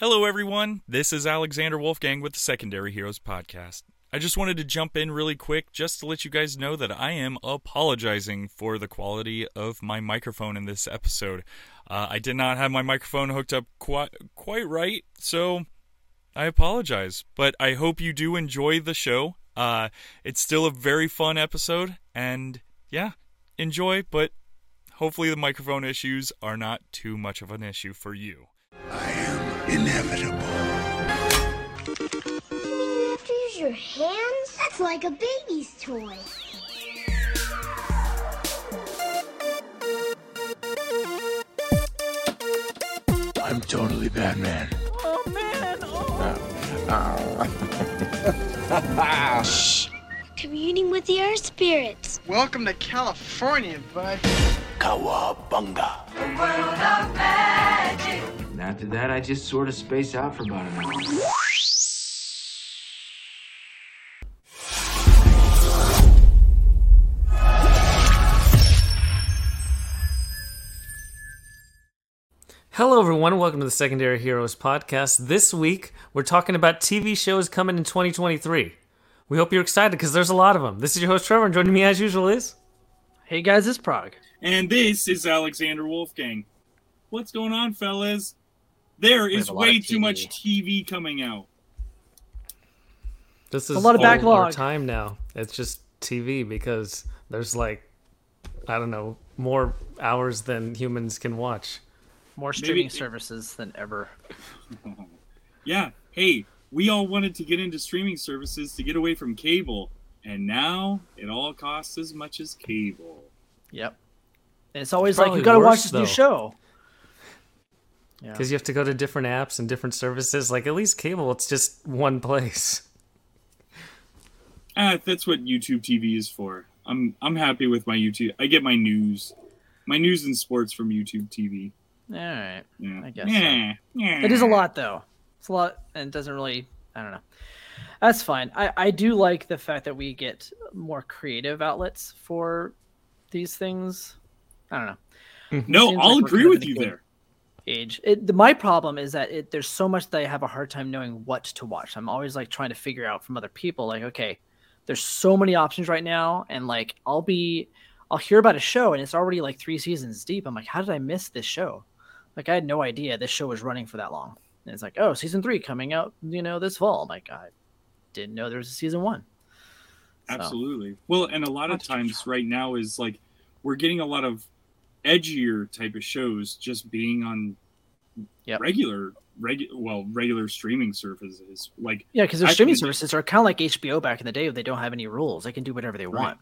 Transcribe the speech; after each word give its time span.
Hello, 0.00 0.24
everyone. 0.24 0.82
This 0.86 1.12
is 1.12 1.26
Alexander 1.26 1.76
Wolfgang 1.76 2.20
with 2.20 2.34
the 2.34 2.38
Secondary 2.38 2.92
Heroes 2.92 3.18
Podcast. 3.18 3.82
I 4.12 4.20
just 4.20 4.36
wanted 4.36 4.56
to 4.58 4.64
jump 4.64 4.96
in 4.96 5.10
really 5.10 5.34
quick 5.34 5.72
just 5.72 5.98
to 5.98 6.06
let 6.06 6.24
you 6.24 6.30
guys 6.30 6.56
know 6.56 6.76
that 6.76 6.92
I 6.92 7.10
am 7.10 7.36
apologizing 7.42 8.46
for 8.46 8.78
the 8.78 8.86
quality 8.86 9.48
of 9.56 9.82
my 9.82 9.98
microphone 9.98 10.56
in 10.56 10.66
this 10.66 10.86
episode. 10.86 11.42
Uh, 11.90 12.06
I 12.10 12.20
did 12.20 12.36
not 12.36 12.58
have 12.58 12.70
my 12.70 12.80
microphone 12.80 13.30
hooked 13.30 13.52
up 13.52 13.64
quite, 13.80 14.14
quite 14.36 14.68
right, 14.68 15.04
so 15.18 15.64
I 16.36 16.44
apologize. 16.44 17.24
But 17.34 17.56
I 17.58 17.74
hope 17.74 18.00
you 18.00 18.12
do 18.12 18.36
enjoy 18.36 18.78
the 18.78 18.94
show. 18.94 19.34
Uh, 19.56 19.88
it's 20.22 20.40
still 20.40 20.64
a 20.64 20.70
very 20.70 21.08
fun 21.08 21.36
episode, 21.36 21.96
and 22.14 22.60
yeah, 22.88 23.10
enjoy, 23.58 24.04
but 24.08 24.30
hopefully 24.92 25.28
the 25.28 25.36
microphone 25.36 25.82
issues 25.82 26.32
are 26.40 26.56
not 26.56 26.82
too 26.92 27.18
much 27.18 27.42
of 27.42 27.50
an 27.50 27.64
issue 27.64 27.94
for 27.94 28.14
you. 28.14 28.46
I 29.68 29.72
am 29.72 29.80
inevitable. 29.80 30.38
You 32.64 33.10
have 33.10 33.26
to 33.26 33.32
use 33.32 33.58
your 33.58 33.70
hands? 33.70 34.56
That's 34.56 34.80
like 34.80 35.04
a 35.04 35.10
baby's 35.10 35.74
toy. 35.78 36.16
I'm 43.42 43.60
totally 43.60 44.08
Batman. 44.08 44.70
Oh, 45.04 45.22
man. 45.34 45.78
Oh. 48.90 49.42
Shh. 49.44 49.88
Communing 50.38 50.90
with 50.90 51.04
the 51.04 51.20
earth 51.20 51.44
spirits. 51.44 52.20
Welcome 52.26 52.64
to 52.64 52.72
California, 52.74 53.78
bud. 53.92 54.18
Kawabunga. 54.78 55.98
And 58.58 58.66
after 58.66 58.86
that, 58.86 59.08
I 59.08 59.20
just 59.20 59.46
sort 59.46 59.68
of 59.68 59.74
space 59.76 60.16
out 60.16 60.34
for 60.34 60.42
about 60.42 60.66
an 60.66 60.78
hour. 60.78 60.92
Hello, 72.70 73.00
everyone. 73.00 73.38
Welcome 73.38 73.60
to 73.60 73.64
the 73.64 73.70
Secondary 73.70 74.18
Heroes 74.18 74.56
podcast. 74.56 75.28
This 75.28 75.54
week, 75.54 75.94
we're 76.12 76.24
talking 76.24 76.56
about 76.56 76.80
TV 76.80 77.16
shows 77.16 77.48
coming 77.48 77.78
in 77.78 77.84
2023. 77.84 78.74
We 79.28 79.38
hope 79.38 79.52
you're 79.52 79.62
excited 79.62 79.92
because 79.92 80.12
there's 80.12 80.30
a 80.30 80.34
lot 80.34 80.56
of 80.56 80.62
them. 80.62 80.80
This 80.80 80.96
is 80.96 81.02
your 81.02 81.12
host, 81.12 81.28
Trevor, 81.28 81.44
and 81.44 81.54
joining 81.54 81.72
me 81.72 81.84
as 81.84 82.00
usual 82.00 82.26
is. 82.26 82.56
Hey 83.24 83.40
guys, 83.40 83.68
it's 83.68 83.78
Prague. 83.78 84.16
And 84.42 84.68
this 84.68 85.06
is 85.06 85.26
Alexander 85.26 85.86
Wolfgang. 85.86 86.44
What's 87.10 87.30
going 87.30 87.52
on, 87.52 87.74
fellas? 87.74 88.34
There 88.98 89.28
is 89.28 89.46
have 89.46 89.50
a 89.50 89.52
lot 89.58 89.62
way 89.62 89.76
of 89.78 89.86
too 89.86 90.00
much 90.00 90.28
TV. 90.28 90.82
TV 90.82 90.86
coming 90.86 91.22
out. 91.22 91.46
This 93.50 93.70
is 93.70 93.76
A 93.76 93.78
lot 93.80 93.94
of 93.94 94.00
all 94.00 94.06
our 94.06 94.16
backlog. 94.16 94.52
time 94.52 94.86
now. 94.86 95.16
It's 95.34 95.52
just 95.52 95.80
TV 96.00 96.46
because 96.46 97.04
there's 97.30 97.56
like, 97.56 97.82
I 98.66 98.78
don't 98.78 98.90
know, 98.90 99.16
more 99.36 99.74
hours 100.00 100.42
than 100.42 100.74
humans 100.74 101.18
can 101.18 101.36
watch. 101.36 101.80
More 102.36 102.52
streaming 102.52 102.90
services 102.90 103.54
than 103.54 103.72
ever. 103.74 104.08
Yeah, 105.64 105.90
hey, 106.12 106.46
we 106.72 106.88
all 106.88 107.06
wanted 107.06 107.34
to 107.34 107.44
get 107.44 107.60
into 107.60 107.78
streaming 107.78 108.16
services 108.16 108.74
to 108.76 108.82
get 108.82 108.96
away 108.96 109.14
from 109.14 109.34
cable, 109.34 109.90
and 110.24 110.46
now 110.46 111.00
it 111.18 111.28
all 111.28 111.52
costs 111.52 111.98
as 111.98 112.14
much 112.14 112.40
as 112.40 112.54
cable. 112.54 113.22
Yep. 113.72 113.94
And 114.74 114.80
it's 114.80 114.94
always 114.94 115.18
like 115.18 115.34
you 115.34 115.42
gotta 115.42 115.60
watch 115.60 115.82
this 115.82 115.90
though. 115.90 116.00
new 116.00 116.06
show. 116.06 116.54
Yeah. 118.20 118.32
Because 118.32 118.50
you 118.50 118.56
have 118.56 118.64
to 118.64 118.72
go 118.72 118.82
to 118.82 118.94
different 118.94 119.28
apps 119.28 119.58
and 119.58 119.68
different 119.68 119.94
services. 119.94 120.50
Like, 120.50 120.66
at 120.66 120.74
least 120.74 120.98
cable, 120.98 121.30
it's 121.30 121.48
just 121.48 121.86
one 121.86 122.20
place. 122.20 122.82
Ah, 124.76 124.98
that's 125.04 125.26
what 125.26 125.44
YouTube 125.44 125.82
TV 125.82 126.16
is 126.16 126.28
for. 126.28 126.66
I'm 126.86 127.14
I'm 127.20 127.36
happy 127.36 127.66
with 127.66 127.86
my 127.86 127.96
YouTube. 127.96 128.32
I 128.38 128.46
get 128.46 128.62
my 128.62 128.76
news, 128.76 129.34
my 129.86 129.98
news 129.98 130.24
and 130.24 130.36
sports 130.36 130.72
from 130.72 130.88
YouTube 130.90 131.28
TV. 131.28 131.72
All 132.12 132.18
right. 132.18 132.62
Yeah, 132.78 133.02
I 133.04 133.10
guess 133.10 133.26
so. 133.26 133.32
Yeah, 133.32 133.72
yeah. 133.94 134.24
It 134.24 134.32
is 134.32 134.40
a 134.40 134.46
lot 134.46 134.74
though. 134.74 135.02
It's 135.40 135.48
a 135.48 135.52
lot, 135.52 135.78
and 135.94 136.08
it 136.08 136.12
doesn't 136.12 136.32
really. 136.32 136.66
I 136.94 137.02
don't 137.02 137.10
know. 137.10 137.20
That's 138.00 138.22
fine. 138.22 138.50
I 138.54 138.72
I 138.76 138.90
do 138.90 139.14
like 139.14 139.48
the 139.48 139.58
fact 139.58 139.84
that 139.84 139.96
we 139.96 140.14
get 140.14 140.50
more 140.72 141.02
creative 141.02 141.60
outlets 141.60 142.14
for 142.22 142.72
these 143.32 143.56
things. 143.56 144.16
I 144.70 144.78
don't 144.78 144.86
know. 144.86 145.64
No, 145.66 146.00
I'll 146.00 146.16
like 146.16 146.24
agree 146.24 146.46
with 146.46 146.64
you 146.64 146.76
there. 146.76 147.02
Age. 147.68 148.00
It, 148.04 148.26
the, 148.26 148.32
my 148.32 148.52
problem 148.54 148.98
is 148.98 149.12
that 149.12 149.30
it, 149.30 149.50
there's 149.50 149.68
so 149.68 149.88
much 149.88 150.08
that 150.10 150.20
I 150.20 150.26
have 150.26 150.42
a 150.42 150.46
hard 150.46 150.70
time 150.70 150.90
knowing 150.90 151.24
what 151.24 151.44
to 151.44 151.66
watch. 151.66 151.96
I'm 151.96 152.08
always 152.08 152.34
like 152.34 152.48
trying 152.48 152.70
to 152.70 152.74
figure 152.74 153.06
out 153.06 153.24
from 153.24 153.36
other 153.36 153.48
people, 153.48 153.86
like, 153.86 154.02
okay, 154.02 154.38
there's 154.86 155.02
so 155.02 155.36
many 155.36 155.54
options 155.54 155.88
right 155.88 156.02
now, 156.02 156.46
and 156.48 156.66
like 156.66 156.94
I'll 157.06 157.22
be, 157.22 157.68
I'll 158.10 158.18
hear 158.18 158.38
about 158.38 158.56
a 158.56 158.60
show 158.60 158.94
and 158.94 159.02
it's 159.02 159.14
already 159.14 159.40
like 159.40 159.58
three 159.58 159.78
seasons 159.78 160.24
deep. 160.24 160.46
I'm 160.46 160.54
like, 160.54 160.66
how 160.66 160.80
did 160.80 160.90
I 160.90 160.98
miss 160.98 161.28
this 161.28 161.44
show? 161.44 161.84
Like 162.36 162.48
I 162.48 162.54
had 162.54 162.64
no 162.64 162.82
idea 162.82 163.18
this 163.18 163.30
show 163.30 163.46
was 163.46 163.62
running 163.62 163.86
for 163.86 163.98
that 163.98 164.12
long. 164.12 164.36
And 164.64 164.72
it's 164.72 164.82
like, 164.82 164.96
oh, 164.98 165.14
season 165.14 165.42
three 165.42 165.58
coming 165.58 165.92
out, 165.92 166.14
you 166.22 166.42
know, 166.42 166.58
this 166.58 166.78
fall. 166.78 167.02
I'm 167.02 167.08
like, 167.08 167.28
I 167.30 167.48
didn't 168.12 168.34
know 168.34 168.48
there 168.48 168.58
was 168.58 168.68
a 168.68 168.72
season 168.72 169.02
one. 169.02 169.24
So, 170.28 170.34
Absolutely. 170.34 170.96
Well, 171.08 171.24
and 171.24 171.44
a 171.44 171.50
lot 171.50 171.70
of 171.70 171.82
times 171.82 172.26
right 172.26 172.44
now 172.44 172.74
is 172.74 172.98
like 172.98 173.18
we're 173.62 173.76
getting 173.76 174.00
a 174.00 174.06
lot 174.06 174.24
of 174.24 174.46
edgier 175.04 175.70
type 175.70 175.94
of 175.94 176.04
shows 176.04 176.54
just 176.54 176.90
being 176.90 177.22
on 177.24 177.56
Yep. 178.46 178.60
regular 178.60 179.12
regu- 179.40 179.68
well 179.74 180.04
regular 180.12 180.48
streaming 180.48 180.92
services 180.92 181.70
like 181.78 182.04
Yeah, 182.12 182.24
because 182.24 182.40
their 182.40 182.48
streaming 182.48 182.74
services 182.76 183.14
are 183.14 183.22
kind 183.22 183.38
of 183.40 183.44
like 183.44 183.58
HBO 183.58 184.00
back 184.02 184.20
in 184.20 184.26
the 184.26 184.32
day. 184.32 184.48
They 184.48 184.62
don't 184.64 184.78
have 184.78 184.92
any 184.92 185.06
rules. 185.06 185.44
They 185.44 185.52
can 185.52 185.62
do 185.64 185.72
whatever 185.74 185.96
they 185.98 186.06
Right. 186.06 186.20
want. 186.22 186.38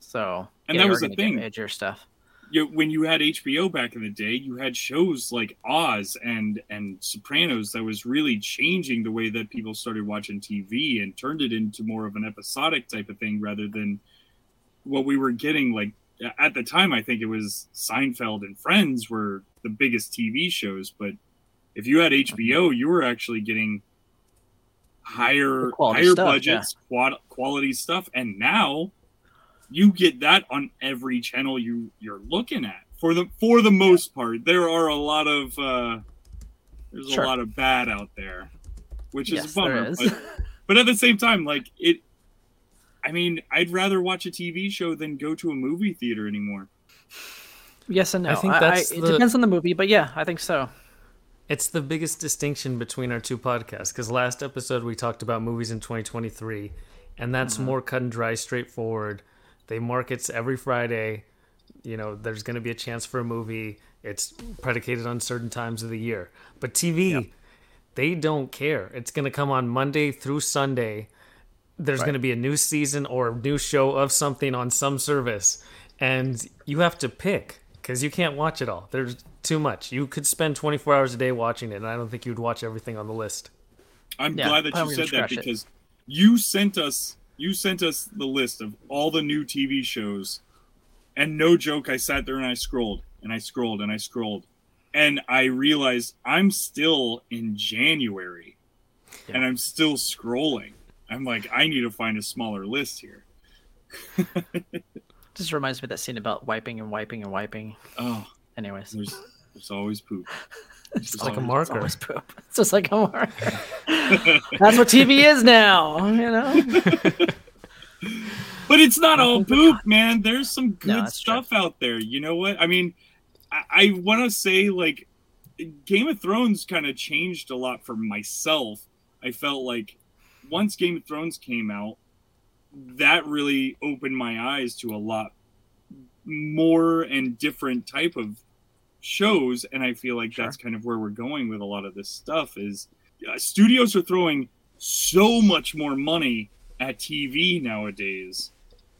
So 0.00 0.48
And 0.68 0.76
yeah, 0.76 0.84
that 0.84 0.90
was 0.90 1.00
the 1.00 1.08
thing. 1.10 1.38
Edgier 1.38 1.70
stuff. 1.70 2.06
you 2.50 2.66
when 2.66 2.90
you 2.90 3.02
had 3.02 3.20
HBO 3.20 3.68
back 3.70 3.94
in 3.94 4.02
the 4.02 4.08
day 4.08 4.32
you 4.32 4.56
had 4.56 4.74
shows 4.76 5.30
like 5.30 5.56
Oz 5.64 6.16
and 6.24 6.60
and 6.70 6.96
Sopranos 7.00 7.70
that 7.72 7.84
was 7.84 8.06
really 8.06 8.38
changing 8.38 9.02
the 9.02 9.12
way 9.12 9.28
that 9.30 9.50
people 9.50 9.74
started 9.74 10.04
watching 10.06 10.40
TV 10.40 11.02
and 11.02 11.14
turned 11.16 11.42
it 11.42 11.52
into 11.52 11.82
more 11.84 12.06
of 12.06 12.16
an 12.16 12.24
episodic 12.24 12.88
type 12.88 13.08
of 13.10 13.18
thing 13.18 13.38
rather 13.40 13.68
than 13.68 14.00
what 14.84 15.04
we 15.04 15.16
were 15.18 15.30
getting 15.32 15.72
like 15.74 15.92
at 16.38 16.54
the 16.54 16.62
time 16.62 16.92
I 16.92 17.02
think 17.02 17.20
it 17.20 17.26
was 17.26 17.68
Seinfeld 17.74 18.42
and 18.42 18.58
Friends 18.58 19.08
were 19.10 19.42
the 19.62 19.68
biggest 19.70 20.12
TV 20.12 20.50
shows 20.50 20.90
but 20.90 21.10
if 21.74 21.86
you 21.86 21.98
had 21.98 22.12
HBO 22.12 22.74
you 22.76 22.88
were 22.88 23.02
actually 23.02 23.40
getting 23.40 23.82
higher 25.02 25.70
higher 25.78 26.04
stuff, 26.12 26.26
budgets 26.26 26.76
quad, 26.88 27.14
quality 27.28 27.72
stuff 27.72 28.08
and 28.14 28.38
now 28.38 28.90
you 29.70 29.92
get 29.92 30.20
that 30.20 30.44
on 30.50 30.70
every 30.82 31.20
channel 31.20 31.58
you 31.58 31.90
you're 31.98 32.20
looking 32.28 32.64
at 32.64 32.82
for 33.00 33.14
the 33.14 33.26
for 33.40 33.62
the 33.62 33.70
most 33.70 34.14
part 34.14 34.44
there 34.44 34.68
are 34.68 34.88
a 34.88 34.94
lot 34.94 35.26
of 35.26 35.58
uh 35.58 35.98
there's 36.92 37.10
Sure. 37.10 37.24
a 37.24 37.26
lot 37.26 37.38
of 37.38 37.54
bad 37.54 37.88
out 37.88 38.10
there 38.16 38.50
which 39.12 39.28
is 39.32 39.36
Yes, 39.44 39.52
a 39.52 39.54
bummer 39.54 39.84
is. 39.90 39.98
but, 39.98 40.18
but 40.66 40.76
at 40.78 40.86
the 40.86 40.94
same 40.94 41.16
time 41.16 41.44
like 41.44 41.70
it 41.78 42.00
i 43.04 43.12
mean 43.12 43.40
i'd 43.52 43.70
rather 43.70 44.00
watch 44.02 44.26
a 44.26 44.30
tv 44.30 44.70
show 44.70 44.94
than 44.94 45.16
go 45.16 45.34
to 45.34 45.50
a 45.50 45.54
movie 45.54 45.92
theater 45.92 46.26
anymore 46.28 46.68
Yes 47.90 48.12
and 48.12 48.24
no. 48.24 48.30
I 48.32 48.34
think 48.34 48.52
that's 48.52 48.90
it 48.90 49.00
the- 49.00 49.12
depends 49.12 49.34
on 49.34 49.40
the 49.40 49.46
movie, 49.46 49.72
but 49.72 49.88
yeah, 49.88 50.10
I 50.14 50.24
think 50.24 50.40
so. 50.40 50.68
It's 51.48 51.68
the 51.68 51.80
biggest 51.80 52.20
distinction 52.20 52.78
between 52.78 53.10
our 53.10 53.20
two 53.20 53.38
podcasts 53.38 53.88
because 53.94 54.10
last 54.10 54.42
episode 54.42 54.84
we 54.84 54.94
talked 54.94 55.22
about 55.22 55.40
movies 55.40 55.70
in 55.70 55.80
2023, 55.80 56.70
and 57.16 57.34
that's 57.34 57.54
Mm-hmm. 57.54 57.64
more 57.64 57.80
cut 57.80 58.02
and 58.02 58.12
dry, 58.12 58.34
straightforward. 58.34 59.22
They 59.68 59.78
markets 59.78 60.28
every 60.28 60.58
Friday. 60.58 61.24
You 61.82 61.96
know, 61.96 62.14
there's 62.14 62.42
going 62.42 62.56
to 62.56 62.60
be 62.60 62.70
a 62.70 62.74
chance 62.74 63.06
for 63.06 63.20
a 63.20 63.24
movie. 63.24 63.78
It's 64.02 64.34
predicated 64.60 65.06
on 65.06 65.18
certain 65.20 65.48
times 65.48 65.82
of 65.82 65.88
the 65.88 65.98
year. 65.98 66.30
But 66.60 66.74
TV, 66.74 67.30
they 67.94 68.14
don't 68.14 68.52
care. 68.52 68.90
It's 68.92 69.10
going 69.10 69.24
to 69.24 69.30
come 69.30 69.50
on 69.50 69.66
Monday 69.66 70.12
through 70.12 70.40
Sunday. 70.40 71.08
There's 71.78 72.00
going 72.00 72.14
to 72.14 72.18
be 72.18 72.32
a 72.32 72.36
new 72.36 72.56
season 72.56 73.06
or 73.06 73.28
a 73.28 73.34
new 73.34 73.56
show 73.58 73.92
of 73.92 74.10
something 74.12 74.54
on 74.54 74.70
some 74.70 74.98
service, 74.98 75.62
and 76.00 76.44
you 76.66 76.80
have 76.80 76.98
to 76.98 77.08
pick 77.08 77.60
because 77.80 78.02
you 78.02 78.10
can't 78.10 78.36
watch 78.36 78.60
it 78.60 78.68
all. 78.68 78.88
There's 78.90 79.16
too 79.42 79.58
much. 79.58 79.92
You 79.92 80.06
could 80.06 80.26
spend 80.26 80.56
24 80.56 80.94
hours 80.94 81.14
a 81.14 81.16
day 81.16 81.32
watching 81.32 81.70
it, 81.72 81.76
and 81.76 81.86
I 81.86 81.96
don't 81.96 82.10
think 82.10 82.26
you'd 82.26 82.38
watch 82.38 82.62
everything 82.64 82.96
on 82.98 83.06
the 83.06 83.12
list. 83.14 83.50
i'm 84.18 84.36
Yeah, 84.36 84.48
glad 84.48 84.64
that 84.64 84.74
you 84.74 84.90
said 84.90 84.98
that 85.04 85.06
scratch 85.08 85.32
it. 85.32 85.36
because 85.36 85.66
you 86.06 86.36
sent 86.38 86.76
us 86.78 87.16
you 87.36 87.52
sent 87.54 87.82
us 87.82 88.08
the 88.16 88.26
list 88.26 88.60
of 88.60 88.74
all 88.88 89.10
the 89.12 89.22
new 89.22 89.44
tv 89.44 89.84
shows 89.84 90.40
and 91.16 91.38
no 91.38 91.56
joke 91.56 91.88
i 91.88 91.96
sat 91.96 92.26
there 92.26 92.36
and 92.36 92.46
i 92.46 92.54
scrolled 92.54 93.02
and 93.22 93.32
i 93.32 93.38
scrolled 93.38 93.80
and 93.80 93.92
i 93.92 93.96
scrolled 93.96 94.44
and 94.92 95.20
i 95.28 95.44
realized 95.44 96.14
i'm 96.24 96.50
still 96.50 97.22
in 97.30 97.54
january 97.56 98.56
and 99.28 99.44
i'm 99.44 99.56
still 99.56 99.94
scrolling 99.94 100.72
i'm 101.10 101.24
like 101.24 101.48
i 101.52 101.66
need 101.66 101.80
to 101.80 101.90
find 101.90 102.16
a 102.18 102.22
smaller 102.22 102.66
list 102.66 103.00
here 103.00 103.24
Just 105.34 105.52
reminds 105.52 105.80
me 105.80 105.86
of 105.86 105.90
that 105.90 105.98
scene 105.98 106.16
about 106.18 106.46
wiping 106.46 106.80
and 106.80 106.90
wiping 106.90 107.22
and 107.22 107.30
wiping. 107.32 107.76
oh 107.98 108.26
Anyways, 108.56 108.90
there's 108.90 109.16
there's 109.54 109.70
always 109.70 110.00
poop 110.00 110.26
It's 110.94 111.14
It's 111.14 111.22
like 111.22 111.34
a 111.34 111.36
always- 111.36 111.46
marker. 111.46 111.62
It's 111.62 111.76
always 111.76 111.96
poop. 111.96 112.32
It's 112.46 112.56
just 112.56 112.72
like 112.72 112.90
a 112.90 112.96
marker. 112.96 113.58
That's 114.58 114.76
what 114.78 114.88
TV 114.88 115.24
is 115.24 115.44
now. 115.44 116.06
You 116.08 116.30
know. 116.30 116.62
But 118.68 118.80
it's 118.80 118.98
not 118.98 119.20
all 119.20 119.44
poop, 119.44 119.76
man. 119.86 120.22
There's 120.22 120.50
some 120.50 120.72
good 120.72 120.90
that's 120.96 121.20
true. 121.20 121.34
stuff 121.34 121.52
out 121.52 121.78
there. 121.80 121.98
You 121.98 122.20
know 122.20 122.36
what? 122.36 122.60
I 122.60 122.66
mean, 122.66 122.94
I, 123.52 123.62
I 123.70 123.90
want 124.00 124.24
to 124.24 124.36
say 124.36 124.70
like 124.70 125.06
Game 125.84 126.08
of 126.08 126.20
Thrones 126.20 126.64
kind 126.64 126.84
of 126.86 126.96
changed 126.96 127.50
a 127.50 127.56
lot 127.56 127.84
for 127.84 127.94
myself. 127.96 128.80
I 129.22 129.30
felt 129.30 129.62
like 129.64 129.96
once 130.50 130.76
Game 130.76 130.96
of 130.96 131.04
Thrones 131.04 131.38
came 131.38 131.70
out, 131.70 131.96
that 132.72 133.26
really 133.26 133.76
opened 133.82 134.16
my 134.16 134.56
eyes 134.56 134.74
to 134.76 134.94
a 134.94 134.96
lot 134.96 135.32
more 136.24 137.02
and 137.02 137.38
different 137.38 137.86
type 137.86 138.16
of 138.16 138.36
shows 139.00 139.64
and 139.72 139.82
i 139.82 139.94
feel 139.94 140.16
like 140.16 140.34
that's 140.34 140.56
kind 140.56 140.74
of 140.74 140.84
where 140.84 140.98
we're 140.98 141.08
going 141.08 141.48
with 141.48 141.60
a 141.60 141.64
lot 141.64 141.84
of 141.84 141.94
this 141.94 142.08
stuff 142.08 142.58
is 142.58 142.88
uh, 143.32 143.38
studios 143.38 143.96
are 143.96 144.02
throwing 144.02 144.48
so 144.76 145.40
much 145.40 145.74
more 145.74 145.96
money 145.96 146.50
at 146.80 146.98
tv 146.98 147.62
nowadays 147.62 148.52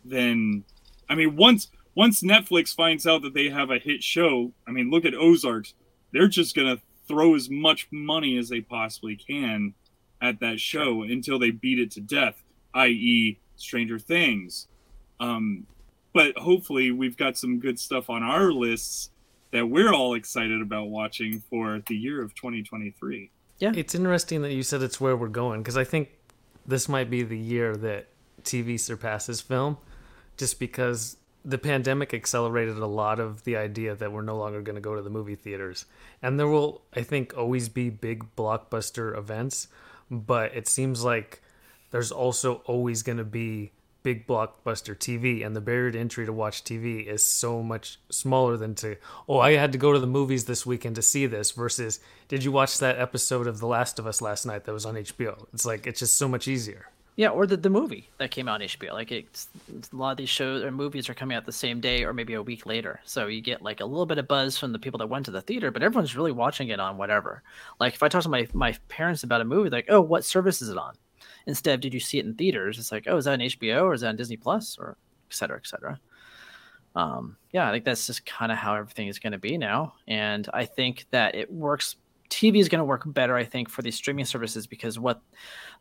than 0.04 0.64
i 1.10 1.14
mean 1.14 1.36
once 1.36 1.68
once 1.94 2.22
netflix 2.22 2.74
finds 2.74 3.06
out 3.06 3.22
that 3.22 3.34
they 3.34 3.48
have 3.48 3.70
a 3.70 3.78
hit 3.78 4.02
show 4.02 4.52
i 4.66 4.70
mean 4.70 4.90
look 4.90 5.04
at 5.04 5.14
ozarks. 5.14 5.74
They're 6.10 6.28
just 6.28 6.56
gonna 6.56 6.80
throw 7.06 7.34
as 7.34 7.50
much 7.50 7.88
money 7.90 8.38
as 8.38 8.48
they 8.48 8.60
possibly 8.62 9.16
can 9.16 9.74
at 10.20 10.40
that 10.40 10.60
show 10.60 11.02
until 11.02 11.38
they 11.38 11.50
beat 11.50 11.78
it 11.78 11.90
to 11.92 12.00
death 12.00 12.42
i.e 12.74 13.38
stranger 13.56 13.98
things. 13.98 14.68
Um, 15.20 15.66
but 16.12 16.38
hopefully 16.38 16.90
we've 16.90 17.16
got 17.16 17.36
some 17.36 17.58
good 17.58 17.78
stuff 17.78 18.08
on 18.08 18.22
our 18.22 18.52
lists 18.52 19.10
that 19.50 19.66
we're 19.66 19.92
all 19.92 20.14
excited 20.14 20.60
about 20.60 20.88
watching 20.88 21.42
for 21.50 21.82
the 21.86 21.96
year 21.96 22.22
of 22.22 22.34
2023 22.34 23.30
Yeah, 23.58 23.72
It's 23.74 23.94
interesting 23.94 24.42
that 24.42 24.52
you 24.52 24.62
said 24.62 24.82
it's 24.82 25.00
where 25.00 25.16
we're 25.16 25.28
going 25.28 25.62
because 25.62 25.76
I 25.76 25.84
think 25.84 26.10
this 26.66 26.88
might 26.88 27.10
be 27.10 27.22
the 27.22 27.38
year 27.38 27.76
that 27.76 28.08
TV 28.42 28.78
surpasses 28.78 29.40
film, 29.40 29.78
just 30.36 30.60
because 30.60 31.16
the 31.44 31.58
pandemic 31.58 32.12
accelerated 32.12 32.76
a 32.76 32.86
lot 32.86 33.18
of 33.18 33.44
the 33.44 33.56
idea 33.56 33.94
that 33.94 34.12
we're 34.12 34.22
no 34.22 34.36
longer 34.36 34.60
going 34.60 34.74
to 34.74 34.80
go 34.82 34.94
to 34.94 35.02
the 35.02 35.10
movie 35.10 35.34
theaters. 35.34 35.86
And 36.22 36.38
there 36.38 36.46
will, 36.46 36.82
I 36.94 37.02
think, 37.02 37.36
always 37.36 37.68
be 37.68 37.88
big 37.90 38.24
blockbuster 38.36 39.16
events, 39.16 39.68
but 40.10 40.54
it 40.54 40.68
seems 40.68 41.04
like 41.04 41.42
there's 41.90 42.12
also 42.12 42.62
always 42.66 43.02
going 43.02 43.18
to 43.18 43.24
be 43.24 43.72
big 44.02 44.26
blockbuster 44.26 44.96
TV, 44.96 45.44
and 45.44 45.54
the 45.54 45.60
barrier 45.60 45.90
to 45.90 45.98
entry 45.98 46.24
to 46.24 46.32
watch 46.32 46.64
TV 46.64 47.06
is 47.06 47.24
so 47.24 47.62
much 47.62 47.98
smaller 48.10 48.56
than 48.56 48.74
to, 48.76 48.96
oh, 49.28 49.38
I 49.38 49.52
had 49.52 49.72
to 49.72 49.78
go 49.78 49.92
to 49.92 49.98
the 49.98 50.06
movies 50.06 50.44
this 50.44 50.64
weekend 50.64 50.96
to 50.96 51.02
see 51.02 51.26
this, 51.26 51.50
versus, 51.50 52.00
did 52.28 52.44
you 52.44 52.52
watch 52.52 52.78
that 52.78 52.98
episode 52.98 53.46
of 53.46 53.58
The 53.58 53.66
Last 53.66 53.98
of 53.98 54.06
Us 54.06 54.22
last 54.22 54.46
night 54.46 54.64
that 54.64 54.72
was 54.72 54.86
on 54.86 54.94
HBO? 54.94 55.46
It's 55.52 55.66
like, 55.66 55.86
it's 55.86 56.00
just 56.00 56.16
so 56.16 56.28
much 56.28 56.48
easier. 56.48 56.88
Yeah, 57.18 57.30
or 57.30 57.48
the, 57.48 57.56
the 57.56 57.68
movie 57.68 58.08
that 58.18 58.30
came 58.30 58.46
out 58.46 58.62
on 58.62 58.68
HBO. 58.68 58.92
Like 58.92 59.10
it's, 59.10 59.48
it's- 59.68 59.90
a 59.92 59.96
lot 59.96 60.12
of 60.12 60.18
these 60.18 60.28
shows 60.28 60.62
or 60.62 60.70
movies 60.70 61.08
are 61.08 61.14
coming 61.14 61.36
out 61.36 61.44
the 61.46 61.50
same 61.52 61.80
day 61.80 62.04
or 62.04 62.12
maybe 62.12 62.34
a 62.34 62.42
week 62.42 62.64
later. 62.64 63.00
So 63.04 63.26
you 63.26 63.40
get 63.40 63.60
like 63.60 63.80
a 63.80 63.84
little 63.84 64.06
bit 64.06 64.18
of 64.18 64.28
buzz 64.28 64.56
from 64.56 64.70
the 64.70 64.78
people 64.78 64.98
that 64.98 65.08
went 65.08 65.24
to 65.24 65.32
the 65.32 65.40
theater, 65.40 65.72
but 65.72 65.82
everyone's 65.82 66.14
really 66.14 66.30
watching 66.30 66.68
it 66.68 66.78
on 66.78 66.96
whatever. 66.96 67.42
Like 67.80 67.94
if 67.94 68.04
I 68.04 68.08
talk 68.08 68.22
to 68.22 68.28
my, 68.28 68.46
my 68.52 68.72
parents 68.86 69.24
about 69.24 69.40
a 69.40 69.44
movie, 69.44 69.68
like, 69.68 69.86
oh, 69.88 70.00
what 70.00 70.24
service 70.24 70.62
is 70.62 70.68
it 70.68 70.78
on? 70.78 70.94
Instead 71.48 71.74
of 71.74 71.80
did 71.80 71.92
you 71.92 71.98
see 71.98 72.20
it 72.20 72.24
in 72.24 72.34
theaters? 72.36 72.78
It's 72.78 72.92
like, 72.92 73.08
oh, 73.08 73.16
is 73.16 73.24
that 73.24 73.32
on 73.32 73.40
HBO 73.40 73.82
or 73.82 73.94
is 73.94 74.02
that 74.02 74.10
on 74.10 74.16
Disney 74.16 74.36
Plus 74.36 74.78
or 74.78 74.96
et 75.28 75.34
cetera, 75.34 75.56
et 75.56 75.66
cetera. 75.66 75.98
Um, 76.94 77.36
yeah, 77.52 77.68
I 77.68 77.72
think 77.72 77.84
that's 77.84 78.06
just 78.06 78.26
kind 78.26 78.52
of 78.52 78.58
how 78.58 78.76
everything 78.76 79.08
is 79.08 79.18
going 79.18 79.32
to 79.32 79.38
be 79.38 79.58
now. 79.58 79.94
And 80.06 80.48
I 80.54 80.66
think 80.66 81.06
that 81.10 81.34
it 81.34 81.52
works. 81.52 81.96
TV 82.30 82.56
is 82.56 82.68
going 82.68 82.80
to 82.80 82.84
work 82.84 83.02
better, 83.06 83.36
I 83.36 83.44
think, 83.44 83.68
for 83.68 83.82
these 83.82 83.96
streaming 83.96 84.24
services 84.24 84.66
because 84.66 84.98
what 84.98 85.20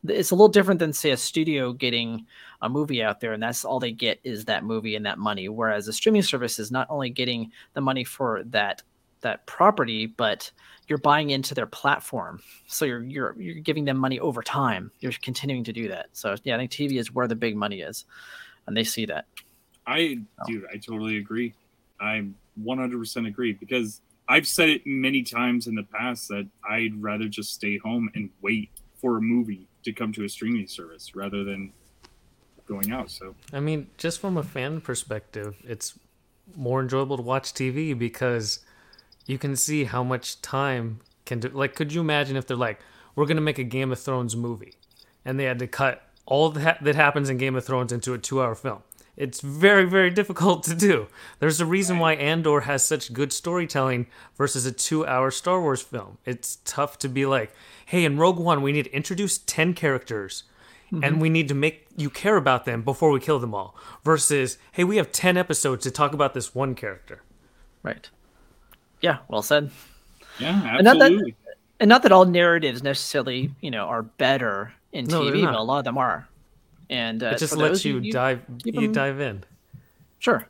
it's 0.07 0.31
a 0.31 0.35
little 0.35 0.47
different 0.47 0.79
than 0.79 0.93
say 0.93 1.11
a 1.11 1.17
studio 1.17 1.73
getting 1.73 2.25
a 2.61 2.69
movie 2.69 3.03
out 3.03 3.19
there 3.19 3.33
and 3.33 3.41
that's 3.41 3.65
all 3.65 3.79
they 3.79 3.91
get 3.91 4.19
is 4.23 4.45
that 4.45 4.63
movie 4.63 4.95
and 4.95 5.05
that 5.05 5.19
money. 5.19 5.49
Whereas 5.49 5.87
a 5.87 5.93
streaming 5.93 6.21
service 6.21 6.59
is 6.59 6.71
not 6.71 6.87
only 6.89 7.09
getting 7.09 7.51
the 7.73 7.81
money 7.81 8.03
for 8.03 8.43
that 8.45 8.81
that 9.21 9.47
property 9.47 10.05
but 10.05 10.51
you're 10.87 10.99
buying 10.99 11.31
into 11.31 11.55
their 11.55 11.65
platform. 11.65 12.39
So 12.67 12.85
you're 12.85 13.03
you're 13.03 13.35
you're 13.39 13.55
giving 13.55 13.85
them 13.85 13.97
money 13.97 14.19
over 14.19 14.41
time. 14.41 14.91
You're 14.99 15.13
continuing 15.21 15.63
to 15.65 15.73
do 15.73 15.87
that. 15.89 16.07
So 16.13 16.35
yeah 16.43 16.55
i 16.55 16.57
think 16.57 16.71
tv 16.71 16.99
is 16.99 17.13
where 17.13 17.27
the 17.27 17.35
big 17.35 17.55
money 17.55 17.81
is 17.81 18.05
and 18.67 18.77
they 18.77 18.83
see 18.83 19.05
that. 19.05 19.25
I, 19.87 20.19
dude, 20.45 20.65
I 20.71 20.77
totally 20.77 21.17
agree. 21.17 21.53
I 21.99 22.27
100% 22.61 23.27
agree 23.27 23.53
because 23.53 24.01
I've 24.29 24.47
said 24.47 24.69
it 24.69 24.81
many 24.85 25.23
times 25.23 25.67
in 25.67 25.75
the 25.75 25.83
past 25.83 26.27
that 26.29 26.47
I'd 26.67 27.01
rather 27.01 27.27
just 27.27 27.53
stay 27.53 27.77
home 27.77 28.09
and 28.15 28.29
wait 28.41 28.69
for 28.95 29.17
a 29.17 29.21
movie 29.21 29.67
to 29.83 29.93
come 29.93 30.11
to 30.13 30.23
a 30.23 30.29
streaming 30.29 30.67
service 30.67 31.15
rather 31.15 31.43
than 31.43 31.71
going 32.67 32.91
out. 32.91 33.09
So, 33.09 33.35
I 33.53 33.59
mean, 33.59 33.87
just 33.97 34.19
from 34.19 34.37
a 34.37 34.43
fan 34.43 34.81
perspective, 34.81 35.55
it's 35.63 35.97
more 36.55 36.81
enjoyable 36.81 37.17
to 37.17 37.23
watch 37.23 37.53
TV 37.53 37.97
because 37.97 38.59
you 39.25 39.37
can 39.37 39.55
see 39.55 39.85
how 39.85 40.03
much 40.03 40.41
time 40.41 40.99
can 41.25 41.39
do. 41.39 41.49
Like, 41.49 41.75
could 41.75 41.93
you 41.93 42.01
imagine 42.01 42.35
if 42.35 42.47
they're 42.47 42.57
like, 42.57 42.79
we're 43.15 43.25
going 43.25 43.37
to 43.37 43.41
make 43.41 43.59
a 43.59 43.63
Game 43.63 43.91
of 43.91 43.99
Thrones 43.99 44.35
movie 44.35 44.75
and 45.25 45.39
they 45.39 45.45
had 45.45 45.59
to 45.59 45.67
cut 45.67 46.03
all 46.25 46.49
that, 46.51 46.83
that 46.83 46.95
happens 46.95 47.29
in 47.29 47.37
Game 47.37 47.55
of 47.55 47.65
Thrones 47.65 47.91
into 47.91 48.13
a 48.13 48.17
two 48.17 48.41
hour 48.41 48.55
film? 48.55 48.83
It's 49.17 49.41
very, 49.41 49.85
very 49.85 50.09
difficult 50.11 50.63
to 50.65 50.75
do. 50.75 51.07
There's 51.39 51.59
a 51.59 51.65
reason 51.65 51.97
why 51.99 52.13
Andor 52.13 52.61
has 52.61 52.85
such 52.85 53.11
good 53.13 53.33
storytelling 53.33 54.07
versus 54.37 54.65
a 54.65 54.71
two 54.71 55.05
hour 55.05 55.31
Star 55.31 55.59
Wars 55.59 55.81
film. 55.81 56.19
It's 56.25 56.59
tough 56.65 56.97
to 56.99 57.09
be 57.09 57.25
like, 57.25 57.51
hey, 57.87 58.05
in 58.05 58.17
Rogue 58.17 58.37
One, 58.39 58.61
we 58.61 58.71
need 58.71 58.85
to 58.85 58.93
introduce 58.95 59.39
10 59.39 59.73
characters 59.73 60.43
and 60.89 61.03
mm-hmm. 61.03 61.19
we 61.19 61.29
need 61.29 61.47
to 61.49 61.53
make 61.53 61.87
you 61.97 62.09
care 62.09 62.37
about 62.37 62.63
them 62.63 62.81
before 62.81 63.11
we 63.11 63.19
kill 63.19 63.39
them 63.39 63.53
all. 63.53 63.75
Versus, 64.05 64.57
hey, 64.71 64.85
we 64.85 64.95
have 64.97 65.11
10 65.11 65.35
episodes 65.35 65.83
to 65.83 65.91
talk 65.91 66.13
about 66.13 66.33
this 66.33 66.55
one 66.55 66.75
character. 66.75 67.23
right 67.83 68.09
yeah 69.01 69.17
well 69.27 69.41
said 69.41 69.69
yeah, 70.39 70.75
And 70.77 70.85
not 70.85 70.97
that- 70.99 71.11
absolutely. 71.11 71.35
and 71.79 71.89
not 71.89 72.03
that 72.03 72.11
all 72.11 72.25
narratives 72.25 72.81
necessarily 72.83 73.51
you 73.61 73.69
know 73.71 73.85
are 73.85 74.01
better 74.03 74.73
in 74.91 75.05
No, 75.05 75.21
tv 75.21 75.43
but 75.43 75.53
a 75.55 75.61
lot 75.61 75.79
of 75.79 75.85
them 75.85 75.97
are 75.97 76.27
and 76.89 77.23
uh, 77.23 77.27
It 77.27 77.39
just 77.39 77.55
lets 77.55 77.83
those, 77.83 77.85
you, 77.85 78.11
dive 78.11 78.41
keep 78.63 78.75
you 78.75 78.87
'em- 78.87 78.93
dive 78.93 79.19
in. 79.19 79.43
Sure. 80.19 80.47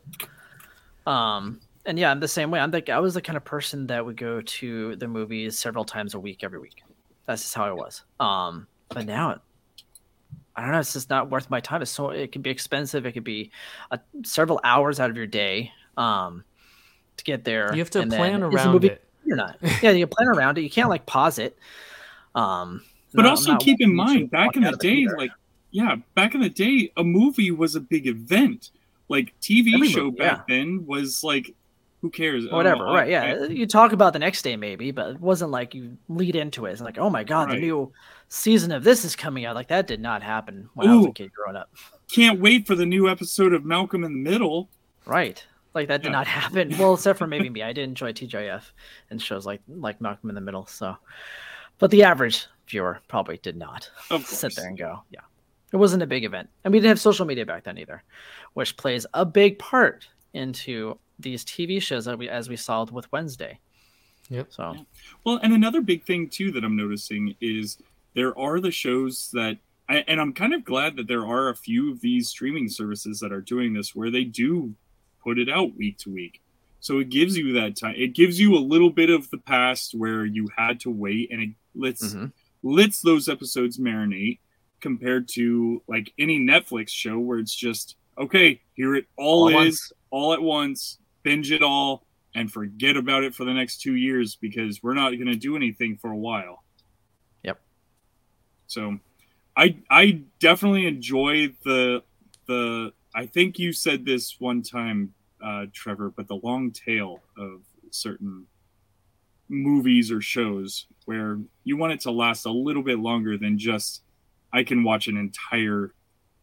Um, 1.06 1.62
and 1.86 1.98
yeah, 1.98 2.12
I'm 2.12 2.19
the 2.19 2.28
same 2.28 2.51
way. 2.51 2.60
I'm 2.60 2.72
like 2.72 2.89
I 2.89 3.00
was 3.00 3.13
the 3.13 3.22
kind 3.22 3.38
of 3.38 3.44
person 3.45 3.88
that 3.88 4.06
would 4.06 4.18
go 4.18 4.42
to 4.42 4.95
the 4.98 5.07
movies 5.07 5.57
several 5.57 5.86
times 5.86 6.13
a 6.13 6.19
week, 6.19 6.44
every 6.44 6.60
week. 6.60 6.84
That's 7.25 7.42
just 7.44 7.56
how 7.56 7.66
I 7.66 7.72
was. 7.72 8.04
Um, 8.19 8.68
but 8.89 9.06
now, 9.06 9.39
I 10.56 10.62
don't 10.62 10.72
know. 10.72 10.79
It's 10.79 10.94
just 10.94 11.10
not 11.10 11.29
worth 11.29 11.50
my 11.50 11.60
time. 11.60 11.82
It's 11.82 11.91
so 11.91 12.10
it 12.10 12.32
can 12.32 12.41
be 12.41 12.50
expensive. 12.50 13.06
It 13.06 13.12
could 13.13 13.24
be 13.24 13.51
uh, 13.91 13.98
several 14.24 14.60
hours 14.63 15.00
out 15.00 15.10
of 15.10 15.17
your 15.17 15.27
day 15.27 15.72
um, 15.98 16.44
to 17.17 17.24
get 17.24 17.44
there. 17.44 17.74
You 17.74 17.79
have 17.79 17.89
to 17.91 18.01
and 18.01 18.12
plan 18.12 18.44
is 18.44 18.53
around 18.53 18.74
movie 18.74 18.88
it. 18.88 19.03
Or 19.29 19.36
not? 19.36 19.58
Yeah, 19.82 19.91
you 19.91 20.08
can 20.08 20.15
plan 20.15 20.27
around 20.29 20.58
it. 20.58 20.62
You 20.62 20.70
can't 20.70 20.89
like 20.89 21.06
pause 21.06 21.38
it. 21.38 21.58
Um, 22.34 22.82
But 23.13 23.24
no, 23.24 23.32
also 23.32 23.58
keep 23.58 23.82
in 23.82 23.94
mind, 23.94 24.32
back 24.32 24.56
in 24.56 24.63
the 24.63 24.72
day, 24.72 25.06
like, 25.17 25.32
yeah, 25.77 25.96
back 26.15 26.34
in 26.36 26.41
the 26.41 26.50
day, 26.50 26.91
a 26.98 27.03
movie 27.03 27.51
was 27.51 27.75
a 27.75 27.79
big 27.81 28.07
event. 28.07 28.72
Like, 29.10 29.34
TV 29.41 29.74
Every 29.75 29.88
show 29.89 30.05
movie, 30.05 30.17
back 30.17 30.48
then 30.48 30.86
was 30.86 31.24
like, 31.24 31.53
who 32.01 32.10
cares? 32.10 32.48
Whatever 32.50 32.88
I- 32.88 32.93
right 32.96 33.10
yeah. 33.10 33.24
I- 33.41 33.46
you 33.48 33.65
talk 33.65 33.91
about 33.91 34.13
the 34.13 34.19
next 34.19 34.41
day 34.43 34.55
maybe 34.55 34.91
but 34.91 35.12
it 35.15 35.19
wasn't 35.19 35.50
like 35.51 35.74
you 35.74 35.98
lead 36.10 36.36
into 36.36 36.65
it. 36.67 36.72
It's 36.74 36.81
like 36.81 36.98
oh 37.00 37.10
my 37.10 37.24
god 37.24 37.48
Right. 37.50 37.55
the 37.55 37.62
new 37.62 37.91
season 38.29 38.72
of 38.72 38.84
this 38.84 39.03
is 39.05 39.15
coming 39.15 39.46
out. 39.46 39.55
Like 39.55 39.67
that 39.69 39.88
did 39.88 40.00
not 40.00 40.22
happen 40.22 40.69
when 40.75 40.88
i 40.89 40.96
was 40.96 41.07
a 41.07 41.12
kid 41.12 41.31
growing 41.34 41.55
up. 41.55 41.69
Can't 42.12 42.39
wait 42.39 42.67
for 42.67 42.75
the 42.75 42.86
new 42.86 43.10
episode 43.10 43.51
of 43.53 43.65
Malcolm 43.65 44.03
in 44.03 44.12
the 44.13 44.29
Middle. 44.31 44.69
right. 45.05 45.43
Like 45.74 45.88
that 45.89 46.01
did 46.03 46.10
Yeah. 46.10 46.19
not 46.19 46.27
happen. 46.27 46.75
Well 46.77 46.93
except 46.96 47.17
for 47.19 47.27
maybe 47.27 47.50
me. 47.50 47.63
I 47.63 47.74
did 47.74 47.84
enjoy 47.86 48.12
tjf 48.13 48.63
and 49.10 49.19
shows 49.22 49.46
like 49.46 49.62
like 49.67 50.00
malcolm 50.01 50.29
in 50.29 50.36
the 50.36 50.41
middle 50.41 50.65
so. 50.67 50.96
But 51.79 51.89
the 51.91 52.03
average 52.03 52.46
viewer 52.67 53.00
probably 53.07 53.38
did 53.38 53.55
not 53.57 53.89
sit 54.25 54.55
there 54.55 54.67
and 54.67 54.77
go 54.77 55.01
yeah 55.12 55.22
it 55.74 55.77
wasn't 55.77 56.01
a 56.03 56.07
big 56.07 56.24
event 56.24 56.50
and 56.63 56.71
we 56.71 56.79
didn't 56.79 56.89
have 56.89 57.00
social 57.00 57.25
media 57.25 57.45
back 57.45 57.63
then 57.63 57.77
either 57.77 58.03
which 58.53 58.77
plays 58.77 59.05
a 59.13 59.25
big 59.25 59.59
part 59.59 60.07
into 60.33 60.97
these 61.19 61.43
tv 61.43 61.81
shows 61.81 62.05
that 62.05 62.17
we 62.17 62.29
as 62.29 62.47
we 62.50 62.55
saw 62.55 62.86
with 62.86 63.12
wednesday 63.12 63.59
Yep. 64.29 64.47
so 64.51 64.75
Well, 65.24 65.39
and 65.41 65.53
another 65.53 65.79
big 65.79 66.03
thing 66.03 66.27
too 66.27 66.51
that 66.51 66.63
I'm 66.65 66.75
noticing 66.75 67.36
is 67.39 67.77
there 68.13 68.38
are 68.38 68.59
the 68.59 68.71
shows 68.71 69.29
that, 69.31 69.57
and 69.88 70.19
I'm 70.19 70.33
kind 70.33 70.53
of 70.53 70.65
glad 70.65 70.97
that 70.97 71.07
there 71.07 71.25
are 71.25 71.47
a 71.47 71.55
few 71.55 71.91
of 71.93 72.01
these 72.01 72.27
streaming 72.27 72.67
services 72.67 73.21
that 73.21 73.31
are 73.31 73.39
doing 73.39 73.71
this 73.74 73.95
where 73.95 74.12
they 74.12 74.25
do 74.25 74.74
put 75.24 75.39
it 75.39 75.47
out 75.47 75.77
week 75.77 75.97
to 76.00 76.09
week. 76.09 76.41
So 76.81 77.00
it 77.00 77.07
gives 77.09 77.38
you 77.38 77.53
that 77.53 77.77
time. 77.77 77.95
It 77.95 78.15
gives 78.15 78.38
you 78.38 78.55
a 78.55 78.59
little 78.59 78.89
bit 78.89 79.09
of 79.09 79.29
the 79.29 79.38
past 79.38 79.95
where 79.95 80.25
you 80.25 80.50
had 80.57 80.81
to 80.81 80.89
wait, 80.91 81.31
and 81.31 81.41
it 81.41 81.50
lets 81.74 82.13
Mhm. 82.13 82.33
lets 82.63 83.00
those 83.01 83.29
episodes 83.29 83.77
marinate 83.77 84.39
compared 84.81 85.27
to 85.29 85.81
like 85.88 86.12
any 86.19 86.39
Netflix 86.39 86.89
show 86.89 87.19
where 87.19 87.39
it's 87.39 87.55
just 87.55 87.96
okay, 88.17 88.62
here 88.74 88.96
it 88.96 89.05
all, 89.17 89.53
All 89.53 89.62
is 89.62 89.91
all 90.10 90.34
at 90.34 90.41
once, 90.41 90.98
binge 91.24 91.51
it 91.51 91.62
all, 91.62 92.05
and 92.36 92.51
forget 92.51 92.98
about 92.98 93.24
it 93.24 93.36
for 93.36 93.46
the 93.46 93.53
next 93.53 93.81
two 93.81 93.96
years 93.96 94.36
because 94.36 94.81
we're 94.81 94.93
not 94.93 95.12
going 95.12 95.27
to 95.27 95.36
do 95.36 95.55
anything 95.55 95.98
for 95.98 96.12
a 96.12 96.17
while. 96.17 96.63
Yep. 97.43 97.60
So, 98.67 99.00
I 99.55 99.77
I 99.89 100.22
definitely 100.39 100.88
enjoy 100.88 101.53
the 101.63 102.03
the. 102.48 102.93
I 103.15 103.25
think 103.25 103.57
you 103.57 103.74
said 103.74 104.05
this 104.05 104.39
one 104.39 104.62
time, 104.62 105.13
uh, 105.43 105.65
Trevor, 105.74 106.12
but 106.12 106.27
the 106.27 106.36
long 106.36 106.72
tail 106.72 107.24
of 107.38 107.62
certain 107.89 108.46
movies 109.50 110.12
or 110.12 110.22
shows 110.22 110.86
where 111.05 111.39
you 111.63 111.77
want 111.77 111.93
it 111.93 112.01
to 112.01 112.12
last 112.12 112.46
a 112.46 112.51
little 112.51 112.84
bit 112.84 113.00
longer 113.00 113.38
than 113.38 113.57
just 113.57 114.03
I 114.54 114.63
can 114.63 114.84
watch 114.84 115.08
an 115.08 115.18
entire 115.18 115.94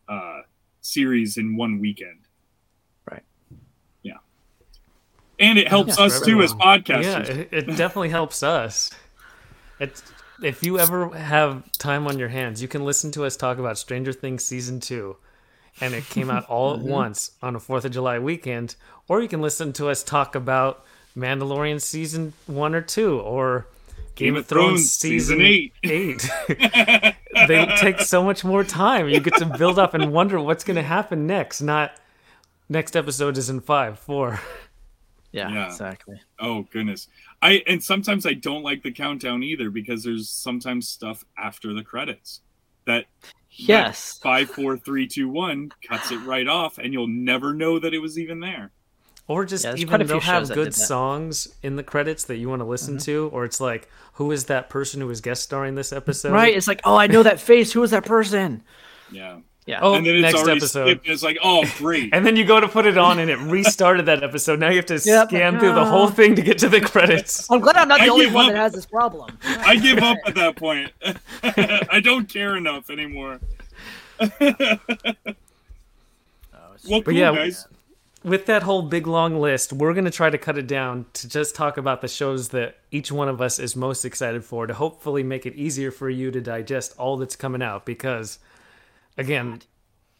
uh, 0.08 0.42
series 0.80 1.36
in 1.36 1.56
one 1.56 1.80
weekend. 1.80 2.20
Right. 3.10 3.22
Yeah. 4.02 4.18
And 5.38 5.58
it 5.58 5.68
helps 5.68 5.98
Yeah, 5.98 6.04
us 6.04 6.20
too 6.20 6.42
as 6.42 6.52
everyone. 6.52 6.82
podcasters. 6.82 7.28
Yeah, 7.28 7.34
it, 7.34 7.48
it 7.52 7.66
definitely 7.76 8.10
helps 8.10 8.42
us. 8.42 8.90
It's 9.80 10.02
if 10.42 10.62
you 10.62 10.78
ever 10.78 11.08
have 11.16 11.70
time 11.72 12.06
on 12.06 12.18
your 12.18 12.28
hands, 12.28 12.60
you 12.60 12.68
can 12.68 12.84
listen 12.84 13.10
to 13.12 13.24
us 13.24 13.36
talk 13.36 13.58
about 13.58 13.78
Stranger 13.78 14.12
Things 14.12 14.44
season 14.44 14.80
two, 14.80 15.16
and 15.80 15.94
it 15.94 16.04
came 16.08 16.30
out 16.30 16.44
all 16.46 16.74
at 16.74 16.80
once 16.80 17.32
on 17.42 17.54
a 17.56 17.60
Fourth 17.60 17.84
of 17.84 17.92
July 17.92 18.18
weekend, 18.18 18.76
or 19.08 19.22
you 19.22 19.28
can 19.28 19.40
listen 19.40 19.72
to 19.74 19.88
us 19.88 20.02
talk 20.02 20.34
about 20.34 20.84
Mandalorian 21.16 21.80
season 21.80 22.32
one 22.46 22.74
or 22.74 22.80
two, 22.82 23.20
or 23.20 23.66
Game, 24.14 24.36
of 24.36 24.46
Thrones, 24.46 24.92
season, 24.92 25.40
eight. 25.40 25.72
Eight. 25.82 26.28
they 26.48 27.66
take 27.78 28.00
so 28.00 28.22
much 28.22 28.44
more 28.44 28.62
time. 28.64 29.08
You 29.08 29.20
get 29.20 29.34
to 29.38 29.46
build 29.46 29.78
up 29.78 29.94
and 29.94 30.12
wonder 30.12 30.40
what's 30.40 30.64
going 30.64 30.76
to 30.76 30.82
happen 30.82 31.26
next. 31.26 31.60
Not 31.60 31.92
next 32.68 32.96
episode 32.96 33.36
is 33.38 33.50
in 33.50 33.60
five, 33.60 33.98
four. 33.98 34.40
Yeah, 35.32 35.50
Yeah. 35.52 35.66
exactly. 35.66 36.20
Oh 36.38 36.62
goodness. 36.70 37.08
I 37.42 37.62
and 37.66 37.82
sometimes 37.82 38.24
I 38.24 38.34
don't 38.34 38.62
like 38.62 38.82
the 38.84 38.92
countdown 38.92 39.42
either 39.42 39.68
because 39.68 40.04
there's 40.04 40.30
sometimes 40.30 40.88
stuff 40.88 41.24
after 41.36 41.74
the 41.74 41.82
credits 41.82 42.40
that 42.86 43.06
Yes. 43.56 44.18
five, 44.22 44.50
four, 44.50 44.76
three, 44.76 45.06
two, 45.06 45.28
one 45.28 45.70
cuts 45.88 46.10
it 46.10 46.18
right 46.18 46.46
off, 46.48 46.78
and 46.78 46.92
you'll 46.92 47.06
never 47.08 47.52
know 47.54 47.78
that 47.78 47.94
it 47.94 47.98
was 48.00 48.18
even 48.18 48.40
there. 48.40 48.72
Or 49.26 49.44
just 49.46 49.64
Yeah, 49.64 49.74
even 49.76 50.02
a 50.02 50.04
few 50.04 50.08
they'll 50.08 50.20
have 50.20 50.48
good 50.48 50.54
did 50.54 50.64
that. 50.66 50.70
Mm-hmm. 50.72 50.82
songs 50.82 51.48
in 51.62 51.76
the 51.76 51.82
credits 51.82 52.24
that 52.24 52.36
you 52.36 52.48
want 52.50 52.60
to 52.60 52.66
listen 52.66 52.98
to, 52.98 53.30
or 53.32 53.44
it's 53.44 53.60
like, 53.60 53.88
who 54.14 54.30
is 54.32 54.44
that 54.46 54.68
person 54.68 55.00
who 55.00 55.06
was 55.06 55.20
guest 55.22 55.42
starring 55.42 55.76
this 55.76 55.92
episode? 55.92 56.32
Right. 56.32 56.54
It's 56.54 56.68
like, 56.68 56.82
oh, 56.84 56.96
I 56.96 57.06
know 57.06 57.22
that 57.22 57.40
face. 57.40 57.72
Who 57.72 57.82
is 57.82 57.90
that 57.92 58.04
person? 58.04 58.62
Yeah. 59.10 59.38
Yeah. 59.66 59.78
Oh, 59.80 59.94
and 59.94 60.04
then 60.04 60.16
it's 60.16 60.34
next 60.34 60.46
episode. 60.46 60.88
skipped, 60.88 61.08
it's 61.08 61.22
like, 61.22 61.38
oh 61.42 61.64
great. 61.78 62.10
And 62.12 62.26
then 62.26 62.36
you 62.36 62.44
go 62.44 62.60
to 62.60 62.68
put 62.68 62.84
it 62.84 62.98
on, 62.98 63.18
and 63.18 63.30
it 63.30 63.38
restarted 63.38 64.06
that 64.06 64.22
episode. 64.22 64.60
Now 64.60 64.68
you 64.68 64.76
have 64.76 64.86
to 64.86 65.00
Yep, 65.02 65.28
scan 65.28 65.54
like, 65.54 65.60
through 65.60 65.72
the 65.72 65.80
ah. 65.80 65.88
whole 65.88 66.08
thing 66.08 66.34
to 66.36 66.42
get 66.42 66.58
to 66.58 66.68
the 66.68 66.82
credits. 66.82 67.50
I'm 67.50 67.60
glad 67.60 67.76
I'm 67.76 67.88
not 67.88 68.00
the 68.00 68.06
I 68.06 68.08
only 68.08 68.26
one 68.26 68.46
up. 68.46 68.52
that 68.52 68.58
has 68.58 68.72
this 68.74 68.84
problem. 68.84 69.38
I 69.42 69.76
give 69.76 69.98
up 69.98 70.18
at 70.26 70.34
that 70.34 70.56
point. 70.56 70.92
I 71.42 72.00
don't 72.00 72.28
care 72.28 72.56
enough 72.56 72.90
anymore. 72.90 73.40
well, 74.20 74.42
cool, 77.02 77.12
yeah, 77.12 77.34
guys. 77.34 77.66
With 78.24 78.46
that 78.46 78.62
whole 78.62 78.80
big 78.80 79.06
long 79.06 79.38
list, 79.38 79.70
we're 79.72 79.92
going 79.92 80.06
to 80.06 80.10
try 80.10 80.30
to 80.30 80.38
cut 80.38 80.56
it 80.56 80.66
down 80.66 81.04
to 81.12 81.28
just 81.28 81.54
talk 81.54 81.76
about 81.76 82.00
the 82.00 82.08
shows 82.08 82.48
that 82.48 82.78
each 82.90 83.12
one 83.12 83.28
of 83.28 83.42
us 83.42 83.58
is 83.58 83.76
most 83.76 84.06
excited 84.06 84.42
for 84.44 84.66
to 84.66 84.72
hopefully 84.72 85.22
make 85.22 85.44
it 85.44 85.54
easier 85.54 85.90
for 85.90 86.08
you 86.08 86.30
to 86.30 86.40
digest 86.40 86.94
all 86.96 87.18
that's 87.18 87.36
coming 87.36 87.62
out 87.62 87.84
because 87.84 88.38
again, 89.18 89.60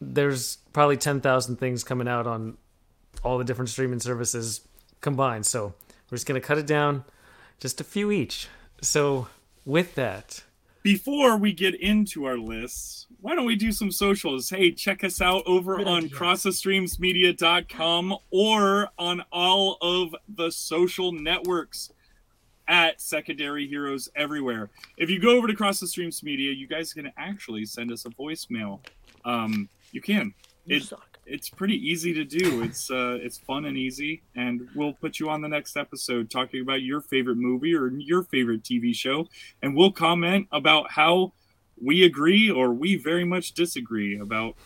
there's 0.02 0.58
probably 0.74 0.98
10,000 0.98 1.56
things 1.56 1.82
coming 1.82 2.06
out 2.06 2.26
on 2.26 2.58
all 3.22 3.38
the 3.38 3.44
different 3.44 3.70
streaming 3.70 4.00
services 4.00 4.60
combined. 5.00 5.46
So, 5.46 5.72
we're 6.10 6.16
just 6.16 6.26
going 6.26 6.40
to 6.40 6.46
cut 6.46 6.58
it 6.58 6.66
down 6.66 7.04
just 7.58 7.80
a 7.80 7.84
few 7.84 8.10
each. 8.10 8.48
So, 8.82 9.28
with 9.64 9.94
that, 9.94 10.42
Before 10.82 11.38
we 11.38 11.54
get 11.54 11.74
into 11.80 12.26
our 12.26 12.36
lists, 12.36 13.03
why 13.24 13.34
don't 13.34 13.46
we 13.46 13.56
do 13.56 13.72
some 13.72 13.90
socials? 13.90 14.50
Hey, 14.50 14.70
check 14.70 15.02
us 15.02 15.22
out 15.22 15.44
over 15.46 15.80
on 15.80 16.10
crossthestreamsmedia.com 16.10 18.16
or 18.30 18.88
on 18.98 19.24
all 19.32 19.78
of 19.80 20.14
the 20.28 20.50
social 20.50 21.10
networks 21.10 21.90
at 22.68 23.00
Secondary 23.00 23.66
Heroes 23.66 24.10
everywhere. 24.14 24.68
If 24.98 25.08
you 25.08 25.20
go 25.20 25.38
over 25.38 25.46
to 25.46 25.54
Cross 25.54 25.80
the 25.80 25.86
Streams 25.86 26.22
Media, 26.22 26.52
you 26.52 26.66
guys 26.66 26.92
can 26.92 27.10
actually 27.16 27.64
send 27.64 27.90
us 27.90 28.04
a 28.04 28.10
voicemail. 28.10 28.80
Um, 29.24 29.70
you 29.92 30.02
can. 30.02 30.34
You 30.66 30.76
It, 30.76 30.92
it's 31.24 31.48
pretty 31.48 31.76
easy 31.76 32.12
to 32.12 32.24
do. 32.24 32.62
It's 32.62 32.90
uh, 32.90 33.16
it's 33.22 33.38
fun 33.38 33.64
and 33.64 33.78
easy, 33.78 34.20
and 34.36 34.68
we'll 34.74 34.92
put 34.92 35.18
you 35.18 35.30
on 35.30 35.40
the 35.40 35.48
next 35.48 35.78
episode 35.78 36.28
talking 36.28 36.60
about 36.60 36.82
your 36.82 37.00
favorite 37.00 37.38
movie 37.38 37.74
or 37.74 37.88
your 37.88 38.24
favorite 38.24 38.64
TV 38.64 38.94
show, 38.94 39.28
and 39.62 39.74
we'll 39.74 39.92
comment 39.92 40.46
about 40.52 40.90
how 40.90 41.32
we 41.82 42.04
agree 42.04 42.50
or 42.50 42.72
we 42.72 42.96
very 42.96 43.24
much 43.24 43.52
disagree 43.52 44.18
about 44.18 44.56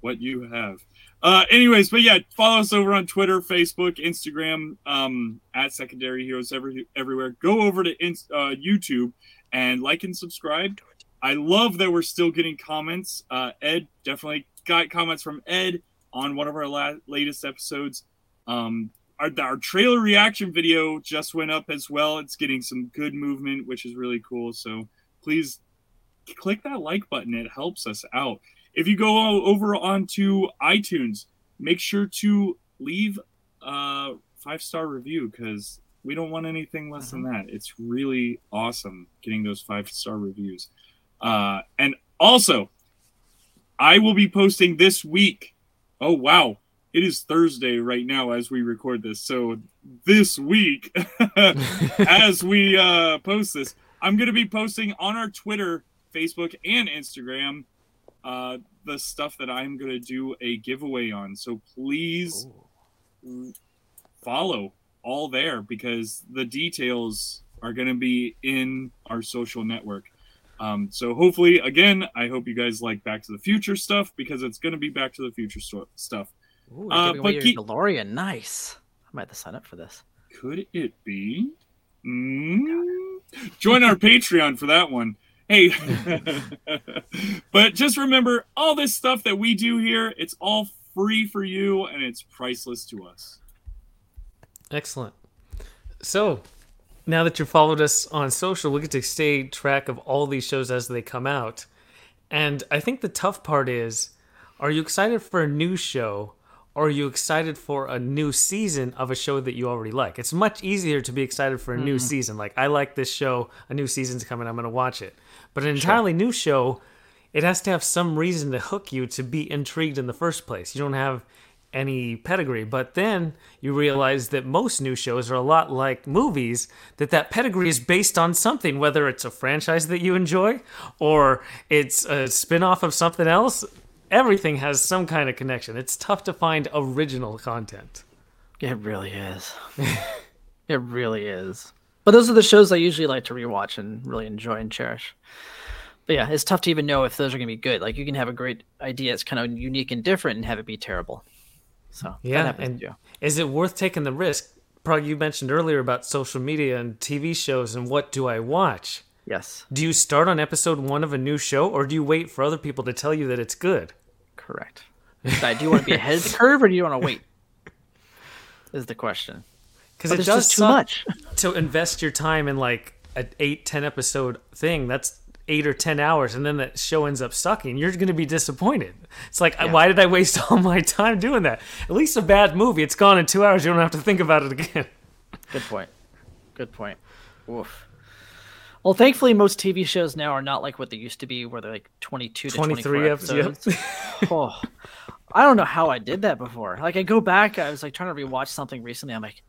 what 0.00 0.20
you 0.20 0.42
have. 0.42 0.78
Uh, 1.22 1.44
anyways, 1.50 1.90
but 1.90 2.02
yeah, 2.02 2.18
follow 2.36 2.60
us 2.60 2.72
over 2.72 2.92
on 2.94 3.06
Twitter, 3.06 3.40
Facebook, 3.40 3.98
Instagram, 3.98 4.76
um, 4.86 5.40
at 5.54 5.72
Secondary 5.72 6.24
Heroes 6.24 6.52
every, 6.52 6.86
everywhere. 6.94 7.30
Go 7.40 7.62
over 7.62 7.82
to 7.82 7.92
ins- 8.04 8.28
uh, 8.32 8.54
YouTube 8.54 9.12
and 9.52 9.82
like 9.82 10.04
and 10.04 10.16
subscribe. 10.16 10.78
I 11.22 11.32
love 11.34 11.78
that 11.78 11.90
we're 11.90 12.02
still 12.02 12.30
getting 12.30 12.56
comments. 12.56 13.24
Uh, 13.30 13.52
Ed 13.62 13.88
definitely 14.04 14.46
got 14.66 14.90
comments 14.90 15.22
from 15.22 15.42
Ed 15.46 15.82
on 16.12 16.36
one 16.36 16.48
of 16.48 16.54
our 16.54 16.68
la- 16.68 16.94
latest 17.06 17.44
episodes. 17.44 18.04
Um, 18.46 18.90
our, 19.18 19.30
our 19.40 19.56
trailer 19.56 20.00
reaction 20.00 20.52
video 20.52 21.00
just 21.00 21.34
went 21.34 21.50
up 21.50 21.70
as 21.70 21.88
well. 21.88 22.18
It's 22.18 22.36
getting 22.36 22.60
some 22.60 22.86
good 22.94 23.14
movement, 23.14 23.66
which 23.66 23.86
is 23.86 23.96
really 23.96 24.20
cool. 24.20 24.52
So 24.52 24.86
please 25.22 25.60
click 26.34 26.62
that 26.64 26.80
like 26.80 27.08
button. 27.10 27.34
It 27.34 27.50
helps 27.54 27.86
us 27.86 28.04
out. 28.12 28.40
If 28.74 28.86
you 28.86 28.96
go 28.96 29.44
over 29.44 29.74
onto 29.76 30.48
iTunes, 30.62 31.26
make 31.58 31.80
sure 31.80 32.06
to 32.06 32.58
leave 32.78 33.18
a 33.62 34.14
five 34.36 34.62
star 34.62 34.86
review 34.86 35.28
because 35.28 35.80
we 36.04 36.14
don't 36.14 36.30
want 36.30 36.46
anything 36.46 36.90
less 36.90 37.10
than 37.10 37.22
that. 37.24 37.46
It's 37.48 37.74
really 37.78 38.38
awesome 38.52 39.08
getting 39.22 39.42
those 39.42 39.60
five 39.60 39.88
star 39.88 40.16
reviews. 40.16 40.68
Uh, 41.20 41.60
and 41.78 41.96
also, 42.20 42.70
I 43.78 43.98
will 43.98 44.14
be 44.14 44.28
posting 44.28 44.76
this 44.76 45.04
week. 45.04 45.54
Oh, 46.00 46.12
wow. 46.12 46.58
It 46.92 47.04
is 47.04 47.22
Thursday 47.22 47.78
right 47.78 48.06
now 48.06 48.30
as 48.30 48.50
we 48.50 48.62
record 48.62 49.02
this. 49.02 49.20
So, 49.20 49.58
this 50.04 50.38
week, 50.38 50.96
as 51.98 52.42
we 52.42 52.78
uh, 52.78 53.18
post 53.18 53.54
this, 53.54 53.74
I'm 54.00 54.16
going 54.16 54.28
to 54.28 54.32
be 54.32 54.46
posting 54.46 54.94
on 54.98 55.16
our 55.16 55.28
Twitter, 55.28 55.84
Facebook, 56.16 56.54
and 56.64 56.88
Instagram 56.88 57.64
uh, 58.24 58.58
the 58.84 58.98
stuff 58.98 59.36
that 59.38 59.48
I'm 59.50 59.76
going 59.76 59.90
to 59.90 60.00
do 60.00 60.34
a 60.40 60.56
giveaway 60.58 61.10
on. 61.12 61.36
So, 61.36 61.60
please 61.74 62.46
follow 64.22 64.72
all 65.02 65.28
there 65.28 65.62
because 65.62 66.24
the 66.32 66.44
details 66.44 67.42
are 67.62 67.72
going 67.72 67.88
to 67.88 67.94
be 67.94 68.36
in 68.42 68.90
our 69.06 69.22
social 69.22 69.64
network. 69.64 70.04
Um, 70.58 70.88
so 70.90 71.14
hopefully, 71.14 71.58
again, 71.60 72.04
I 72.16 72.28
hope 72.28 72.48
you 72.48 72.54
guys 72.54 72.80
like 72.80 73.04
Back 73.04 73.22
to 73.24 73.32
the 73.32 73.38
Future 73.38 73.76
stuff 73.76 74.12
because 74.16 74.42
it's 74.42 74.58
going 74.58 74.72
to 74.72 74.78
be 74.78 74.88
Back 74.88 75.12
to 75.14 75.22
the 75.22 75.30
Future 75.32 75.60
sto- 75.60 75.88
stuff. 75.96 76.28
Ooh, 76.72 76.88
Uh, 76.90 77.12
but 77.22 77.34
your 77.34 77.42
keep- 77.42 77.58
DeLorean. 77.58 78.08
Nice. 78.08 78.76
I 79.04 79.08
might 79.12 79.22
have 79.22 79.28
to 79.30 79.34
sign 79.34 79.54
up 79.54 79.66
for 79.66 79.76
this. 79.76 80.02
Could 80.40 80.66
it 80.72 80.92
be? 81.04 81.50
Mm, 82.04 83.20
join 83.58 83.82
our 83.84 83.96
Patreon 83.96 84.58
for 84.58 84.66
that 84.66 84.90
one. 84.90 85.16
Hey, 85.48 85.70
but 87.52 87.74
just 87.74 87.96
remember 87.96 88.46
all 88.56 88.74
this 88.74 88.94
stuff 88.94 89.22
that 89.24 89.38
we 89.38 89.54
do 89.54 89.78
here, 89.78 90.12
it's 90.16 90.34
all 90.40 90.68
free 90.94 91.26
for 91.26 91.44
you 91.44 91.84
and 91.86 92.02
it's 92.02 92.22
priceless 92.22 92.84
to 92.86 93.04
us. 93.04 93.38
Excellent. 94.70 95.14
So, 96.02 96.42
now 97.06 97.22
that 97.22 97.38
you've 97.38 97.48
followed 97.48 97.80
us 97.80 98.06
on 98.08 98.30
social, 98.30 98.72
we 98.72 98.80
get 98.80 98.90
to 98.92 99.02
stay 99.02 99.44
track 99.44 99.88
of 99.88 99.98
all 99.98 100.26
these 100.26 100.44
shows 100.44 100.70
as 100.70 100.88
they 100.88 101.02
come 101.02 101.26
out. 101.26 101.66
And 102.30 102.64
I 102.70 102.80
think 102.80 103.00
the 103.00 103.08
tough 103.08 103.44
part 103.44 103.68
is 103.68 104.10
are 104.58 104.70
you 104.70 104.80
excited 104.80 105.22
for 105.22 105.42
a 105.42 105.48
new 105.48 105.76
show 105.76 106.32
or 106.76 106.88
are 106.88 106.90
you 106.90 107.06
excited 107.06 107.56
for 107.56 107.86
a 107.86 107.98
new 107.98 108.30
season 108.32 108.92
of 108.98 109.10
a 109.10 109.14
show 109.14 109.40
that 109.40 109.54
you 109.54 109.66
already 109.66 109.90
like? 109.90 110.18
It's 110.18 110.34
much 110.34 110.62
easier 110.62 111.00
to 111.00 111.10
be 111.10 111.22
excited 111.22 111.58
for 111.58 111.72
a 111.72 111.78
new 111.78 111.96
mm-hmm. 111.96 112.06
season. 112.06 112.36
Like, 112.36 112.52
I 112.54 112.66
like 112.66 112.94
this 112.94 113.10
show, 113.10 113.48
a 113.70 113.74
new 113.74 113.86
season's 113.86 114.24
coming, 114.24 114.46
I'm 114.46 114.56
going 114.56 114.64
to 114.64 114.68
watch 114.68 115.00
it. 115.00 115.18
But 115.54 115.64
an 115.64 115.70
entirely 115.70 116.12
new 116.12 116.30
show, 116.30 116.82
it 117.32 117.44
has 117.44 117.62
to 117.62 117.70
have 117.70 117.82
some 117.82 118.18
reason 118.18 118.52
to 118.52 118.58
hook 118.58 118.92
you 118.92 119.06
to 119.06 119.22
be 119.22 119.50
intrigued 119.50 119.96
in 119.96 120.06
the 120.06 120.12
first 120.12 120.46
place. 120.46 120.74
You 120.74 120.82
don't 120.82 120.92
have 120.92 121.24
any 121.72 122.16
pedigree 122.16 122.64
but 122.64 122.94
then 122.94 123.34
you 123.60 123.74
realize 123.74 124.28
that 124.28 124.46
most 124.46 124.80
new 124.80 124.94
shows 124.94 125.30
are 125.30 125.34
a 125.34 125.40
lot 125.42 125.70
like 125.70 126.06
movies 126.06 126.68
that 126.96 127.10
that 127.10 127.28
pedigree 127.28 127.68
is 127.68 127.80
based 127.80 128.16
on 128.16 128.32
something 128.32 128.78
whether 128.78 129.08
it's 129.08 129.26
a 129.26 129.30
franchise 129.30 129.88
that 129.88 130.00
you 130.00 130.14
enjoy 130.14 130.58
or 131.00 131.44
it's 131.68 132.06
a 132.06 132.28
spin-off 132.28 132.82
of 132.82 132.94
something 132.94 133.26
else 133.26 133.62
everything 134.10 134.56
has 134.56 134.80
some 134.82 135.06
kind 135.06 135.28
of 135.28 135.36
connection 135.36 135.76
it's 135.76 135.96
tough 135.96 136.24
to 136.24 136.32
find 136.32 136.68
original 136.74 137.38
content 137.38 138.04
It 138.60 138.76
really 138.78 139.10
is. 139.12 139.54
It 140.68 140.80
really 140.80 141.26
is. 141.26 141.72
But 142.04 142.12
those 142.12 142.28
are 142.30 142.34
the 142.34 142.42
shows 142.42 142.72
I 142.72 142.76
usually 142.76 143.06
like 143.06 143.24
to 143.24 143.34
rewatch 143.34 143.78
and 143.78 144.04
really 144.06 144.26
enjoy 144.26 144.56
and 144.56 144.70
cherish. 144.70 145.14
But 146.06 146.16
yeah, 146.16 146.28
it's 146.28 146.44
tough 146.44 146.60
to 146.62 146.70
even 146.70 146.86
know 146.86 147.04
if 147.04 147.16
those 147.16 147.34
are 147.34 147.38
going 147.38 147.48
to 147.48 147.52
be 147.52 147.56
good. 147.56 147.80
Like 147.80 147.96
you 147.96 148.04
can 148.04 148.14
have 148.14 148.28
a 148.28 148.32
great 148.32 148.62
idea, 148.80 149.12
it's 149.12 149.24
kind 149.24 149.38
of 149.38 149.58
unique 149.58 149.90
and 149.90 150.04
different, 150.04 150.36
and 150.36 150.44
have 150.44 150.58
it 150.58 150.66
be 150.66 150.76
terrible. 150.76 151.24
So 151.90 152.16
Yeah, 152.22 152.44
happens 152.44 152.82
and 152.82 152.94
is 153.20 153.38
it 153.38 153.48
worth 153.48 153.76
taking 153.76 154.02
the 154.02 154.12
risk? 154.12 154.52
Probably 154.84 155.08
you 155.08 155.16
mentioned 155.16 155.50
earlier 155.50 155.80
about 155.80 156.04
social 156.06 156.40
media 156.40 156.78
and 156.78 156.98
TV 157.00 157.34
shows 157.34 157.74
and 157.74 157.88
what 157.88 158.12
do 158.12 158.28
I 158.28 158.38
watch? 158.38 159.02
Yes, 159.26 159.66
Do 159.72 159.82
you 159.82 159.92
start 159.92 160.28
on 160.28 160.40
episode 160.40 160.78
one 160.78 161.04
of 161.04 161.12
a 161.12 161.18
new 161.18 161.36
show 161.38 161.68
or 161.68 161.86
do 161.86 161.94
you 161.94 162.02
wait 162.04 162.30
for 162.30 162.42
other 162.44 162.56
people 162.58 162.84
to 162.84 162.92
tell 162.92 163.12
you 163.12 163.26
that 163.28 163.38
it's 163.38 163.54
good? 163.54 163.92
correct. 164.36 164.84
But 165.40 165.58
do 165.58 165.64
you 165.64 165.70
want 165.72 165.82
to 165.82 165.86
be 165.86 165.92
ahead 165.94 166.18
of 166.18 166.22
the 166.24 166.36
curve 166.38 166.62
or 166.62 166.68
do 166.68 166.74
you 166.74 166.84
want 166.84 167.00
to 167.02 167.04
wait? 167.04 167.20
Is 168.72 168.86
the 168.86 168.94
question. 168.94 169.42
Because 169.96 170.10
But 170.12 170.20
it 170.20 170.24
does 170.26 170.46
just 170.46 170.56
too 170.58 170.62
much. 170.62 171.04
to 171.36 171.52
invest 171.54 172.00
your 172.02 172.10
time 172.12 172.46
in 172.48 172.56
like 172.56 172.94
an 173.16 173.28
eight, 173.40 173.66
ten 173.66 173.82
episode 173.82 174.38
thing. 174.54 174.86
That's 174.86 175.18
eight 175.48 175.66
or 175.66 175.72
ten 175.72 175.98
hours, 175.98 176.34
and 176.34 176.44
then 176.44 176.58
that 176.58 176.78
show 176.78 177.06
ends 177.06 177.22
up 177.22 177.32
sucking. 177.32 177.76
You're 177.76 177.92
going 177.92 178.06
to 178.08 178.12
be 178.12 178.26
disappointed. 178.26 178.94
It's 179.28 179.40
like, 179.40 179.58
why 179.58 179.88
did 179.88 179.98
I 179.98 180.06
waste 180.06 180.38
all 180.50 180.58
my 180.58 180.80
time 180.80 181.18
doing 181.18 181.42
that? 181.44 181.60
At 181.84 181.90
least 181.96 182.16
a 182.16 182.22
bad 182.22 182.54
movie, 182.56 182.82
it's 182.82 182.94
gone 182.96 183.18
in 183.18 183.26
two 183.26 183.44
hours. 183.44 183.64
You 183.64 183.72
don't 183.72 183.80
have 183.80 183.92
to 183.92 183.98
think 183.98 184.20
about 184.20 184.42
it 184.42 184.52
again. 184.52 184.86
Good 185.52 185.62
point. 185.62 185.88
Good 186.54 186.72
point. 186.72 186.98
Oof. 187.48 187.85
Well, 188.86 188.94
thankfully, 188.94 189.34
most 189.34 189.58
TV 189.58 189.84
shows 189.84 190.14
now 190.14 190.30
are 190.30 190.42
not 190.42 190.62
like 190.62 190.78
what 190.78 190.90
they 190.90 190.96
used 190.96 191.18
to 191.18 191.26
be, 191.26 191.44
where 191.44 191.60
they're 191.60 191.72
like 191.72 191.90
22 192.02 192.50
to 192.50 192.56
23 192.56 192.82
23 192.84 193.10
episodes, 193.10 193.66
episodes. 193.66 194.30
oh, 194.30 194.60
I 195.32 195.42
don't 195.42 195.56
know 195.56 195.64
how 195.64 195.90
I 195.90 195.98
did 195.98 196.22
that 196.22 196.38
before. 196.38 196.78
Like, 196.80 196.94
I 196.94 197.02
go 197.02 197.20
back, 197.20 197.58
I 197.58 197.68
was 197.68 197.82
like 197.82 197.94
trying 197.94 198.14
to 198.14 198.22
rewatch 198.22 198.46
something 198.46 198.84
recently. 198.84 199.12
I'm 199.12 199.22
like, 199.22 199.42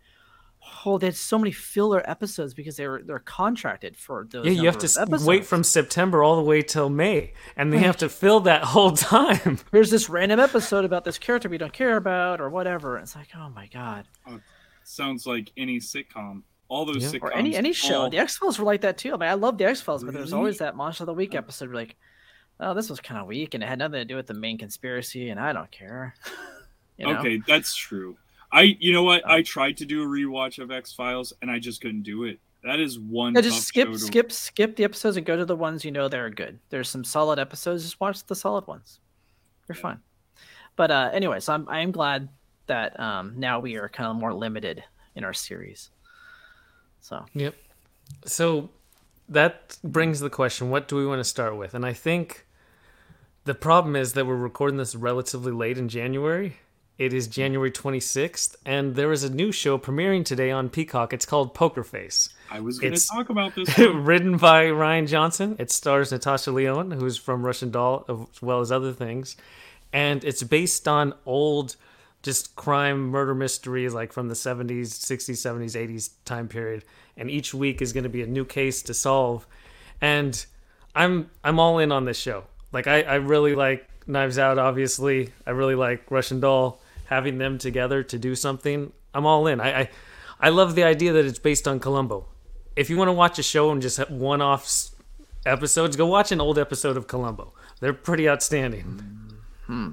oh, 0.88 0.98
they 0.98 1.06
had 1.06 1.15
so 1.15 1.38
many 1.38 1.51
filler 1.51 2.01
episodes 2.10 2.56
because 2.56 2.77
they 2.77 2.88
were 2.88 3.03
they're 3.06 3.20
contracted 3.20 3.96
for 3.96 4.25
those. 4.27 4.48
Yeah, 4.48 4.53
you 4.53 4.65
have 4.65 4.79
to 4.79 5.01
of 5.03 5.24
wait 5.24 5.46
from 5.46 5.63
September 5.63 6.24
all 6.24 6.38
the 6.38 6.41
way 6.41 6.63
till 6.63 6.89
May, 6.89 7.34
and 7.56 7.72
they 7.72 7.77
have 7.77 7.98
to 7.98 8.10
fill 8.10 8.39
that 8.39 8.63
whole 8.63 8.94
time. 8.94 9.60
Here's 9.72 9.91
this 9.91 10.10
random 10.10 10.39
episode 10.39 10.84
about 10.84 11.06
this 11.06 11.20
character 11.20 11.48
we 11.48 11.60
don't 11.60 11.74
care 11.74 11.98
about 11.98 12.41
or 12.41 12.50
whatever. 12.50 12.98
It's 12.98 13.15
like, 13.15 13.27
oh 13.38 13.50
my 13.50 13.67
god. 13.67 14.08
Uh, 14.25 14.39
sounds 14.84 15.27
like 15.27 15.51
any 15.56 15.77
sitcom. 15.77 16.41
All 16.70 16.86
those 16.86 17.04
Yeah. 17.04 17.10
sitcoms. 17.20 17.22
or 17.24 17.34
any 17.34 17.56
any 17.56 17.74
show. 17.74 18.02
all- 18.04 18.10
The 18.10 18.18
X 18.18 18.38
Files 18.38 18.60
were 18.60 18.66
like 18.66 18.82
that 18.82 18.98
too. 18.98 19.14
I 19.14 19.18
mean, 19.18 19.30
I 19.30 19.34
love 19.36 19.58
the 19.58 19.66
X 19.66 19.82
Files, 19.82 20.04
but 20.04 20.14
there's 20.14 20.32
Really? 20.32 20.38
always 20.40 20.58
that 20.60 20.76
Monster 20.76 21.04
of 21.04 21.08
the 21.08 21.14
Week 21.14 21.34
episode. 21.36 21.70
Where 21.70 21.76
like, 21.78 21.96
oh, 22.60 22.74
this 22.74 22.90
was 22.90 23.00
kind 23.00 23.20
of 23.22 23.28
weak, 23.28 23.54
and 23.54 23.64
it 23.64 23.68
had 23.68 23.80
nothing 23.80 23.94
to 24.00 24.06
do 24.06 24.16
with 24.16 24.28
the 24.28 24.34
main 24.34 24.58
conspiracy, 24.58 25.30
and 25.30 25.40
I 25.40 25.54
don't 25.54 25.72
care. 25.72 26.14
you 26.98 27.06
know? 27.06 27.20
Okay, 27.20 27.42
that's 27.48 27.76
true. 27.76 28.18
I, 28.52 28.78
you 28.80 28.94
know 28.94 29.04
what? 29.04 29.28
I 29.28 29.42
tried 29.44 29.78
to 29.78 29.86
do 29.86 30.04
a 30.04 30.06
rewatch 30.08 30.58
of 30.60 30.72
X 30.72 30.94
Files, 30.94 31.34
and 31.42 31.52
I 31.52 31.60
just 31.60 31.82
couldn't 31.82 32.04
do 32.04 32.24
it. 32.24 32.40
That 32.64 32.80
is 32.80 33.00
one. 33.00 33.34
Yeah, 33.36 33.42
just 33.42 33.64
skip 33.68 33.88
show 33.88 33.94
to- 33.94 34.00
skip 34.00 34.32
skip 34.32 34.76
the 34.76 34.84
episodes 34.84 35.16
and 35.16 35.26
go 35.26 35.36
to 35.38 35.46
the 35.46 35.56
ones 35.56 35.86
you 35.86 35.92
know 35.92 36.08
that 36.08 36.20
are 36.20 36.30
good. 36.30 36.60
There's 36.70 36.90
some 36.90 37.04
solid 37.04 37.40
episodes. 37.40 37.84
Just 37.84 38.00
watch 38.02 38.26
the 38.26 38.36
solid 38.36 38.66
ones. 38.68 39.00
You're 39.70 39.76
fine. 39.76 40.00
But 40.76 40.92
uh, 40.92 41.10
anyways, 41.14 41.48
I'm 41.50 41.68
I 41.70 41.80
am 41.80 41.92
glad 41.92 42.30
that 42.66 43.00
um, 43.00 43.34
now 43.38 43.60
we 43.60 43.76
are 43.76 43.88
kind 43.88 44.10
of 44.10 44.16
more 44.18 44.34
limited 44.34 44.84
in 45.16 45.24
our 45.24 45.34
series. 45.34 45.92
So 47.01 47.25
Yep. 47.34 47.56
So 48.25 48.70
that 49.30 49.77
brings 49.84 50.20
the 50.20 50.30
question 50.30 50.70
what 50.70 50.88
do 50.88 50.96
we 50.96 51.06
want 51.06 51.20
to 51.20 51.24
start 51.24 51.58
with? 51.58 51.74
And 51.74 51.86
I 51.86 51.94
think 51.94 52.46
the 53.46 53.54
problem 53.56 53.96
is 53.96 54.13
that 54.13 54.25
we're 54.25 54.36
recording 54.36 54.77
this 54.77 54.96
relatively 54.96 55.51
late 55.51 55.77
in 55.77 55.89
January. 55.89 56.58
It 56.98 57.13
is 57.13 57.27
January 57.27 57.70
26th, 57.72 58.56
and 58.66 58.96
there 58.96 59.12
is 59.12 59.24
a 59.24 59.30
new 59.32 59.51
show 59.51 59.77
premiering 59.77 60.25
today 60.25 60.50
on 60.50 60.68
Peacock. 60.70 61.13
It's 61.13 61.27
called 61.27 61.54
Poker 61.54 61.84
Face. 61.84 62.30
I 62.50 62.60
was 62.60 62.80
going 62.80 62.92
to 62.94 62.96
It's- 62.96 63.08
talk 63.08 63.30
about 63.30 63.54
this. 63.54 63.70
one. 63.77 64.04
Written 64.04 64.38
by 64.38 64.63
Rian 64.66 65.08
Johnson. 65.08 65.56
It 65.60 65.70
stars 65.70 66.12
Natasha 66.12 66.51
Lyonne, 66.51 66.89
who's 66.89 67.16
from 67.16 67.46
Russian 67.46 67.70
Doll, 67.70 68.04
as 68.10 68.42
well 68.42 68.62
as 68.62 68.72
other 68.72 68.94
things. 68.94 69.38
And 69.93 70.24
it's 70.24 70.41
based 70.41 70.88
on 70.88 71.13
old, 71.28 71.76
just 72.28 72.58
crime, 72.58 73.08
murder 73.08 73.34
mysteries, 73.34 73.94
like 73.94 74.12
from 74.12 74.28
the 74.28 74.34
70s, 74.34 74.88
60s, 74.88 75.38
70s, 75.38 75.90
80s 75.90 76.10
time 76.26 76.50
period. 76.50 76.84
And 77.16 77.32
each 77.32 77.54
week 77.54 77.82
is 77.82 77.94
going 77.94 78.04
to 78.04 78.10
be 78.10 78.22
a 78.22 78.28
new 78.28 78.44
case 78.44 78.82
to 78.84 78.94
solve. 78.94 79.48
And 80.02 80.46
I'm 80.94 81.32
I'm 81.42 81.58
all 81.58 81.80
in 81.80 81.94
on 81.94 82.04
this 82.04 82.18
show. 82.18 82.44
Like 82.74 82.86
I, 82.86 83.02
I 83.04 83.16
really 83.16 83.56
like 83.56 83.88
Knives 84.08 84.38
Out, 84.38 84.60
obviously. 84.60 85.32
I 85.46 85.52
really 85.52 85.76
like 85.76 86.12
Russian 86.12 86.42
Doll. 86.42 86.82
Having 87.06 87.38
them 87.38 87.58
together 87.58 88.04
to 88.04 88.20
do 88.20 88.36
something, 88.36 88.92
I'm 89.13 89.26
all 89.26 89.48
in. 89.48 89.62
I, 89.62 89.82
I 89.82 89.90
I 90.42 90.50
love 90.50 90.76
the 90.76 90.84
idea 90.84 91.13
that 91.13 91.24
it's 91.24 91.40
based 91.40 91.66
on 91.66 91.80
Columbo. 91.80 92.26
If 92.76 92.90
you 92.90 92.98
want 92.98 93.08
to 93.08 93.13
watch 93.13 93.40
a 93.40 93.44
show 93.44 93.72
and 93.72 93.82
just 93.82 93.96
have 93.96 94.12
one-off 94.12 94.90
episodes, 95.46 95.96
go 95.96 96.06
watch 96.06 96.34
an 96.34 96.42
old 96.42 96.60
episode 96.60 96.98
of 96.98 97.08
Columbo. 97.08 97.54
They're 97.80 97.94
pretty 97.94 98.28
outstanding. 98.28 98.84
Hmm. 99.66 99.92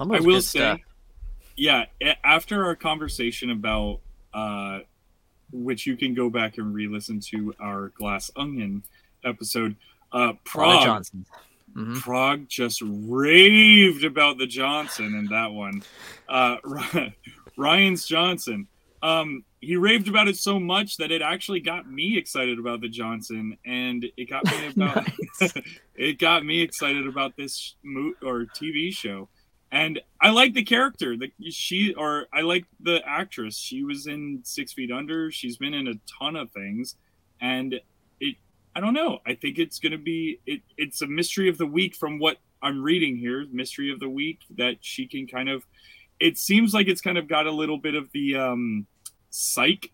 I 0.00 0.04
will 0.04 0.40
say, 0.40 0.58
stuff. 0.58 0.80
Yeah, 1.56 1.86
after 2.22 2.64
our 2.64 2.74
conversation 2.76 3.50
about 3.50 4.00
uh, 4.32 4.80
which 5.52 5.86
you 5.86 5.96
can 5.96 6.14
go 6.14 6.28
back 6.30 6.58
and 6.58 6.74
re-listen 6.74 7.20
to 7.20 7.54
our 7.60 7.88
Glass 7.90 8.30
Onion 8.36 8.82
episode, 9.24 9.76
uh, 10.12 10.32
Prague, 10.44 10.84
Johnson. 10.84 11.26
Mhm. 11.76 12.00
Prague 12.00 12.48
just 12.48 12.82
raved 12.84 14.04
about 14.04 14.38
the 14.38 14.46
Johnson 14.46 15.14
in 15.14 15.26
that 15.26 15.50
one. 15.52 15.82
Uh, 16.28 16.56
Ryan's 17.56 18.06
Johnson. 18.06 18.66
Um, 19.02 19.44
he 19.60 19.76
raved 19.76 20.08
about 20.08 20.28
it 20.28 20.36
so 20.36 20.58
much 20.58 20.96
that 20.96 21.10
it 21.10 21.20
actually 21.22 21.60
got 21.60 21.90
me 21.90 22.16
excited 22.16 22.58
about 22.58 22.80
the 22.80 22.88
Johnson, 22.88 23.56
and 23.64 24.04
it 24.16 24.28
got 24.30 24.44
me 24.46 24.66
about 24.76 25.06
it 25.94 26.18
got 26.18 26.44
me 26.44 26.60
excited 26.62 27.06
about 27.06 27.36
this 27.36 27.74
mo- 27.82 28.14
or 28.22 28.44
TV 28.44 28.92
show. 28.94 29.28
And 29.74 30.00
I 30.20 30.30
like 30.30 30.54
the 30.54 30.62
character. 30.62 31.16
The 31.16 31.32
she 31.50 31.94
or 31.94 32.28
I 32.32 32.42
like 32.42 32.64
the 32.78 33.02
actress. 33.04 33.58
She 33.58 33.82
was 33.82 34.06
in 34.06 34.38
Six 34.44 34.72
Feet 34.72 34.92
Under. 34.92 35.32
She's 35.32 35.56
been 35.56 35.74
in 35.74 35.88
a 35.88 35.94
ton 36.18 36.36
of 36.36 36.52
things, 36.52 36.94
and 37.40 37.80
it. 38.20 38.36
I 38.76 38.80
don't 38.80 38.94
know. 38.94 39.18
I 39.26 39.34
think 39.34 39.58
it's 39.58 39.80
gonna 39.80 39.98
be. 39.98 40.38
It, 40.46 40.62
it's 40.78 41.02
a 41.02 41.08
mystery 41.08 41.48
of 41.48 41.58
the 41.58 41.66
week 41.66 41.96
from 41.96 42.20
what 42.20 42.38
I'm 42.62 42.84
reading 42.84 43.16
here. 43.16 43.46
Mystery 43.50 43.90
of 43.90 43.98
the 43.98 44.08
week 44.08 44.42
that 44.56 44.76
she 44.80 45.08
can 45.08 45.26
kind 45.26 45.48
of. 45.48 45.64
It 46.20 46.38
seems 46.38 46.72
like 46.72 46.86
it's 46.86 47.00
kind 47.00 47.18
of 47.18 47.26
got 47.26 47.46
a 47.46 47.50
little 47.50 47.78
bit 47.78 47.96
of 47.96 48.08
the 48.12 48.36
um, 48.36 48.86
psych, 49.30 49.90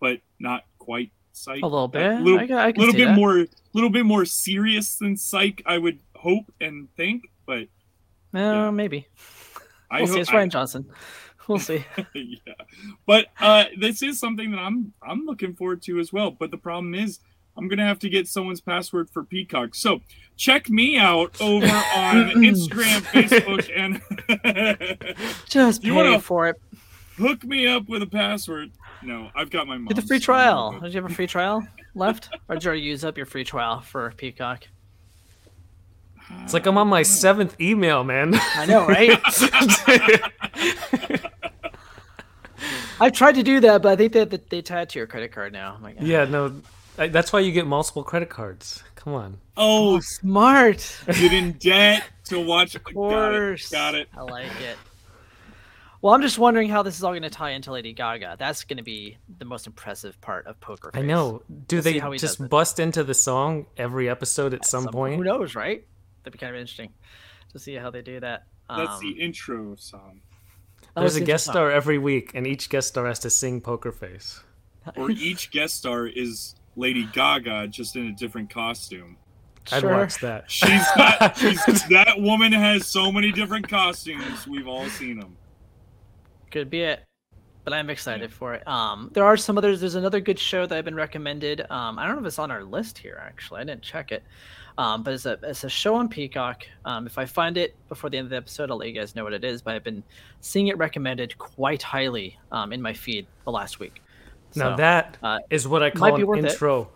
but 0.00 0.18
not 0.40 0.64
quite 0.78 1.12
psych. 1.30 1.62
A 1.62 1.66
little 1.66 1.86
bit. 1.86 2.02
A 2.02 2.18
little, 2.18 2.40
I, 2.40 2.66
I 2.66 2.72
can 2.72 2.80
little 2.80 2.96
bit 2.96 3.06
that. 3.06 3.14
more, 3.14 3.46
little 3.74 3.90
bit 3.90 4.04
more 4.04 4.24
serious 4.24 4.96
than 4.96 5.16
psych. 5.16 5.62
I 5.66 5.78
would 5.78 6.00
hope 6.16 6.52
and 6.60 6.88
think, 6.96 7.28
but 7.46 7.68
Uh, 8.34 8.38
yeah. 8.38 8.70
maybe. 8.70 9.08
We'll 9.92 10.06
see. 10.06 10.12
hope- 10.12 10.20
It's 10.22 10.30
Rian 10.30 10.50
Johnson. 10.50 10.86
We'll 11.46 11.58
see. 11.58 11.84
yeah. 12.14 12.54
But 13.06 13.26
uh, 13.38 13.64
this 13.78 14.02
is 14.02 14.18
something 14.18 14.50
that 14.52 14.58
I'm 14.58 14.92
I'm 15.06 15.24
looking 15.26 15.54
forward 15.54 15.82
to 15.82 15.98
as 16.00 16.12
well. 16.12 16.30
But 16.30 16.50
the 16.50 16.56
problem 16.56 16.94
is 16.94 17.20
I'm 17.56 17.68
gonna 17.68 17.84
have 17.86 17.98
to 18.00 18.08
get 18.08 18.26
someone's 18.28 18.60
password 18.62 19.10
for 19.10 19.24
Peacock. 19.24 19.74
So 19.74 20.00
check 20.36 20.68
me 20.70 20.96
out 20.96 21.38
over 21.40 21.66
on 21.96 22.30
Instagram, 22.42 23.02
Facebook, 23.02 23.70
and 23.76 24.00
Just 25.48 25.84
You 25.84 25.92
pay 25.92 25.96
wanna- 25.96 26.20
for 26.20 26.48
it. 26.48 26.56
hook 27.18 27.44
me 27.44 27.66
up 27.66 27.88
with 27.88 28.02
a 28.02 28.06
password. 28.06 28.72
No, 29.02 29.30
I've 29.36 29.50
got 29.50 29.66
my 29.68 29.76
Get 29.78 29.96
the 29.96 30.02
free 30.02 30.18
trial. 30.18 30.80
Did 30.80 30.94
you 30.94 31.02
have 31.02 31.10
a 31.10 31.14
free 31.14 31.26
trial 31.26 31.64
left? 31.94 32.30
or 32.48 32.56
did 32.56 32.64
you 32.64 32.72
use 32.72 33.04
up 33.04 33.16
your 33.18 33.26
free 33.26 33.44
trial 33.44 33.80
for 33.82 34.12
Peacock? 34.16 34.66
It's 36.42 36.54
like 36.54 36.66
I'm 36.66 36.78
on 36.78 36.88
my 36.88 37.02
seventh 37.02 37.60
email, 37.60 38.04
man. 38.04 38.32
I 38.34 38.66
know, 38.66 38.86
right? 38.86 39.18
I've 43.00 43.12
tried 43.12 43.34
to 43.34 43.42
do 43.42 43.60
that, 43.60 43.82
but 43.82 43.92
I 43.92 43.96
think 43.96 44.12
that 44.12 44.30
that 44.30 44.50
they 44.50 44.62
tie 44.62 44.82
it 44.82 44.90
to 44.90 44.98
your 44.98 45.06
credit 45.06 45.32
card 45.32 45.52
now. 45.52 45.74
I'm 45.76 45.82
like, 45.82 45.96
yeah, 46.00 46.24
no, 46.24 46.54
I- 46.98 47.08
that's 47.08 47.32
why 47.32 47.40
you 47.40 47.52
get 47.52 47.66
multiple 47.66 48.04
credit 48.04 48.30
cards. 48.30 48.82
Come 48.94 49.14
on. 49.14 49.38
Oh, 49.56 49.96
oh 49.96 50.00
smart. 50.00 50.98
get 51.06 51.32
in 51.32 51.52
debt 51.52 52.04
to 52.26 52.44
watch. 52.44 52.74
Of 52.74 52.84
course. 52.84 53.68
Got 53.70 53.94
it. 53.94 54.08
I 54.16 54.22
like 54.22 54.46
it. 54.62 54.76
Well, 56.00 56.14
I'm 56.14 56.20
just 56.22 56.38
wondering 56.38 56.68
how 56.68 56.82
this 56.82 56.96
is 56.98 57.04
all 57.04 57.12
going 57.12 57.22
to 57.22 57.30
tie 57.30 57.50
into 57.50 57.72
Lady 57.72 57.92
Gaga. 57.94 58.36
That's 58.38 58.62
going 58.64 58.76
to 58.76 58.82
be 58.82 59.16
the 59.38 59.46
most 59.46 59.66
impressive 59.66 60.20
part 60.20 60.46
of 60.46 60.60
Poker 60.60 60.90
Face. 60.92 61.02
I 61.02 61.04
know. 61.04 61.42
Do 61.66 61.76
We'll 61.76 61.82
see 61.82 61.92
they 61.94 61.98
how 61.98 62.12
just 62.14 62.46
bust 62.50 62.78
into 62.78 63.02
the 63.04 63.14
song 63.14 63.64
every 63.78 64.08
episode 64.10 64.52
at 64.54 64.66
some, 64.66 64.84
Some- 64.84 64.92
point? 64.92 65.16
Who 65.16 65.24
knows, 65.24 65.54
right? 65.54 65.84
That'd 66.24 66.32
be 66.32 66.38
kind 66.38 66.54
of 66.54 66.60
interesting 66.60 66.90
to 67.52 67.58
see 67.58 67.74
how 67.74 67.90
they 67.90 68.02
do 68.02 68.18
that. 68.20 68.46
That's 68.68 68.92
Um, 68.92 69.00
the 69.00 69.10
intro 69.22 69.74
song. 69.76 70.22
oh, 70.96 71.00
There's 71.00 71.16
a 71.16 71.20
guest 71.20 71.44
star 71.46 71.70
every 71.70 71.98
week, 71.98 72.30
and 72.34 72.46
each 72.46 72.68
guest 72.70 72.88
star 72.88 73.06
has 73.06 73.18
to 73.20 73.30
sing 73.30 73.60
Poker 73.60 73.92
Face. 73.92 74.42
Or 74.96 75.10
each 75.10 75.50
guest 75.50 75.76
star 75.76 76.06
is 76.06 76.54
Lady 76.76 77.04
Gaga, 77.12 77.68
just 77.68 77.94
in 77.96 78.06
a 78.06 78.12
different 78.12 78.48
costume. 78.50 79.16
I'd 79.72 79.80
Sure. 79.80 79.90
watch 79.92 80.18
that. 80.20 80.50
She's 80.50 80.84
got 80.94 81.36
she's, 81.38 81.62
that 81.88 82.14
woman 82.18 82.52
has 82.52 82.86
so 82.86 83.10
many 83.12 83.32
different 83.32 83.68
costumes. 83.68 84.46
We've 84.46 84.68
all 84.68 84.86
seen 84.88 85.18
them. 85.20 85.36
Could 86.50 86.70
be 86.70 86.82
it. 86.82 87.02
but 87.64 87.72
I'm 87.72 87.88
excited 87.88 88.30
for 88.30 88.52
it. 88.52 88.66
Um, 88.68 89.08
there 89.14 89.24
are 89.24 89.38
some 89.38 89.56
others. 89.56 89.80
There's 89.80 89.94
another 89.94 90.20
good 90.20 90.38
show 90.38 90.66
that 90.66 90.76
I've 90.76 90.84
been 90.84 90.94
recommended. 90.94 91.62
Um, 91.70 91.98
I 91.98 92.06
don't 92.06 92.16
know 92.16 92.20
if 92.20 92.26
it's 92.26 92.38
on 92.38 92.50
our 92.50 92.62
list 92.62 92.98
here. 92.98 93.18
Actually, 93.26 93.62
I 93.62 93.64
didn't 93.64 93.80
check 93.82 94.12
it. 94.12 94.22
Um, 94.76 95.02
but 95.04 95.14
it's 95.14 95.24
a 95.26 95.38
it's 95.42 95.62
a 95.64 95.68
show 95.68 95.94
on 95.94 96.08
Peacock. 96.08 96.64
Um, 96.84 97.06
if 97.06 97.16
I 97.16 97.26
find 97.26 97.56
it 97.56 97.76
before 97.88 98.10
the 98.10 98.18
end 98.18 98.26
of 98.26 98.30
the 98.30 98.36
episode, 98.36 98.70
I'll 98.70 98.76
let 98.78 98.88
you 98.88 98.94
guys 98.94 99.14
know 99.14 99.22
what 99.24 99.32
it 99.32 99.44
is. 99.44 99.62
But 99.62 99.74
I've 99.76 99.84
been 99.84 100.02
seeing 100.40 100.66
it 100.66 100.76
recommended 100.78 101.38
quite 101.38 101.82
highly 101.82 102.38
um, 102.50 102.72
in 102.72 102.82
my 102.82 102.92
feed 102.92 103.26
the 103.44 103.52
last 103.52 103.78
week. 103.78 104.02
Now 104.56 104.72
So, 104.72 104.76
that 104.78 105.16
is 105.50 105.66
uh, 105.66 105.68
what 105.68 105.82
I 105.84 105.90
call 105.90 106.16
an 106.16 106.26
worth 106.26 106.44
it. 106.44 106.50
intro. 106.52 106.88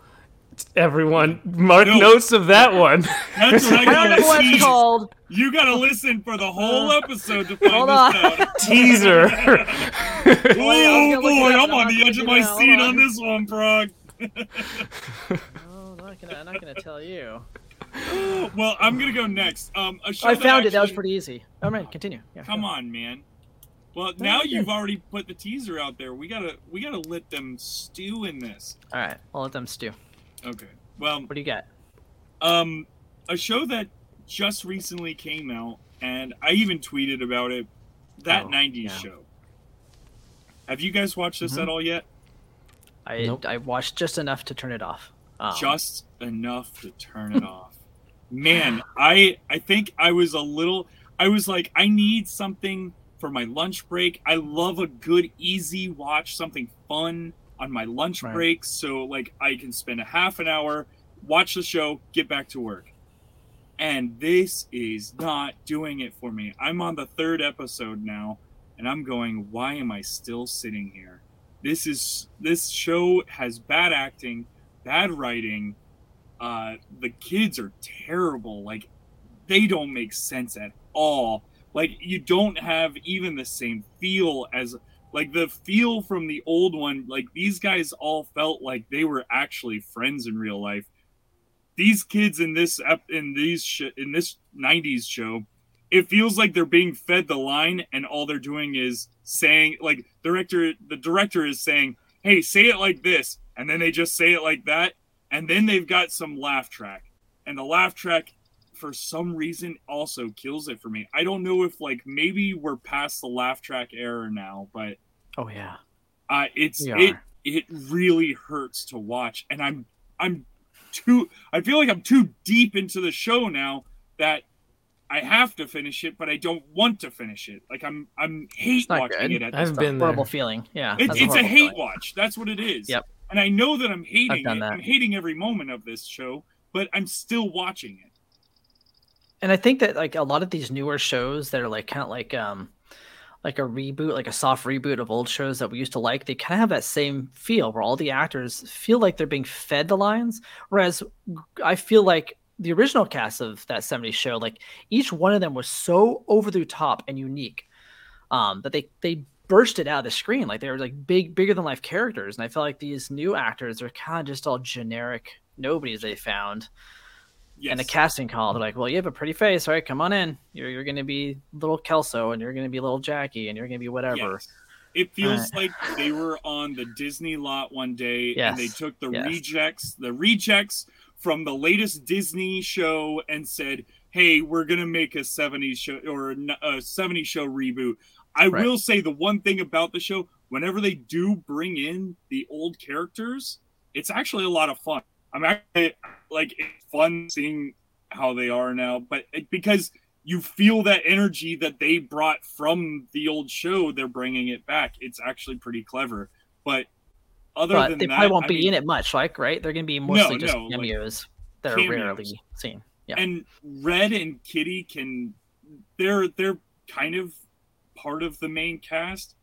Everyone, 0.75 1.39
mark 1.45 1.87
No. 1.87 1.99
notes 1.99 2.33
of 2.33 2.47
that 2.47 2.73
one. 2.87 3.01
That's 3.37 3.63
what 3.63 3.73
I 3.75 3.81
I 3.81 3.85
don't 3.85 3.93
know 4.09 4.09
gotta 4.17 4.21
what 4.23 4.43
it's 4.45 4.61
called. 4.63 5.15
You 5.29 5.51
gotta 5.53 5.73
listen 5.75 6.21
for 6.21 6.37
the 6.37 6.51
whole 6.51 6.91
episode 6.91 7.47
to 7.47 7.55
find 7.55 7.71
Hold 7.71 7.87
this 7.89 7.95
on. 7.97 8.15
out. 8.41 8.47
Teaser. 8.59 9.23
Wait, 10.25 11.15
oh 11.15 11.21
boy, 11.21 11.53
I'm 11.57 11.71
on 11.71 11.87
the 11.87 12.03
edge 12.05 12.17
of 12.17 12.25
my 12.25 12.41
that. 12.41 12.57
Seat 12.57 12.73
on. 12.73 12.81
on 12.81 12.95
this 12.97 13.17
one, 13.17 13.47
Frog. 13.47 13.89
Oh, 14.21 14.27
I'm 15.91 15.97
not 15.97 16.19
gonna, 16.19 16.35
I'm 16.39 16.45
not 16.45 16.59
gonna 16.59 16.73
tell 16.73 17.01
you. 17.01 17.41
Well, 18.55 18.75
I'm 18.79 18.97
gonna 18.97 19.11
go 19.13 19.27
next. 19.27 19.71
Um, 19.75 19.99
a 20.05 20.11
show 20.11 20.27
I 20.29 20.35
found 20.35 20.65
it. 20.65 20.71
That 20.71 20.81
was 20.81 20.91
pretty 20.91 21.11
easy. 21.11 21.43
All 21.61 21.69
right, 21.69 21.89
continue. 21.91 22.19
Yeah, 22.35 22.43
Come 22.43 22.65
on, 22.65 22.91
man. 22.91 23.21
Well, 23.93 24.13
No, 24.17 24.23
now 24.25 24.41
you're 24.43 24.61
you've 24.61 24.69
already 24.69 24.97
put 25.11 25.27
the 25.27 25.33
teaser 25.35 25.79
out 25.79 25.97
there. 25.99 26.13
We 26.15 26.27
gotta, 26.27 26.57
we 26.71 26.81
gotta 26.81 26.99
let 27.07 27.29
them 27.29 27.57
stew 27.59 28.25
in 28.25 28.39
this. 28.39 28.77
All 28.93 28.99
right, 28.99 29.17
I'll 29.35 29.43
let 29.43 29.51
them 29.51 29.67
stew. 29.67 29.91
Okay. 30.45 30.65
Well, 30.97 31.21
What 31.21 31.33
do 31.35 31.39
you 31.39 31.45
got? 31.45 31.65
um, 32.41 32.87
a 33.27 33.37
show 33.37 33.65
that 33.67 33.87
just 34.25 34.63
recently 34.65 35.13
came 35.13 35.51
out, 35.51 35.77
and 36.01 36.33
I 36.41 36.51
even 36.51 36.79
tweeted 36.79 37.21
about 37.23 37.51
it. 37.51 37.67
That 38.23 38.45
Oh, 38.45 38.49
'90s 38.49 38.83
yeah. 38.85 38.97
show. 38.97 39.19
Have 40.67 40.81
you 40.81 40.91
guys 40.91 41.15
watched 41.15 41.39
this 41.41 41.53
Mhm. 41.55 41.61
at 41.63 41.69
all 41.69 41.81
yet? 41.81 42.05
I 43.05 43.23
Nope. 43.25 43.45
I 43.45 43.57
watched 43.57 43.95
just 43.95 44.17
enough 44.17 44.43
to 44.45 44.53
turn 44.53 44.71
it 44.71 44.81
off. 44.81 45.11
Um, 45.39 45.53
just 45.57 46.05
enough 46.19 46.81
to 46.81 46.89
turn 46.91 47.35
it 47.35 47.43
off. 47.43 47.57
Man, 48.31 48.81
I 48.97 49.37
I 49.49 49.59
think 49.59 49.93
I 49.97 50.11
was 50.11 50.33
a 50.33 50.39
little 50.39 50.87
I 51.17 51.27
was 51.27 51.47
like 51.47 51.71
I 51.75 51.87
need 51.87 52.27
something 52.27 52.93
for 53.19 53.29
my 53.29 53.43
lunch 53.45 53.87
break. 53.89 54.21
I 54.25 54.35
love 54.35 54.79
a 54.79 54.87
good 54.87 55.31
easy 55.37 55.89
watch, 55.89 56.35
something 56.37 56.69
fun 56.87 57.33
on 57.59 57.71
my 57.71 57.83
lunch 57.85 58.23
Right. 58.23 58.33
break 58.33 58.63
so 58.63 59.03
like 59.05 59.33
I 59.41 59.55
can 59.55 59.71
spend 59.71 59.99
a 59.99 60.05
half 60.05 60.39
an 60.39 60.47
hour, 60.47 60.87
watch 61.27 61.55
the 61.55 61.61
show, 61.63 61.99
get 62.13 62.27
back 62.29 62.47
to 62.49 62.59
work. 62.59 62.93
And 63.79 64.19
this 64.19 64.67
is 64.71 65.13
not 65.19 65.53
doing 65.65 66.01
it 66.01 66.13
for 66.19 66.31
me. 66.31 66.53
I'm 66.59 66.81
on 66.81 66.95
the 66.95 67.05
third 67.05 67.41
episode 67.41 68.03
now 68.03 68.39
and 68.77 68.87
I'm 68.87 69.03
going 69.03 69.47
why 69.51 69.73
am 69.75 69.91
I 69.91 70.01
still 70.01 70.47
sitting 70.47 70.91
here? 70.93 71.21
This 71.63 71.87
is 71.87 72.29
this 72.39 72.69
show 72.69 73.23
has 73.27 73.59
bad 73.59 73.93
acting 73.93 74.45
bad 74.83 75.11
writing. 75.11 75.75
Uh, 76.39 76.75
the 77.01 77.09
kids 77.09 77.59
are 77.59 77.71
terrible. 77.81 78.63
Like 78.63 78.87
they 79.47 79.67
don't 79.67 79.93
make 79.93 80.13
sense 80.13 80.57
at 80.57 80.71
all. 80.93 81.43
Like 81.73 81.91
you 81.99 82.19
don't 82.19 82.57
have 82.57 82.95
even 83.03 83.35
the 83.35 83.45
same 83.45 83.83
feel 83.99 84.47
as 84.53 84.75
like 85.13 85.33
the 85.33 85.47
feel 85.47 86.01
from 86.01 86.27
the 86.27 86.43
old 86.45 86.75
one. 86.75 87.05
Like 87.07 87.25
these 87.33 87.59
guys 87.59 87.91
all 87.93 88.25
felt 88.35 88.61
like 88.61 88.85
they 88.89 89.03
were 89.03 89.25
actually 89.31 89.79
friends 89.79 90.27
in 90.27 90.37
real 90.37 90.61
life. 90.61 90.85
These 91.75 92.03
kids 92.03 92.39
in 92.39 92.53
this 92.53 92.79
in 93.09 93.33
these 93.33 93.63
sh- 93.63 93.93
in 93.97 94.11
this 94.11 94.37
'90s 94.57 95.07
show, 95.07 95.45
it 95.91 96.09
feels 96.09 96.37
like 96.37 96.53
they're 96.53 96.65
being 96.65 96.93
fed 96.93 97.27
the 97.27 97.37
line, 97.37 97.85
and 97.93 98.05
all 98.05 98.25
they're 98.25 98.39
doing 98.39 98.75
is 98.75 99.07
saying 99.23 99.77
like 99.81 100.05
director. 100.23 100.73
The 100.87 100.97
director 100.97 101.45
is 101.45 101.61
saying, 101.61 101.95
"Hey, 102.21 102.41
say 102.41 102.65
it 102.67 102.77
like 102.77 103.01
this," 103.01 103.39
and 103.55 103.69
then 103.69 103.79
they 103.79 103.91
just 103.91 104.15
say 104.15 104.33
it 104.33 104.43
like 104.43 104.65
that, 104.65 104.93
and 105.31 105.49
then 105.49 105.65
they've 105.65 105.87
got 105.87 106.11
some 106.11 106.39
laugh 106.39 106.69
track, 106.69 107.03
and 107.45 107.57
the 107.57 107.63
laugh 107.63 107.93
track 107.95 108.33
for 108.73 108.93
some 108.93 109.35
reason 109.35 109.75
also 109.87 110.29
kills 110.29 110.67
it 110.69 110.81
for 110.81 110.89
me. 110.89 111.07
I 111.13 111.23
don't 111.23 111.43
know 111.43 111.63
if 111.63 111.81
like 111.81 112.01
maybe 112.05 112.53
we're 112.53 112.77
past 112.77 113.21
the 113.21 113.27
laugh 113.27 113.61
track 113.61 113.89
era 113.93 114.29
now, 114.31 114.69
but 114.73 114.97
Oh 115.37 115.47
yeah. 115.49 115.75
uh, 116.29 116.45
it's 116.55 116.81
it 116.85 117.15
it 117.43 117.65
really 117.69 118.33
hurts 118.33 118.85
to 118.85 118.97
watch, 118.97 119.45
and 119.49 119.61
I'm 119.61 119.85
I'm 120.19 120.45
too 120.91 121.29
I 121.53 121.61
feel 121.61 121.77
like 121.77 121.89
I'm 121.89 122.01
too 122.01 122.29
deep 122.45 122.75
into 122.75 123.01
the 123.01 123.11
show 123.11 123.47
now 123.49 123.83
that 124.17 124.43
I 125.11 125.19
have 125.19 125.55
to 125.55 125.67
finish 125.67 126.03
it, 126.03 126.17
but 126.17 126.29
I 126.29 126.37
don't 126.37 126.63
want 126.73 126.99
to 127.01 127.11
finish 127.11 127.49
it. 127.49 127.63
Like 127.69 127.83
I'm 127.83 128.07
I'm 128.17 128.47
hate 128.55 128.87
watching 128.89 129.17
good. 129.19 129.31
it 129.31 129.41
at 129.41 129.51
this 129.53 129.69
I've 129.69 129.75
time. 129.75 129.85
been. 129.85 129.99
Horrible 129.99 130.25
feeling. 130.25 130.67
Yeah. 130.73 130.95
It, 130.99 131.09
it's 131.09 131.19
a 131.19 131.25
horrible 131.25 131.43
hate 131.47 131.57
feeling. 131.71 131.77
watch. 131.77 132.13
That's 132.15 132.37
what 132.37 132.47
it 132.47 132.59
is. 132.59 132.87
Yep. 132.87 133.07
And 133.29 133.39
I 133.39 133.49
know 133.49 133.77
that 133.77 133.91
I'm 133.91 134.03
hating 134.03 134.45
it. 134.45 134.59
that. 134.59 134.71
I'm 134.73 134.79
hating 134.79 135.15
every 135.15 135.35
moment 135.35 135.69
of 135.71 135.85
this 135.85 136.05
show, 136.05 136.43
but 136.73 136.87
I'm 136.93 137.05
still 137.07 137.49
watching 137.51 137.99
it. 138.03 138.11
and 139.41 139.51
I 139.51 139.55
think 139.55 139.79
that 139.79 139.95
like 139.95 140.15
a 140.15 140.23
lot 140.23 140.43
of 140.43 140.49
these 140.49 140.71
newer 140.71 140.97
shows 140.97 141.51
that 141.51 141.61
are 141.61 141.69
like 141.69 141.87
kind 141.87 142.03
of 142.03 142.09
like 142.09 142.33
um 142.33 142.69
like 143.43 143.57
a 143.57 143.63
reboot, 143.63 144.13
like 144.13 144.27
a 144.27 144.33
soft 144.33 144.65
reboot 144.65 144.99
of 144.99 145.09
old 145.09 145.29
shows 145.29 145.59
that 145.59 145.71
we 145.71 145.79
used 145.79 145.93
to 145.93 145.99
like, 145.99 146.25
they 146.25 146.35
kind 146.35 146.57
of 146.57 146.59
have 146.59 146.69
that 146.69 146.83
same 146.83 147.29
feel 147.33 147.71
where 147.71 147.81
all 147.81 147.95
the 147.95 148.11
actors 148.11 148.69
feel 148.69 148.99
like 148.99 149.15
they're 149.15 149.27
being 149.27 149.45
fed 149.45 149.87
the 149.87 149.95
lines. 149.95 150.41
Whereas 150.67 151.01
I 151.63 151.75
feel 151.75 152.03
like 152.03 152.37
the 152.59 152.73
original 152.73 153.05
cast 153.05 153.39
of 153.39 153.65
that 153.67 153.81
70s 153.81 154.13
show, 154.13 154.37
like 154.37 154.61
each 154.89 155.13
one 155.13 155.33
of 155.33 155.39
them 155.39 155.53
was 155.53 155.67
so 155.69 156.25
over 156.27 156.51
the 156.51 156.65
top 156.65 157.03
and 157.07 157.17
unique 157.17 157.63
um, 158.29 158.61
that 158.63 158.73
they 158.73 158.89
they 159.01 159.23
bursted 159.49 159.87
out 159.89 159.99
of 159.99 160.03
the 160.05 160.11
screen 160.11 160.47
like 160.47 160.61
they 160.61 160.69
were 160.69 160.77
like 160.77 161.05
big, 161.05 161.35
bigger 161.35 161.53
than 161.53 161.65
life 161.65 161.81
characters. 161.81 162.37
And 162.37 162.45
I 162.45 162.47
felt 162.47 162.63
like 162.63 162.79
these 162.79 163.11
new 163.11 163.35
actors 163.35 163.81
are 163.81 163.89
kind 163.89 164.21
of 164.21 164.27
just 164.27 164.47
all 164.47 164.59
generic 164.59 165.31
nobodies 165.57 166.01
they 166.01 166.15
found 166.15 166.69
Yes. 167.61 167.71
and 167.71 167.79
the 167.81 167.83
casting 167.83 168.29
call. 168.29 168.53
They're 168.53 168.61
like, 168.61 168.77
"Well, 168.77 168.87
you 168.87 168.95
have 168.95 169.05
a 169.05 169.11
pretty 169.11 169.33
face. 169.33 169.67
All 169.67 169.73
right, 169.73 169.85
come 169.85 169.99
on 169.99 170.13
in. 170.13 170.37
You're 170.53 170.69
you're 170.69 170.85
gonna 170.85 171.03
be 171.03 171.39
little 171.51 171.77
Kelso, 171.77 172.31
and 172.31 172.41
you're 172.41 172.53
gonna 172.53 172.69
be 172.69 172.79
little 172.79 172.99
Jackie, 172.99 173.49
and 173.49 173.57
you're 173.57 173.67
gonna 173.67 173.79
be 173.79 173.89
whatever." 173.89 174.15
Yes. 174.15 174.47
It 174.95 175.13
feels 175.13 175.53
like 175.53 175.71
they 175.97 176.11
were 176.13 176.39
on 176.45 176.73
the 176.73 176.85
Disney 176.95 177.37
lot 177.37 177.71
one 177.73 177.95
day 177.95 178.33
and 178.35 178.57
they 178.57 178.67
took 178.67 178.97
the 178.99 179.11
yes. 179.11 179.25
rejects, 179.27 179.93
the 179.93 180.11
rejects 180.11 180.87
from 181.17 181.43
the 181.43 181.53
latest 181.53 182.05
Disney 182.05 182.61
show 182.61 183.21
and 183.29 183.47
said, 183.47 183.85
"Hey, 184.09 184.41
we're 184.41 184.63
going 184.63 184.79
to 184.79 184.87
make 184.87 185.15
a 185.15 185.23
70s 185.23 185.77
show 185.77 185.99
or 186.07 186.31
a 186.31 186.81
70s 186.81 187.27
show 187.27 187.45
reboot." 187.45 187.95
I 188.35 188.47
Right. 188.47 188.63
will 188.65 188.77
say 188.77 189.01
the 189.01 189.11
one 189.11 189.41
thing 189.41 189.59
about 189.59 189.91
the 189.91 189.99
show, 189.99 190.29
whenever 190.49 190.79
they 190.81 190.95
do 190.95 191.35
bring 191.35 191.77
in 191.77 192.15
the 192.29 192.47
old 192.49 192.79
characters, 192.79 193.59
it's 193.93 194.09
actually 194.09 194.45
a 194.45 194.49
lot 194.49 194.69
of 194.69 194.77
fun. 194.79 195.01
I'm 195.33 195.43
actually 195.43 195.93
like 196.31 196.53
it's 196.57 196.85
fun 196.91 197.29
seeing 197.29 197.73
how 198.09 198.33
they 198.33 198.49
are 198.49 198.73
now, 198.73 198.99
but 198.99 199.25
it, 199.33 199.49
because 199.49 199.91
you 200.23 200.41
feel 200.41 200.83
that 200.83 201.01
energy 201.05 201.55
that 201.55 201.79
they 201.79 201.97
brought 201.97 202.43
from 202.43 203.07
the 203.13 203.27
old 203.27 203.49
show, 203.49 203.91
they're 203.91 204.07
bringing 204.07 204.47
it 204.49 204.65
back. 204.65 204.95
It's 204.99 205.19
actually 205.19 205.57
pretty 205.57 205.83
clever. 205.83 206.29
But 206.63 206.87
other 207.55 207.75
but 207.75 207.89
than 207.89 207.99
they 207.99 208.05
that, 208.07 208.15
probably 208.15 208.31
won't 208.31 208.45
I 208.45 208.47
be 208.47 208.53
mean- 208.55 208.67
in 208.69 208.73
it 208.75 208.85
much, 208.85 209.13
like 209.13 209.37
right? 209.37 209.61
They're 209.61 209.73
gonna 209.73 209.85
be 209.85 209.99
mostly 209.99 210.37
just 210.37 210.53
no, 210.55 210.65
like, 210.67 210.71
that 211.61 211.73
are 211.73 211.75
cameos. 211.75 211.99
rarely 212.03 212.41
seen. 212.55 212.81
Yeah, 213.07 213.15
And 213.17 213.45
Red 213.63 214.11
and 214.13 214.41
Kitty 214.43 214.83
can 214.83 215.33
they're 215.97 216.27
they're 216.29 216.57
kind 216.87 217.15
of 217.15 217.33
part 218.01 218.23
of 218.23 218.39
the 218.39 218.49
main 218.49 218.79
cast, 218.79 219.35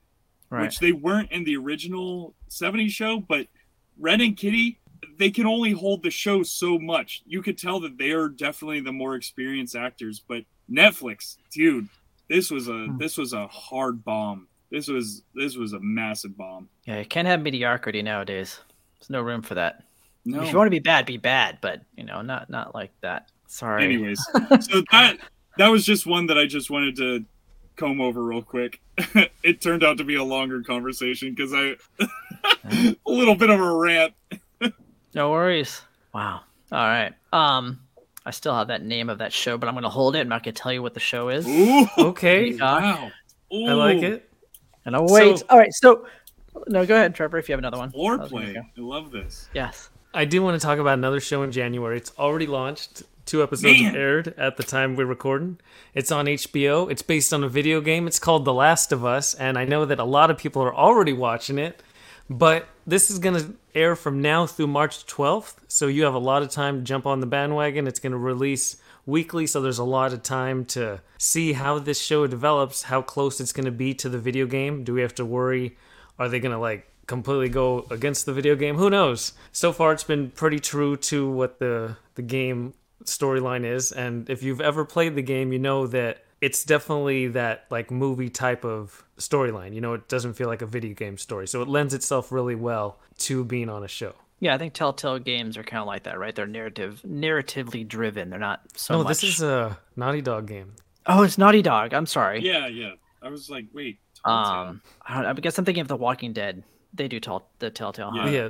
right. 0.51 0.63
which 0.63 0.79
they 0.79 0.93
weren't 0.93 1.33
in 1.33 1.45
the 1.45 1.57
original 1.57 2.35
70s 2.51 2.91
show, 2.91 3.21
but 3.21 3.47
Red 3.99 4.21
and 4.21 4.37
Kitty 4.37 4.81
they 5.19 5.31
can 5.31 5.47
only 5.47 5.73
hold 5.73 6.03
the 6.03 6.11
show 6.11 6.43
so 6.43 6.79
much. 6.79 7.23
You 7.27 7.43
could 7.43 7.57
tell 7.59 7.81
that 7.81 7.97
they 7.99 8.13
are 8.13 8.29
definitely 8.29 8.81
the 8.81 8.93
more 8.93 9.15
experienced 9.15 9.75
actors, 9.75 10.23
but 10.27 10.45
Netflix, 10.71 11.37
dude, 11.53 11.89
this 12.29 12.51
was 12.51 12.69
a 12.69 12.73
Hmm. 12.87 12.99
this 12.99 13.17
was 13.17 13.33
a 13.33 13.47
hard 13.47 14.05
bomb. 14.05 14.49
This 14.71 14.89
was 14.89 15.23
this 15.35 15.57
was 15.57 15.73
a 15.73 15.81
massive 15.81 16.37
bomb. 16.37 16.69
yeah, 16.87 16.99
you 16.99 17.07
can't 17.07 17.29
have 17.29 17.41
mediocrity 17.43 18.03
nowadays. 18.03 18.61
There's 18.99 19.11
no 19.11 19.23
room 19.23 19.43
for 19.43 19.55
that. 19.55 19.85
No. 20.25 20.43
If 20.43 20.51
you 20.51 20.57
want 20.57 20.67
to 20.67 20.71
be 20.71 20.81
bad, 20.81 21.07
be 21.07 21.19
bad, 21.19 21.59
but 21.61 21.83
you 21.97 22.05
know, 22.05 22.21
not 22.23 22.51
not 22.51 22.75
like 22.75 22.93
that. 23.01 23.31
Sorry. 23.47 23.85
Anyways, 23.85 24.23
so 24.61 24.83
that 24.93 25.19
that 25.57 25.69
was 25.69 25.85
just 25.85 26.07
one 26.07 26.27
that 26.27 26.37
I 26.39 26.47
just 26.47 26.69
wanted 26.69 26.97
to 26.97 27.25
comb 27.77 28.01
over 28.01 28.23
real 28.23 28.43
quick. 28.43 28.81
it 29.43 29.61
turned 29.61 29.85
out 29.85 29.99
to 29.99 30.05
be 30.05 30.15
a 30.17 30.25
longer 30.25 30.63
conversation 30.63 31.35
because 31.35 31.53
I 31.55 31.77
a 32.65 32.97
little 33.07 33.35
bit 33.35 33.51
of 33.51 33.61
a 33.61 33.75
rant. 33.77 34.15
No 35.15 35.31
worries. 35.31 35.83
Wow. 36.15 36.41
All 36.73 36.79
right. 36.87 37.13
Um, 37.33 37.81
I 38.25 38.31
still 38.33 38.55
have 38.55 38.69
that 38.69 38.83
name 38.85 39.09
of 39.09 39.19
that 39.19 39.33
show, 39.33 39.57
but 39.57 39.69
I'm 39.69 39.75
gonna 39.75 39.89
hold 39.89 40.17
it. 40.17 40.21
I'm 40.21 40.29
not 40.29 40.43
gonna 40.43 40.53
tell 40.53 40.73
you 40.73 40.83
what 40.83 40.95
the 40.95 41.01
show 41.01 41.29
is. 41.29 41.47
Ooh, 41.47 41.87
Okay, 41.97 42.55
wow. 42.57 43.11
I 43.53 43.73
like 43.73 44.03
it. 44.03 44.29
And 44.85 44.95
I'll 44.97 45.07
wait. 45.07 45.39
So- 45.39 45.47
All 45.49 45.59
right. 45.59 45.73
So, 45.73 46.07
no, 46.67 46.85
go 46.87 46.95
ahead, 46.95 47.15
Trevor. 47.15 47.39
If 47.39 47.49
you 47.49 47.53
have 47.53 47.59
another 47.61 47.79
one. 47.79 47.93
I 47.95 47.99
was 47.99 48.31
gonna 48.31 48.47
Foreplay. 48.47 48.55
go. 48.55 48.61
I 48.61 48.97
love 48.97 49.11
this. 49.11 49.49
Yes. 49.55 49.91
I 50.15 50.25
do 50.25 50.43
want 50.43 50.59
to 50.61 50.65
talk 50.67 50.79
about 50.79 50.95
another 50.95 51.21
show 51.21 51.43
in 51.43 51.53
January. 51.53 51.99
It's 51.99 52.13
already 52.19 52.47
launched. 52.47 53.03
Two 53.27 53.43
episodes 53.43 53.83
Man. 53.83 53.97
aired 53.97 54.35
at 54.39 54.57
the 54.57 54.63
time 54.63 54.95
we're 54.95 55.05
recording. 55.05 55.59
It's 55.95 56.13
on 56.13 56.27
HBO. 56.27 56.89
It's 56.89 57.03
based 57.03 57.35
on 57.35 57.43
a 57.43 57.49
video 57.49 57.81
game. 57.81 58.07
It's 58.07 58.21
called 58.21 58.45
The 58.45 58.55
Last 58.55 58.93
of 58.93 59.05
Us, 59.05 59.35
and 59.35 59.59
I 59.59 59.65
know 59.65 59.85
that 59.85 59.99
a 59.99 60.05
lot 60.05 60.31
of 60.31 60.39
people 60.39 60.63
are 60.63 60.73
already 60.73 61.13
watching 61.13 61.59
it. 61.59 61.83
But 62.31 62.69
this 62.87 63.11
is 63.11 63.19
going 63.19 63.35
to 63.35 63.55
air 63.75 63.97
from 63.97 64.23
now 64.23 64.47
through 64.47 64.69
March 64.69 65.07
12th, 65.07 65.57
so 65.67 65.89
you 65.89 66.05
have 66.05 66.15
a 66.15 66.21
lot 66.21 66.43
of 66.43 66.51
time 66.51 66.79
to 66.79 66.83
jump 66.85 67.05
on 67.05 67.19
the 67.19 67.27
bandwagon. 67.27 67.89
It's 67.89 67.99
going 67.99 68.13
to 68.13 68.19
release 68.19 68.77
weekly, 69.07 69.49
so 69.49 69.61
there's 69.61 69.79
a 69.79 69.85
lot 69.85 70.13
of 70.13 70.23
time 70.23 70.65
to 70.67 71.01
see 71.19 71.55
how 71.55 71.81
this 71.81 72.01
show 72.01 72.29
develops, 72.29 72.83
how 72.83 73.03
close 73.03 73.41
it's 73.41 73.53
going 73.53 73.65
to 73.65 73.73
be 73.73 73.93
to 73.95 74.09
the 74.09 74.21
video 74.21 74.47
game. 74.47 74.85
Do 74.85 74.95
we 74.95 75.03
have 75.03 75.17
to 75.17 75.25
worry? 75.25 75.77
Are 76.17 76.29
they 76.29 76.39
going 76.39 76.53
to 76.53 76.59
like 76.59 76.89
completely 77.09 77.49
go 77.49 77.89
against 77.91 78.25
the 78.25 78.33
video 78.33 78.55
game? 78.55 78.77
Who 78.77 78.89
knows? 78.89 79.33
So 79.51 79.73
far, 79.73 79.93
it's 79.93 80.05
been 80.05 80.31
pretty 80.31 80.61
true 80.61 80.97
to 80.97 81.29
what 81.29 81.59
the 81.59 81.97
the 82.15 82.23
game 82.23 82.75
storyline 83.05 83.65
is, 83.65 83.93
and 83.93 84.29
if 84.31 84.43
you've 84.43 84.61
ever 84.61 84.85
played 84.85 85.15
the 85.15 85.23
game, 85.23 85.53
you 85.53 85.59
know 85.59 85.87
that 85.89 86.25
it's 86.41 86.65
definitely 86.65 87.29
that 87.29 87.67
like 87.71 87.91
movie 87.91 88.29
type 88.29 88.65
of 88.65 89.05
storyline. 89.19 89.75
You 89.75 89.81
know, 89.81 89.95
it 89.95 90.09
doesn't 90.09 90.35
feel 90.35 90.49
like 90.49 90.63
a 90.63 90.67
video 90.67 90.95
game 90.95 91.19
story, 91.19 91.49
so 91.49 91.63
it 91.63 91.69
lends 91.69 91.95
itself 91.95 92.33
really 92.33 92.55
well 92.55 92.99
to 93.19 93.45
being 93.45 93.69
on 93.69 93.85
a 93.85 93.89
show. 93.89 94.15
Yeah, 94.39 94.55
I 94.55 94.59
think 94.59 94.75
Telltale 94.75 95.19
games 95.19 95.57
are 95.57 95.63
kind 95.63 95.81
of 95.81 95.87
like 95.87 96.03
that, 96.03 96.19
right? 96.19 96.35
They're 96.35 96.47
narrative, 96.47 97.03
narratively 97.07 97.89
driven. 97.89 98.29
They're 98.29 98.39
not 98.39 98.61
so 98.75 98.95
no, 98.99 99.05
much. 99.05 99.09
this 99.09 99.23
is 99.23 99.43
a 99.43 99.79
Naughty 99.97 100.21
Dog 100.21 100.47
game. 100.47 100.75
Oh, 101.07 101.23
it's 101.23 101.39
Naughty 101.39 101.63
Dog. 101.63 101.95
I'm 101.95 102.05
sorry. 102.05 102.43
Yeah, 102.43 102.67
yeah. 102.67 102.93
I 103.23 103.31
was 103.31 103.49
like, 103.49 103.67
wait. 103.73 103.99
Telltale. 104.23 104.53
Um, 104.53 104.83
I, 105.07 105.23
don't, 105.23 105.39
I 105.39 105.41
guess 105.41 105.59
I'm 105.59 105.65
thinking 105.65 105.81
of 105.81 105.89
The 105.89 105.97
Walking 105.97 106.35
Dead. 106.35 106.63
They 106.93 107.09
do 107.09 107.19
tell 107.19 107.49
the 107.61 107.71
Telltale. 107.71 108.11
Huh? 108.11 108.27
Yeah. 108.27 108.31
Yeah, 108.31 108.49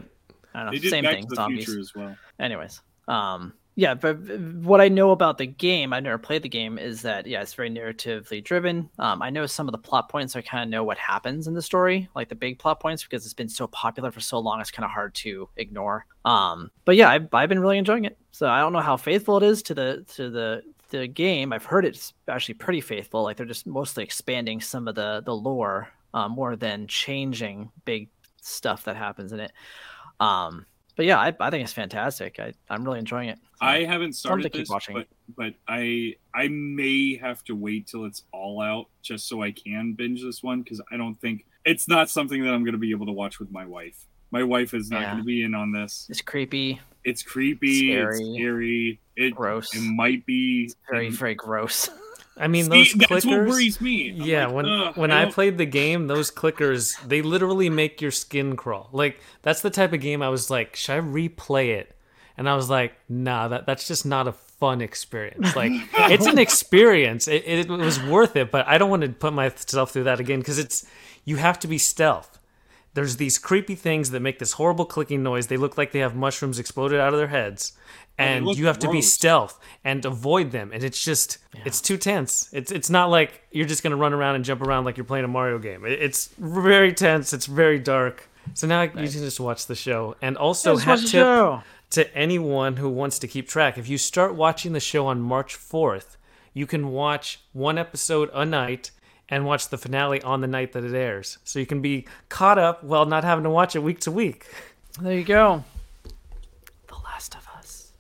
I 0.55 0.59
don't 0.59 0.67
know. 0.67 0.73
they 0.73 0.79
did 0.79 0.91
Same 0.91 1.05
Back 1.05 1.15
thing. 1.15 1.23
to 1.25 1.29
the 1.29 1.37
Zombies. 1.37 1.65
Future 1.67 1.81
as 1.81 1.95
well. 1.95 2.17
Anyways, 2.41 2.81
um, 3.07 3.53
yeah, 3.79 3.93
but 3.93 4.15
what 4.15 4.81
I 4.81 4.89
know 4.89 5.11
about 5.11 5.37
the 5.37 5.45
game, 5.47 5.93
I've 5.93 6.03
never 6.03 6.17
played 6.17 6.43
the 6.43 6.49
game, 6.49 6.79
is 6.79 7.03
that 7.03 7.27
yeah, 7.27 7.43
it's 7.43 7.53
very 7.53 7.69
narratively 7.71 8.43
driven. 8.43 8.89
Um, 8.99 9.21
I 9.21 9.29
know 9.29 9.45
some 9.45 9.69
of 9.69 9.73
the 9.73 9.79
plot 9.79 10.09
points. 10.09 10.35
I 10.35 10.41
kind 10.41 10.65
of 10.65 10.71
know 10.71 10.83
what 10.83 10.97
happens 10.97 11.47
in 11.47 11.53
the 11.53 11.61
story, 11.61 12.09
like 12.17 12.31
the 12.31 12.35
big 12.35 12.59
plot 12.59 12.81
points, 12.81 13.05
because 13.05 13.27
it's 13.27 13.35
been 13.35 13.51
so 13.51 13.67
popular 13.67 14.11
for 14.11 14.21
so 14.21 14.39
long. 14.39 14.63
It's 14.63 14.71
kind 14.71 14.87
of 14.87 14.91
hard 14.91 15.15
to 15.17 15.51
ignore. 15.59 16.07
Um, 16.25 16.71
but 16.87 16.97
yeah, 16.97 17.11
I've, 17.11 17.33
I've 17.35 17.51
been 17.51 17.61
really 17.61 17.77
enjoying 17.77 18.07
it. 18.07 18.17
So 18.33 18.49
I 18.49 18.61
don't 18.61 18.73
know 18.73 18.81
how 18.81 18.97
faithful 18.97 19.37
it 19.37 19.43
is 19.43 19.63
to 19.65 19.75
the 19.75 20.07
to 20.15 20.31
the 20.31 20.63
the 20.89 21.07
game. 21.07 21.53
I've 21.53 21.67
heard 21.67 21.85
it's 21.85 22.15
actually 22.29 22.55
pretty 22.55 22.81
faithful. 22.81 23.25
Like 23.25 23.37
they're 23.37 23.45
just 23.45 23.67
mostly 23.67 24.05
expanding 24.05 24.63
some 24.63 24.89
of 24.89 24.95
the 24.95 25.23
the 25.23 25.37
lore 25.37 25.89
uh, 26.15 26.29
more 26.29 26.57
than 26.57 26.87
changing 26.87 27.71
big 27.85 28.09
stuff 28.41 28.85
that 28.85 28.97
happens 28.97 29.33
in 29.33 29.41
it. 29.41 29.53
Um, 30.19 30.65
but 30.97 31.07
yeah, 31.07 31.19
I, 31.19 31.35
I 31.39 31.51
think 31.51 31.63
it's 31.65 31.73
fantastic. 31.73 32.39
I, 32.41 32.53
I'm 32.69 32.85
really 32.85 32.99
enjoying 32.99 33.29
it. 33.29 33.39
So, 33.39 33.67
I 33.67 33.85
haven't 33.85 34.15
started 34.15 34.45
keep 34.53 34.63
this, 34.63 34.69
watching. 34.69 34.95
but 34.97 35.07
but 35.37 35.55
I 35.69 36.15
I 36.35 36.49
may 36.49 37.17
have 37.17 37.45
to 37.45 37.55
wait 37.55 37.87
till 37.87 38.05
it's 38.05 38.25
all 38.33 38.61
out 38.61 38.87
just 39.03 39.29
so 39.29 39.43
I 39.43 39.53
can 39.53 39.93
binge 39.95 40.23
this 40.23 40.43
one 40.43 40.63
because 40.63 40.81
I 40.91 40.97
don't 40.97 41.15
think 41.21 41.47
it's 41.65 41.89
not 41.89 42.09
something 42.11 42.43
that 42.45 42.53
I'm 42.53 42.65
going 42.65 42.73
to 42.75 42.79
be 42.79 42.91
able 42.91 43.07
to 43.07 43.13
watch 43.13 43.39
with 43.39 43.51
my 43.51 43.67
wife. 43.67 44.07
My 44.31 44.43
wife 44.43 44.75
is 44.75 44.91
not 44.91 45.01
Yeah. 45.03 45.07
going 45.13 45.19
to 45.23 45.25
be 45.27 45.43
in 45.43 45.55
on 45.55 45.71
this. 45.73 46.07
it's 46.11 46.21
creepy, 46.21 46.81
It's 47.05 47.23
creepy. 47.23 47.93
It's 47.93 48.17
Scary. 48.19 48.35
scary. 48.35 49.01
It, 49.17 49.35
gross, 49.35 49.75
it 49.75 49.81
might 49.83 50.27
be 50.27 50.71
very 50.91 51.11
very 51.11 51.35
gross. 51.35 51.89
I 52.37 52.49
mean 52.49 52.65
See, 52.65 52.71
those 52.71 52.93
that's 52.93 53.25
what 53.25 53.35
clickers. 53.35 53.49
worries 53.49 53.81
me. 53.81 54.11
I'm 54.11 54.21
yeah, 54.23 54.47
like, 54.47 54.55
when 54.55 54.67
ugh, 54.67 54.97
when 54.97 55.11
I 55.11 55.23
I, 55.23 55.31
played 55.31 55.59
the 55.59 55.67
game, 55.67 56.07
those 56.07 56.31
clickers 56.31 57.01
they 57.07 57.23
literally 57.23 57.71
make 57.71 58.01
your 58.01 58.11
skin 58.11 58.57
crawl. 58.57 58.89
Like 58.93 59.21
that's 59.43 59.63
the 59.63 59.71
type 59.71 59.93
of 59.93 60.01
game 60.01 60.23
I 60.23 60.29
was 60.29 60.51
like, 60.51 60.77
should 60.77 60.97
I 60.97 61.01
replay 61.01 61.77
it? 61.77 61.97
And 62.37 62.49
I 62.49 62.55
was 62.55 62.69
like, 62.69 62.95
nah, 63.09 63.49
that 63.49 63.67
that's 63.67 63.89
just 63.89 64.05
not 64.05 64.29
a 64.29 64.33
fun 64.33 64.81
experience. 64.83 65.57
Like 65.57 65.73
it's 65.95 66.27
an 66.27 66.39
experience. 66.39 67.29
It, 67.29 67.45
it 67.47 67.69
was 67.69 68.03
worth 68.03 68.37
it, 68.37 68.51
but 68.51 68.67
I 68.67 68.79
don't 68.79 68.91
want 68.91 69.03
to 69.03 69.09
put 69.09 69.33
myself 69.33 69.93
through 69.93 70.05
that 70.05 70.21
again 70.21 70.41
because 70.41 70.59
it's 70.59 70.87
you 71.25 71.37
have 71.37 71.59
to 71.61 71.69
be 71.69 71.79
stealth. 71.79 72.39
There's 72.97 73.19
these 73.19 73.37
creepy 73.39 73.75
things 73.75 74.11
that 74.13 74.21
make 74.21 74.39
this 74.39 74.53
horrible 74.53 74.87
clicking 74.87 75.23
noise. 75.23 75.49
They 75.49 75.59
look 75.59 75.77
like 75.77 75.93
they 75.93 75.99
have 75.99 76.17
mushrooms 76.17 76.59
exploded 76.59 76.99
out 76.99 77.13
of 77.13 77.19
their 77.19 77.29
heads. 77.29 77.75
And 78.17 78.47
look 78.47 78.57
you 78.57 78.69
have 78.69 78.79
to 78.79 78.91
be 78.91 79.03
stealth 79.03 79.61
and 79.85 80.03
avoid 80.07 80.51
them. 80.51 80.71
And 80.73 80.83
it's 80.83 81.05
just 81.05 81.37
it's 81.67 81.83
too 81.83 81.99
tense. 81.99 82.49
It's 82.55 82.73
it's 82.73 82.89
not 82.89 83.11
like 83.11 83.43
you're 83.51 83.67
just 83.67 83.83
gonna 83.83 83.99
run 83.99 84.15
around 84.15 84.37
and 84.37 84.47
jump 84.47 84.63
around 84.63 84.87
like 84.87 84.97
you're 84.97 85.05
playing 85.05 85.27
a 85.27 85.29
Mario 85.29 85.59
game. 85.59 85.85
It's 85.85 86.31
very 86.39 86.95
tense. 86.95 87.35
It's 87.35 87.45
very 87.45 87.79
dark. 87.79 88.31
So 88.55 88.67
now 88.67 88.81
you 88.81 88.89
can 88.89 89.11
just 89.11 89.41
watch 89.41 89.67
the 89.67 89.75
show. 89.75 90.17
And 90.23 90.39
also 90.39 90.79
hat 90.79 91.01
tip 91.01 91.09
show. 91.09 91.63
to 91.91 92.17
anyone 92.17 92.77
who 92.77 92.89
wants 92.89 93.19
to 93.19 93.29
keep 93.29 93.47
track. 93.47 93.77
If 93.77 93.91
you 93.91 93.99
start 93.99 94.35
watching 94.35 94.73
the 94.73 94.81
show 94.81 95.07
on 95.07 95.21
March 95.21 95.55
4th, 95.55 96.17
you 96.55 96.67
can 96.67 96.89
watch 96.93 97.41
one 97.53 97.77
episode 97.77 98.31
a 98.33 98.47
night 98.47 98.91
and 99.29 99.45
watch 99.45 99.69
the 99.69 99.79
finale 99.79 100.23
on 100.23 100.41
the 100.41 100.47
night 100.47 100.73
that 100.73 100.85
it 100.85 100.95
airs. 100.95 101.39
So 101.45 101.59
you 101.59 101.67
can 101.67 101.81
be 101.83 102.07
caught 102.29 102.59
up 102.59 102.83
while 102.85 103.07
not 103.07 103.25
having 103.25 103.45
to 103.45 103.51
watch 103.51 103.75
it 103.77 103.81
week 103.81 104.01
to 104.01 104.11
week. 104.11 104.47
There 105.01 105.13
you 105.13 105.25
go. 105.25 105.65
The 106.87 106.95
Last 107.05 107.35
of 107.35 107.47
Us. 107.57 107.93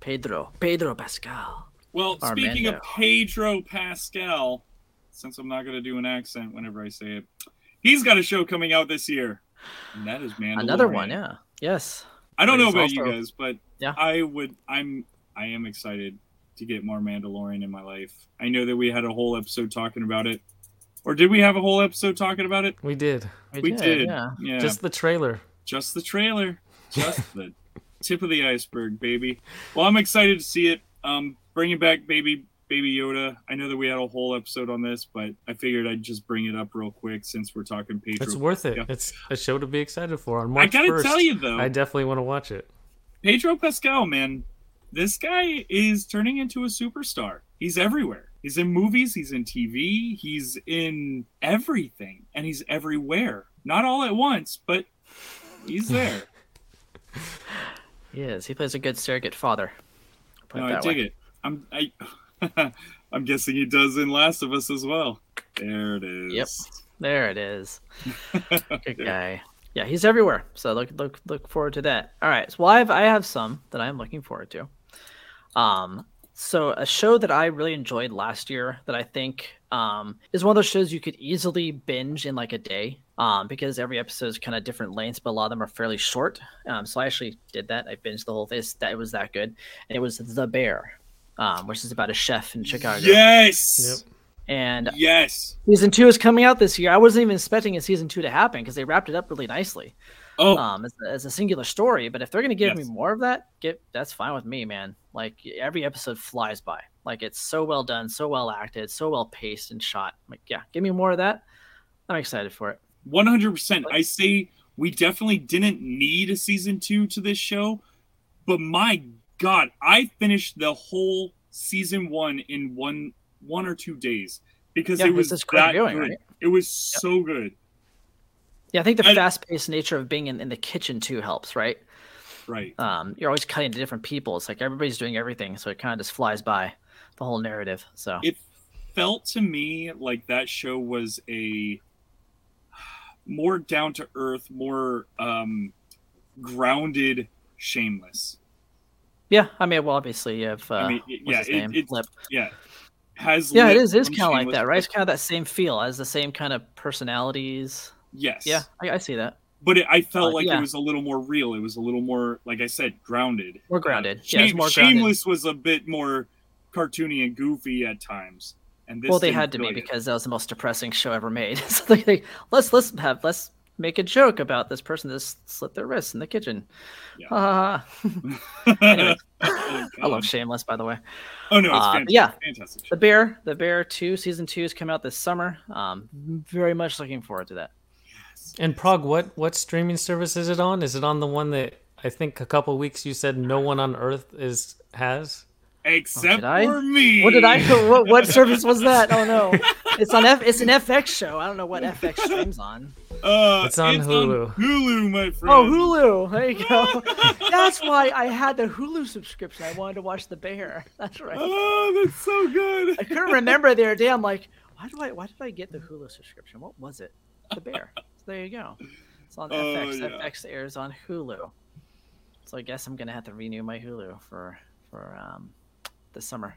Pedro, 0.00 0.50
Pedro 0.60 0.94
Pascal. 0.94 1.68
Well, 1.92 2.18
speaking 2.20 2.66
of 2.66 2.80
Pedro 2.82 3.60
Pascal, 3.62 4.64
since 5.10 5.38
I'm 5.38 5.48
not 5.48 5.62
going 5.64 5.76
to 5.76 5.82
do 5.82 5.98
an 5.98 6.06
accent 6.06 6.54
whenever 6.54 6.82
I 6.82 6.88
say 6.88 7.18
it, 7.18 7.24
he's 7.80 8.02
got 8.02 8.18
a 8.18 8.22
show 8.22 8.44
coming 8.44 8.72
out 8.72 8.88
this 8.88 9.08
year, 9.08 9.42
and 9.94 10.06
that 10.06 10.22
is 10.22 10.32
Mandalorian. 10.34 10.60
Another 10.60 10.88
one, 10.88 11.10
yeah. 11.10 11.34
Yes. 11.60 12.06
I 12.38 12.46
don't 12.46 12.58
But 12.58 12.64
know 12.64 12.82
he's 12.82 12.92
about 12.96 13.06
you 13.06 13.12
guys, 13.12 13.30
but 13.30 13.56
Yeah. 13.78 13.94
I 13.96 14.22
would. 14.22 14.56
I'm. 14.68 15.04
I 15.36 15.46
am 15.46 15.64
excited 15.66 16.18
to 16.56 16.64
get 16.64 16.84
more 16.84 16.98
Mandalorian 17.00 17.62
in 17.64 17.70
my 17.70 17.82
life. 17.82 18.12
I 18.40 18.48
know 18.48 18.66
that 18.66 18.76
we 18.76 18.90
had 18.90 19.04
a 19.04 19.12
whole 19.12 19.36
episode 19.36 19.70
talking 19.72 20.02
about 20.02 20.26
it, 20.26 20.40
or 21.04 21.14
did 21.14 21.30
we 21.30 21.40
have 21.40 21.56
a 21.56 21.60
whole 21.60 21.80
episode 21.80 22.16
talking 22.16 22.46
about 22.46 22.64
it? 22.64 22.76
We 22.82 22.94
did. 22.94 23.28
We 23.52 23.72
did. 23.72 24.06
Yeah. 24.06 24.30
Yeah. 24.40 24.58
Just 24.58 24.80
the 24.82 24.90
trailer. 24.90 25.40
just 25.64 25.94
the 25.94 26.02
trailer, 26.02 26.60
just 26.90 27.34
the 27.34 27.52
tip 28.02 28.22
of 28.22 28.30
the 28.30 28.46
iceberg, 28.46 28.98
baby. 29.00 29.40
Well, 29.74 29.86
I'm 29.86 29.96
excited 29.96 30.38
to 30.38 30.44
see 30.44 30.68
it. 30.68 30.80
Um, 31.04 31.36
bringing 31.54 31.78
back 31.78 32.06
baby 32.06 32.44
baby 32.68 32.96
Yoda. 32.96 33.36
I 33.50 33.54
know 33.54 33.68
that 33.68 33.76
we 33.76 33.86
had 33.88 33.98
a 33.98 34.06
whole 34.06 34.34
episode 34.34 34.70
on 34.70 34.80
this, 34.80 35.04
but 35.04 35.30
I 35.46 35.52
figured 35.52 35.86
I'd 35.86 36.02
just 36.02 36.26
bring 36.26 36.46
it 36.46 36.56
up 36.56 36.68
real 36.72 36.90
quick 36.90 37.22
since 37.24 37.54
we're 37.54 37.64
talking 37.64 38.00
Pedro. 38.00 38.24
It's 38.26 38.34
worth 38.34 38.64
it. 38.64 38.78
Yeah. 38.78 38.84
It's 38.88 39.12
a 39.28 39.36
show 39.36 39.58
to 39.58 39.66
be 39.66 39.78
excited 39.80 40.16
for 40.18 40.40
on 40.40 40.56
I 40.56 40.66
gotta 40.68 40.88
1st. 40.90 41.02
tell 41.02 41.20
you 41.20 41.34
though, 41.34 41.58
I 41.58 41.68
definitely 41.68 42.06
want 42.06 42.18
to 42.18 42.22
watch 42.22 42.50
it. 42.50 42.70
Pedro 43.22 43.56
Pascal, 43.56 44.06
man, 44.06 44.44
this 44.92 45.18
guy 45.18 45.64
is 45.68 46.06
turning 46.06 46.38
into 46.38 46.64
a 46.64 46.68
superstar. 46.68 47.40
He's 47.58 47.78
everywhere. 47.78 48.28
He's 48.42 48.58
in 48.58 48.68
movies, 48.68 49.14
he's 49.14 49.32
in 49.32 49.44
TV, 49.44 50.16
he's 50.18 50.58
in 50.66 51.26
everything, 51.40 52.26
and 52.34 52.44
he's 52.44 52.62
everywhere. 52.68 53.46
Not 53.64 53.84
all 53.84 54.02
at 54.02 54.14
once, 54.14 54.58
but 54.66 54.84
he's 55.66 55.88
there. 55.88 56.22
He 58.12 58.22
is. 58.22 58.46
He 58.46 58.54
plays 58.54 58.74
a 58.74 58.78
good 58.78 58.98
surrogate 58.98 59.34
father. 59.34 59.72
Put 60.48 60.60
no, 60.60 60.66
it 60.66 60.76
I 60.76 60.80
dig 60.80 60.96
way. 60.96 61.02
it. 61.04 61.14
I'm 61.44 61.66
I 61.72 62.72
I'm 63.12 63.24
guessing 63.24 63.54
he 63.54 63.64
does 63.64 63.96
in 63.96 64.10
Last 64.10 64.42
of 64.42 64.52
Us 64.52 64.70
as 64.70 64.84
well. 64.84 65.20
There 65.56 65.96
it 65.96 66.04
is. 66.04 66.32
Yep. 66.32 66.48
There 67.00 67.30
it 67.30 67.38
is. 67.38 67.80
Good 68.84 68.98
guy. 69.04 69.42
Yeah, 69.74 69.86
he's 69.86 70.04
everywhere. 70.04 70.44
So 70.54 70.74
look 70.74 70.90
look 70.96 71.20
look 71.26 71.48
forward 71.48 71.72
to 71.74 71.82
that. 71.82 72.12
All 72.20 72.28
right. 72.28 72.50
So 72.50 72.56
well, 72.60 72.72
I 72.72 72.78
have 72.78 72.90
I 72.90 73.02
have 73.02 73.24
some 73.24 73.62
that 73.70 73.80
I'm 73.80 73.96
looking 73.96 74.20
forward 74.20 74.50
to. 74.50 74.68
Um 75.56 76.06
so 76.34 76.70
a 76.70 76.86
show 76.86 77.18
that 77.18 77.30
I 77.30 77.46
really 77.46 77.74
enjoyed 77.74 78.10
last 78.10 78.48
year 78.50 78.78
that 78.86 78.94
I 78.94 79.02
think 79.02 79.50
um 79.70 80.18
is 80.32 80.44
one 80.44 80.52
of 80.52 80.56
those 80.56 80.66
shows 80.66 80.92
you 80.92 81.00
could 81.00 81.16
easily 81.16 81.70
binge 81.72 82.26
in 82.26 82.34
like 82.34 82.52
a 82.52 82.58
day. 82.58 82.98
Um, 83.18 83.46
because 83.46 83.78
every 83.78 83.98
episode 84.00 84.26
is 84.28 84.38
kind 84.38 84.56
of 84.56 84.64
different 84.64 84.94
lengths, 84.94 85.20
but 85.20 85.30
a 85.30 85.32
lot 85.32 85.44
of 85.44 85.50
them 85.50 85.62
are 85.62 85.68
fairly 85.68 85.98
short. 85.98 86.40
Um, 86.66 86.86
so 86.86 87.00
I 87.00 87.06
actually 87.06 87.38
did 87.52 87.68
that. 87.68 87.86
I 87.86 87.94
binged 87.94 88.24
the 88.24 88.32
whole 88.32 88.46
thing. 88.46 88.62
That 88.80 88.90
it 88.90 88.96
was 88.96 89.12
that 89.12 89.32
good. 89.32 89.54
And 89.88 89.96
it 89.96 90.00
was 90.00 90.18
The 90.18 90.46
Bear, 90.46 90.98
um, 91.38 91.68
which 91.68 91.84
is 91.84 91.92
about 91.92 92.10
a 92.10 92.14
chef 92.14 92.56
in 92.56 92.64
Chicago. 92.64 93.06
Yes. 93.06 94.04
And 94.48 94.90
Yes. 94.94 95.56
season 95.66 95.90
two 95.90 96.08
is 96.08 96.18
coming 96.18 96.44
out 96.44 96.58
this 96.58 96.78
year. 96.78 96.90
I 96.90 96.96
wasn't 96.96 97.22
even 97.22 97.36
expecting 97.36 97.76
a 97.76 97.80
season 97.80 98.08
two 98.08 98.22
to 98.22 98.30
happen 98.30 98.62
because 98.62 98.74
they 98.74 98.84
wrapped 98.84 99.08
it 99.08 99.14
up 99.14 99.30
really 99.30 99.46
nicely 99.46 99.94
Oh, 100.38 100.56
um, 100.56 100.84
as, 100.84 100.92
a- 101.06 101.10
as 101.10 101.24
a 101.26 101.30
singular 101.30 101.64
story. 101.64 102.08
But 102.08 102.22
if 102.22 102.30
they're 102.30 102.42
gonna 102.42 102.54
give 102.54 102.76
Yes. 102.76 102.86
me 102.88 102.92
more 102.92 103.12
of 103.12 103.20
that, 103.20 103.48
get 103.60 103.80
that's 103.92 104.12
fine 104.12 104.34
with 104.34 104.44
me, 104.44 104.64
man. 104.64 104.94
Like 105.12 105.36
every 105.58 105.84
episode 105.84 106.18
flies 106.18 106.60
by. 106.60 106.80
Like 107.04 107.22
it's 107.22 107.40
so 107.40 107.64
well 107.64 107.84
done, 107.84 108.08
so 108.08 108.28
well 108.28 108.50
acted, 108.50 108.90
so 108.90 109.10
well 109.10 109.26
paced 109.26 109.70
and 109.72 109.82
shot. 109.82 110.14
Like 110.28 110.40
yeah, 110.46 110.62
give 110.72 110.82
me 110.82 110.90
more 110.90 111.10
of 111.12 111.18
that. 111.18 111.42
I'm 112.08 112.16
excited 112.16 112.52
for 112.52 112.70
it. 112.70 112.80
100%. 113.10 113.84
I 113.90 114.00
say 114.02 114.50
we 114.76 114.90
definitely 114.90 115.38
didn't 115.38 115.80
need 115.82 116.30
a 116.30 116.36
season 116.36 116.78
2 116.80 117.06
to 117.08 117.20
this 117.20 117.38
show, 117.38 117.82
but 118.46 118.60
my 118.60 119.02
god, 119.38 119.68
I 119.82 120.10
finished 120.18 120.58
the 120.58 120.72
whole 120.72 121.32
season 121.50 122.08
1 122.08 122.38
in 122.48 122.74
one 122.74 123.12
one 123.46 123.66
or 123.66 123.74
two 123.74 123.96
days 123.96 124.40
because 124.72 125.00
Yeah, 125.00 125.06
it 125.06 125.14
was 125.14 125.30
that 125.30 125.44
good. 125.46 125.58
right? 125.98 126.12
It 126.40 126.46
was 126.46 126.68
so 126.68 127.20
good. 127.22 127.52
Yeah, 128.72 128.80
I 128.80 128.84
think 128.84 128.96
the 128.96 129.02
fast 129.04 129.46
paced 129.46 129.68
nature 129.68 129.96
of 129.98 130.08
being 130.08 130.28
in, 130.28 130.40
in 130.40 130.48
the 130.48 130.56
kitchen 130.56 130.98
too 131.00 131.20
helps, 131.20 131.54
right? 131.54 131.78
Right. 132.46 132.78
Um, 132.80 133.14
you're 133.18 133.30
always 133.30 133.44
cutting 133.44 133.70
to 133.70 133.78
different 133.78 134.02
people. 134.02 134.36
It's 134.36 134.48
like 134.48 134.62
everybody's 134.62 134.98
doing 134.98 135.16
everything, 135.16 135.56
so 135.58 135.70
it 135.70 135.78
kind 135.78 135.92
of 135.92 135.98
just 136.04 136.12
flies 136.12 136.42
by 136.42 136.72
the 137.18 137.24
whole 137.24 137.38
narrative. 137.38 137.84
So 137.94 138.18
It 138.22 138.36
felt 138.94 139.26
to 139.26 139.40
me 139.40 139.92
like 139.92 140.26
that 140.26 140.48
show 140.48 140.78
was 140.78 141.20
a 141.28 141.80
more 143.26 143.58
down 143.58 143.92
to 143.94 144.08
earth, 144.14 144.50
more 144.50 145.06
um, 145.18 145.72
grounded, 146.40 147.28
shameless. 147.58 148.38
yeah, 149.30 149.46
I 149.60 149.66
mean, 149.66 149.84
well, 149.84 149.96
obviously 149.96 150.40
you 150.40 150.48
have 150.48 150.68
uh, 150.70 150.74
I 150.74 150.88
mean, 150.88 151.02
what's 151.24 151.48
yeah, 151.48 151.68
his 151.68 151.76
it- 151.76 151.90
Lip. 151.90 152.06
Yeah. 152.30 152.48
Has 153.14 153.52
Yeah, 153.52 153.68
it 153.68 153.76
is. 153.76 153.94
It's 153.94 154.08
kind 154.08 154.22
of 154.22 154.46
like 154.46 154.54
that, 154.54 154.66
right? 154.66 154.78
It's 154.78 154.88
kind 154.88 155.02
of 155.02 155.06
that 155.06 155.20
same 155.20 155.44
feel 155.44 155.80
as 155.80 155.98
the 155.98 156.04
same 156.04 156.32
kind 156.32 156.52
of 156.52 156.74
personalities. 156.74 157.92
Yes. 158.12 158.46
Yeah, 158.46 158.62
I, 158.82 158.90
I 158.90 158.98
see 158.98 159.16
that. 159.16 159.38
But 159.64 159.78
it, 159.78 159.86
I 159.88 160.00
felt 160.00 160.32
Uh, 160.32 160.34
like 160.34 160.46
yeah. 160.46 160.58
it 160.58 160.60
was 160.60 160.74
a 160.74 160.78
little 160.78 161.02
more 161.02 161.20
real. 161.20 161.54
It 161.54 161.60
was 161.60 161.76
a 161.76 161.80
little 161.80 162.00
more, 162.00 162.40
like 162.44 162.60
I 162.60 162.66
said, 162.66 163.00
grounded. 163.02 163.60
More 163.70 163.78
grounded. 163.80 164.18
Uh, 164.18 164.22
Yeah, 164.24 164.46
Shame- 164.46 164.56
more 164.56 164.70
grounded. 164.70 164.96
Shameless 164.96 165.24
was 165.26 165.44
a 165.44 165.52
bit 165.54 165.86
more 165.86 166.26
cartoony 166.74 167.24
and 167.24 167.36
goofy 167.36 167.86
at 167.86 168.00
times. 168.00 168.56
And 168.88 169.00
this 169.00 169.08
well, 169.08 169.18
they 169.20 169.30
had 169.32 169.52
to 169.52 169.58
be 169.58 169.62
really- 169.68 169.74
because 169.74 170.04
that 170.06 170.12
was 170.14 170.24
the 170.24 170.30
most 170.30 170.48
depressing 170.48 170.90
show 170.90 171.12
ever 171.12 171.30
made. 171.30 171.58
so 171.68 171.84
they, 171.94 172.02
they 172.02 172.22
let's 172.50 172.72
let's 172.72 172.90
have 172.98 173.22
let's 173.22 173.52
make 173.78 173.98
a 173.98 174.02
joke 174.02 174.38
about 174.40 174.68
this 174.68 174.80
person 174.82 175.08
that 175.10 175.20
slit 175.46 175.74
their 175.74 175.86
wrists 175.86 176.12
in 176.14 176.20
the 176.20 176.26
kitchen. 176.26 176.66
Yeah. 177.18 177.28
Ha, 177.28 177.86
ha. 178.66 179.14
Oh, 179.44 179.88
I 180.02 180.06
love 180.06 180.24
Shameless, 180.24 180.62
by 180.64 180.76
the 180.76 180.84
way. 180.84 180.98
Oh 181.50 181.58
no, 181.60 181.70
it's 181.70 181.78
Uh, 181.78 181.92
fantastic. 181.92 182.14
yeah. 182.14 182.30
fantastic. 182.44 182.88
The 182.90 182.96
Bear, 182.96 183.40
The 183.44 183.54
Bear 183.54 183.82
Two, 183.84 184.16
season 184.16 184.46
two 184.46 184.62
is 184.62 184.72
coming 184.74 184.92
out 184.92 185.02
this 185.02 185.16
summer. 185.16 185.58
Um, 185.70 186.08
very 186.12 186.74
much 186.74 187.00
looking 187.00 187.22
forward 187.22 187.48
to 187.48 187.54
that. 187.54 187.70
And 188.58 188.76
Prague, 188.76 189.02
what 189.04 189.36
what 189.36 189.54
streaming 189.54 189.96
service 189.96 190.36
is 190.36 190.48
it 190.48 190.60
on? 190.60 190.82
Is 190.82 190.94
it 190.94 191.04
on 191.04 191.20
the 191.20 191.26
one 191.26 191.50
that 191.50 191.74
I 192.02 192.08
think 192.10 192.40
a 192.40 192.46
couple 192.46 192.76
weeks 192.78 193.06
you 193.06 193.14
said 193.14 193.36
no 193.38 193.60
one 193.60 193.80
on 193.80 193.96
earth 193.96 194.34
is 194.34 194.76
has? 194.94 195.44
Except 195.84 196.36
did 196.36 196.44
I? 196.44 196.64
for 196.64 196.80
me. 196.80 197.24
What 197.24 197.32
did 197.32 197.42
I? 197.44 197.60
What, 197.88 198.06
what 198.08 198.28
service 198.28 198.62
was 198.62 198.80
that? 198.82 199.12
Oh 199.12 199.24
no, 199.24 199.52
it's 199.98 200.14
on 200.14 200.24
F. 200.24 200.42
It's 200.42 200.60
an 200.60 200.68
FX 200.68 201.08
show. 201.08 201.40
I 201.40 201.46
don't 201.46 201.56
know 201.56 201.66
what 201.66 201.82
FX 201.82 202.20
streams 202.20 202.58
on. 202.60 202.92
Uh, 203.22 203.64
It's 203.66 203.78
on 203.78 203.96
Hulu. 203.96 204.54
Hulu, 204.54 205.10
my 205.10 205.30
friend. 205.30 205.52
Oh, 205.54 205.64
Hulu. 205.64 206.30
There 206.32 206.50
you 206.50 206.64
go. 206.68 207.02
That's 207.50 207.80
why 207.80 208.10
I 208.14 208.26
had 208.26 208.56
the 208.56 208.66
Hulu 208.66 209.06
subscription. 209.06 209.64
I 209.64 209.72
wanted 209.72 209.94
to 209.94 210.02
watch 210.02 210.26
The 210.28 210.36
Bear. 210.36 210.84
That's 210.98 211.20
right. 211.20 211.36
Oh, 211.40 212.02
that's 212.04 212.16
so 212.16 212.48
good. 212.52 212.98
I 212.98 213.04
couldn't 213.04 213.32
remember 213.32 213.72
the 213.76 213.84
other 213.84 213.94
day. 213.94 214.08
I'm 214.08 214.22
like, 214.22 214.48
why 214.76 214.88
do 214.88 215.00
I? 215.00 215.12
Why 215.12 215.26
did 215.26 215.36
I 215.40 215.50
get 215.50 215.70
the 215.72 215.78
Hulu 215.78 216.10
subscription? 216.10 216.60
What 216.60 216.78
was 216.80 217.00
it? 217.00 217.12
The 217.54 217.60
Bear. 217.60 217.92
So 218.24 218.32
there 218.32 218.44
you 218.44 218.50
go. 218.50 218.76
It's 219.26 219.36
on 219.38 219.52
Oh, 219.52 219.56
FX. 219.56 219.98
yeah. 220.00 220.08
FX 220.08 220.44
airs 220.48 220.76
on 220.76 220.94
Hulu. 221.08 221.50
So 222.44 222.56
I 222.58 222.62
guess 222.62 222.86
I'm 222.86 222.96
gonna 222.96 223.12
have 223.12 223.24
to 223.24 223.34
renew 223.34 223.62
my 223.62 223.78
Hulu 223.78 224.20
for 224.22 224.58
for 224.90 225.16
um 225.20 225.50
this 226.12 226.24
summer. 226.26 226.54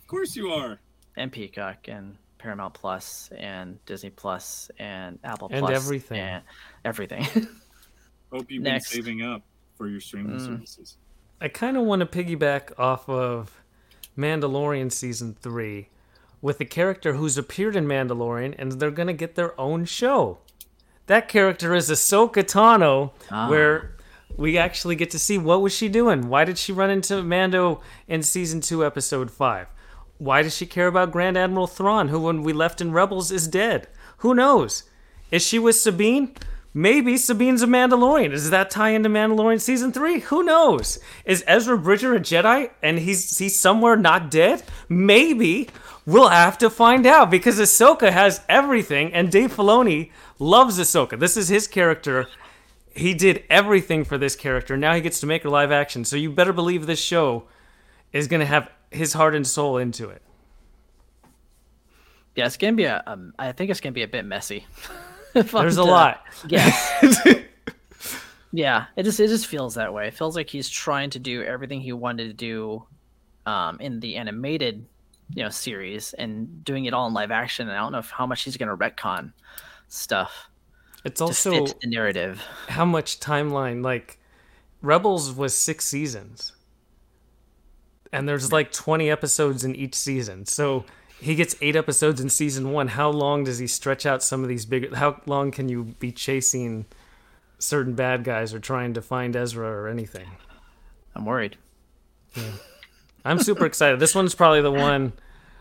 Of 0.00 0.06
course 0.06 0.34
you 0.36 0.48
are. 0.52 0.78
And 1.16 1.30
Peacock 1.32 1.88
and 1.88 2.16
Paramount 2.38 2.74
Plus 2.74 3.30
and 3.36 3.84
Disney 3.86 4.10
Plus 4.10 4.70
and 4.78 5.18
Apple 5.24 5.48
And 5.50 5.60
Plus 5.66 5.76
everything. 5.76 6.20
and 6.20 6.42
everything. 6.84 7.24
Hope 8.32 8.50
you've 8.50 8.62
Next. 8.62 8.90
been 8.92 9.02
saving 9.02 9.22
up 9.22 9.42
for 9.76 9.88
your 9.88 10.00
streaming 10.00 10.36
Mm. 10.38 10.44
services. 10.46 10.96
I 11.40 11.48
kind 11.48 11.76
of 11.76 11.84
want 11.84 12.00
to 12.00 12.06
piggyback 12.06 12.78
off 12.78 13.08
of 13.08 13.60
Mandalorian 14.16 14.90
season 14.92 15.34
three 15.40 15.88
with 16.42 16.60
a 16.60 16.64
character 16.64 17.14
who's 17.14 17.38
appeared 17.38 17.74
in 17.76 17.86
Mandalorian, 17.86 18.54
and 18.58 18.72
they're 18.72 18.90
gonna 18.90 19.12
get 19.12 19.34
their 19.34 19.58
own 19.60 19.84
show. 19.84 20.38
That 21.08 21.28
character 21.28 21.74
is 21.74 21.90
Ahsoka 21.90 22.44
Tano, 22.44 23.10
Ah. 23.30 23.48
where 23.50 23.96
we 24.36 24.56
actually 24.56 24.94
get 24.94 25.10
to 25.10 25.18
see 25.18 25.36
what 25.36 25.60
was 25.60 25.74
she 25.74 25.88
doing. 25.88 26.28
Why 26.28 26.44
did 26.44 26.56
she 26.58 26.72
run 26.72 26.90
into 26.90 27.22
Mando 27.22 27.80
in 28.06 28.22
season 28.22 28.60
two, 28.60 28.84
episode 28.84 29.30
five? 29.30 29.66
Why 30.18 30.42
does 30.42 30.56
she 30.56 30.66
care 30.66 30.86
about 30.86 31.10
Grand 31.12 31.36
Admiral 31.36 31.66
Thrawn, 31.66 32.08
who 32.08 32.20
when 32.20 32.42
we 32.42 32.52
left 32.52 32.80
in 32.80 32.92
Rebels 32.92 33.30
is 33.32 33.48
dead? 33.48 33.88
Who 34.18 34.34
knows? 34.34 34.84
Is 35.30 35.42
she 35.46 35.58
with 35.58 35.76
Sabine? 35.76 36.34
Maybe 36.74 37.16
Sabine's 37.16 37.62
a 37.62 37.66
Mandalorian. 37.66 38.30
Does 38.30 38.50
that 38.50 38.70
tie 38.70 38.90
into 38.90 39.08
Mandalorian 39.08 39.60
season 39.60 39.90
three? 39.92 40.20
Who 40.20 40.42
knows? 40.42 40.98
Is 41.24 41.42
Ezra 41.46 41.78
Bridger 41.78 42.14
a 42.14 42.20
Jedi 42.20 42.70
and 42.82 42.98
he's 42.98 43.38
he's 43.38 43.58
somewhere 43.58 43.96
not 43.96 44.30
dead? 44.30 44.62
Maybe. 44.88 45.68
We'll 46.06 46.28
have 46.28 46.56
to 46.58 46.70
find 46.70 47.06
out 47.06 47.30
because 47.30 47.58
Ahsoka 47.60 48.10
has 48.10 48.40
everything, 48.48 49.12
and 49.12 49.30
Dave 49.30 49.54
Filoni 49.54 50.10
loves 50.38 50.78
Ahsoka. 50.78 51.18
This 51.18 51.36
is 51.36 51.48
his 51.48 51.66
character. 51.66 52.26
He 52.90 53.14
did 53.14 53.44
everything 53.48 54.04
for 54.04 54.18
this 54.18 54.34
character. 54.36 54.76
Now 54.76 54.94
he 54.94 55.00
gets 55.00 55.20
to 55.20 55.26
make 55.26 55.42
her 55.42 55.50
live 55.50 55.70
action. 55.70 56.04
So 56.04 56.16
you 56.16 56.30
better 56.30 56.52
believe 56.52 56.86
this 56.86 57.00
show 57.00 57.44
is 58.12 58.26
going 58.26 58.40
to 58.40 58.46
have 58.46 58.70
his 58.90 59.12
heart 59.12 59.34
and 59.34 59.46
soul 59.46 59.76
into 59.76 60.08
it. 60.08 60.22
yeah, 62.34 62.46
it's 62.46 62.56
gonna 62.56 62.72
be 62.74 62.84
a. 62.84 63.02
Um, 63.06 63.34
I 63.38 63.52
think 63.52 63.70
it's 63.70 63.80
gonna 63.80 63.92
be 63.92 64.02
a 64.02 64.08
bit 64.08 64.24
messy. 64.24 64.64
There's 65.34 65.76
a 65.76 65.82
to 65.82 65.84
lot. 65.84 66.22
guess. 66.46 67.02
yeah, 68.52 68.86
it 68.96 69.02
just 69.02 69.20
it 69.20 69.28
just 69.28 69.46
feels 69.46 69.74
that 69.74 69.92
way. 69.92 70.08
It 70.08 70.14
feels 70.14 70.36
like 70.36 70.48
he's 70.48 70.68
trying 70.68 71.10
to 71.10 71.18
do 71.18 71.42
everything 71.42 71.80
he 71.80 71.92
wanted 71.92 72.28
to 72.28 72.32
do 72.32 72.84
um, 73.44 73.78
in 73.80 74.00
the 74.00 74.16
animated, 74.16 74.86
you 75.34 75.42
know, 75.42 75.50
series 75.50 76.14
and 76.14 76.64
doing 76.64 76.86
it 76.86 76.94
all 76.94 77.08
in 77.08 77.12
live 77.14 77.30
action. 77.30 77.68
And 77.68 77.76
I 77.76 77.80
don't 77.80 77.92
know 77.92 77.98
if, 77.98 78.10
how 78.10 78.26
much 78.26 78.44
he's 78.44 78.56
gonna 78.56 78.76
retcon 78.76 79.32
stuff 79.88 80.48
It's 81.04 81.20
also 81.20 81.66
the 81.66 81.74
narrative. 81.84 82.42
how 82.68 82.84
much 82.84 83.20
timeline 83.20 83.82
like 83.82 84.18
Rebels 84.82 85.32
was 85.32 85.54
6 85.54 85.84
seasons. 85.84 86.52
And 88.12 88.28
there's 88.28 88.52
like 88.52 88.72
20 88.72 89.10
episodes 89.10 89.64
in 89.64 89.74
each 89.74 89.94
season. 89.94 90.46
So 90.46 90.84
he 91.20 91.34
gets 91.34 91.56
8 91.60 91.76
episodes 91.76 92.20
in 92.20 92.30
season 92.30 92.72
1. 92.72 92.88
How 92.88 93.10
long 93.10 93.44
does 93.44 93.58
he 93.58 93.66
stretch 93.66 94.06
out 94.06 94.22
some 94.22 94.42
of 94.42 94.48
these 94.48 94.64
big 94.64 94.94
how 94.94 95.20
long 95.26 95.50
can 95.50 95.68
you 95.68 95.94
be 95.98 96.12
chasing 96.12 96.86
certain 97.58 97.94
bad 97.94 98.24
guys 98.24 98.54
or 98.54 98.60
trying 98.60 98.94
to 98.94 99.02
find 99.02 99.34
Ezra 99.34 99.68
or 99.68 99.88
anything? 99.88 100.28
I'm 101.14 101.24
worried. 101.24 101.56
I'm 103.24 103.40
super 103.40 103.66
excited. 103.66 103.98
This 103.98 104.14
one's 104.14 104.34
probably 104.34 104.62
the 104.62 104.70
one. 104.70 105.12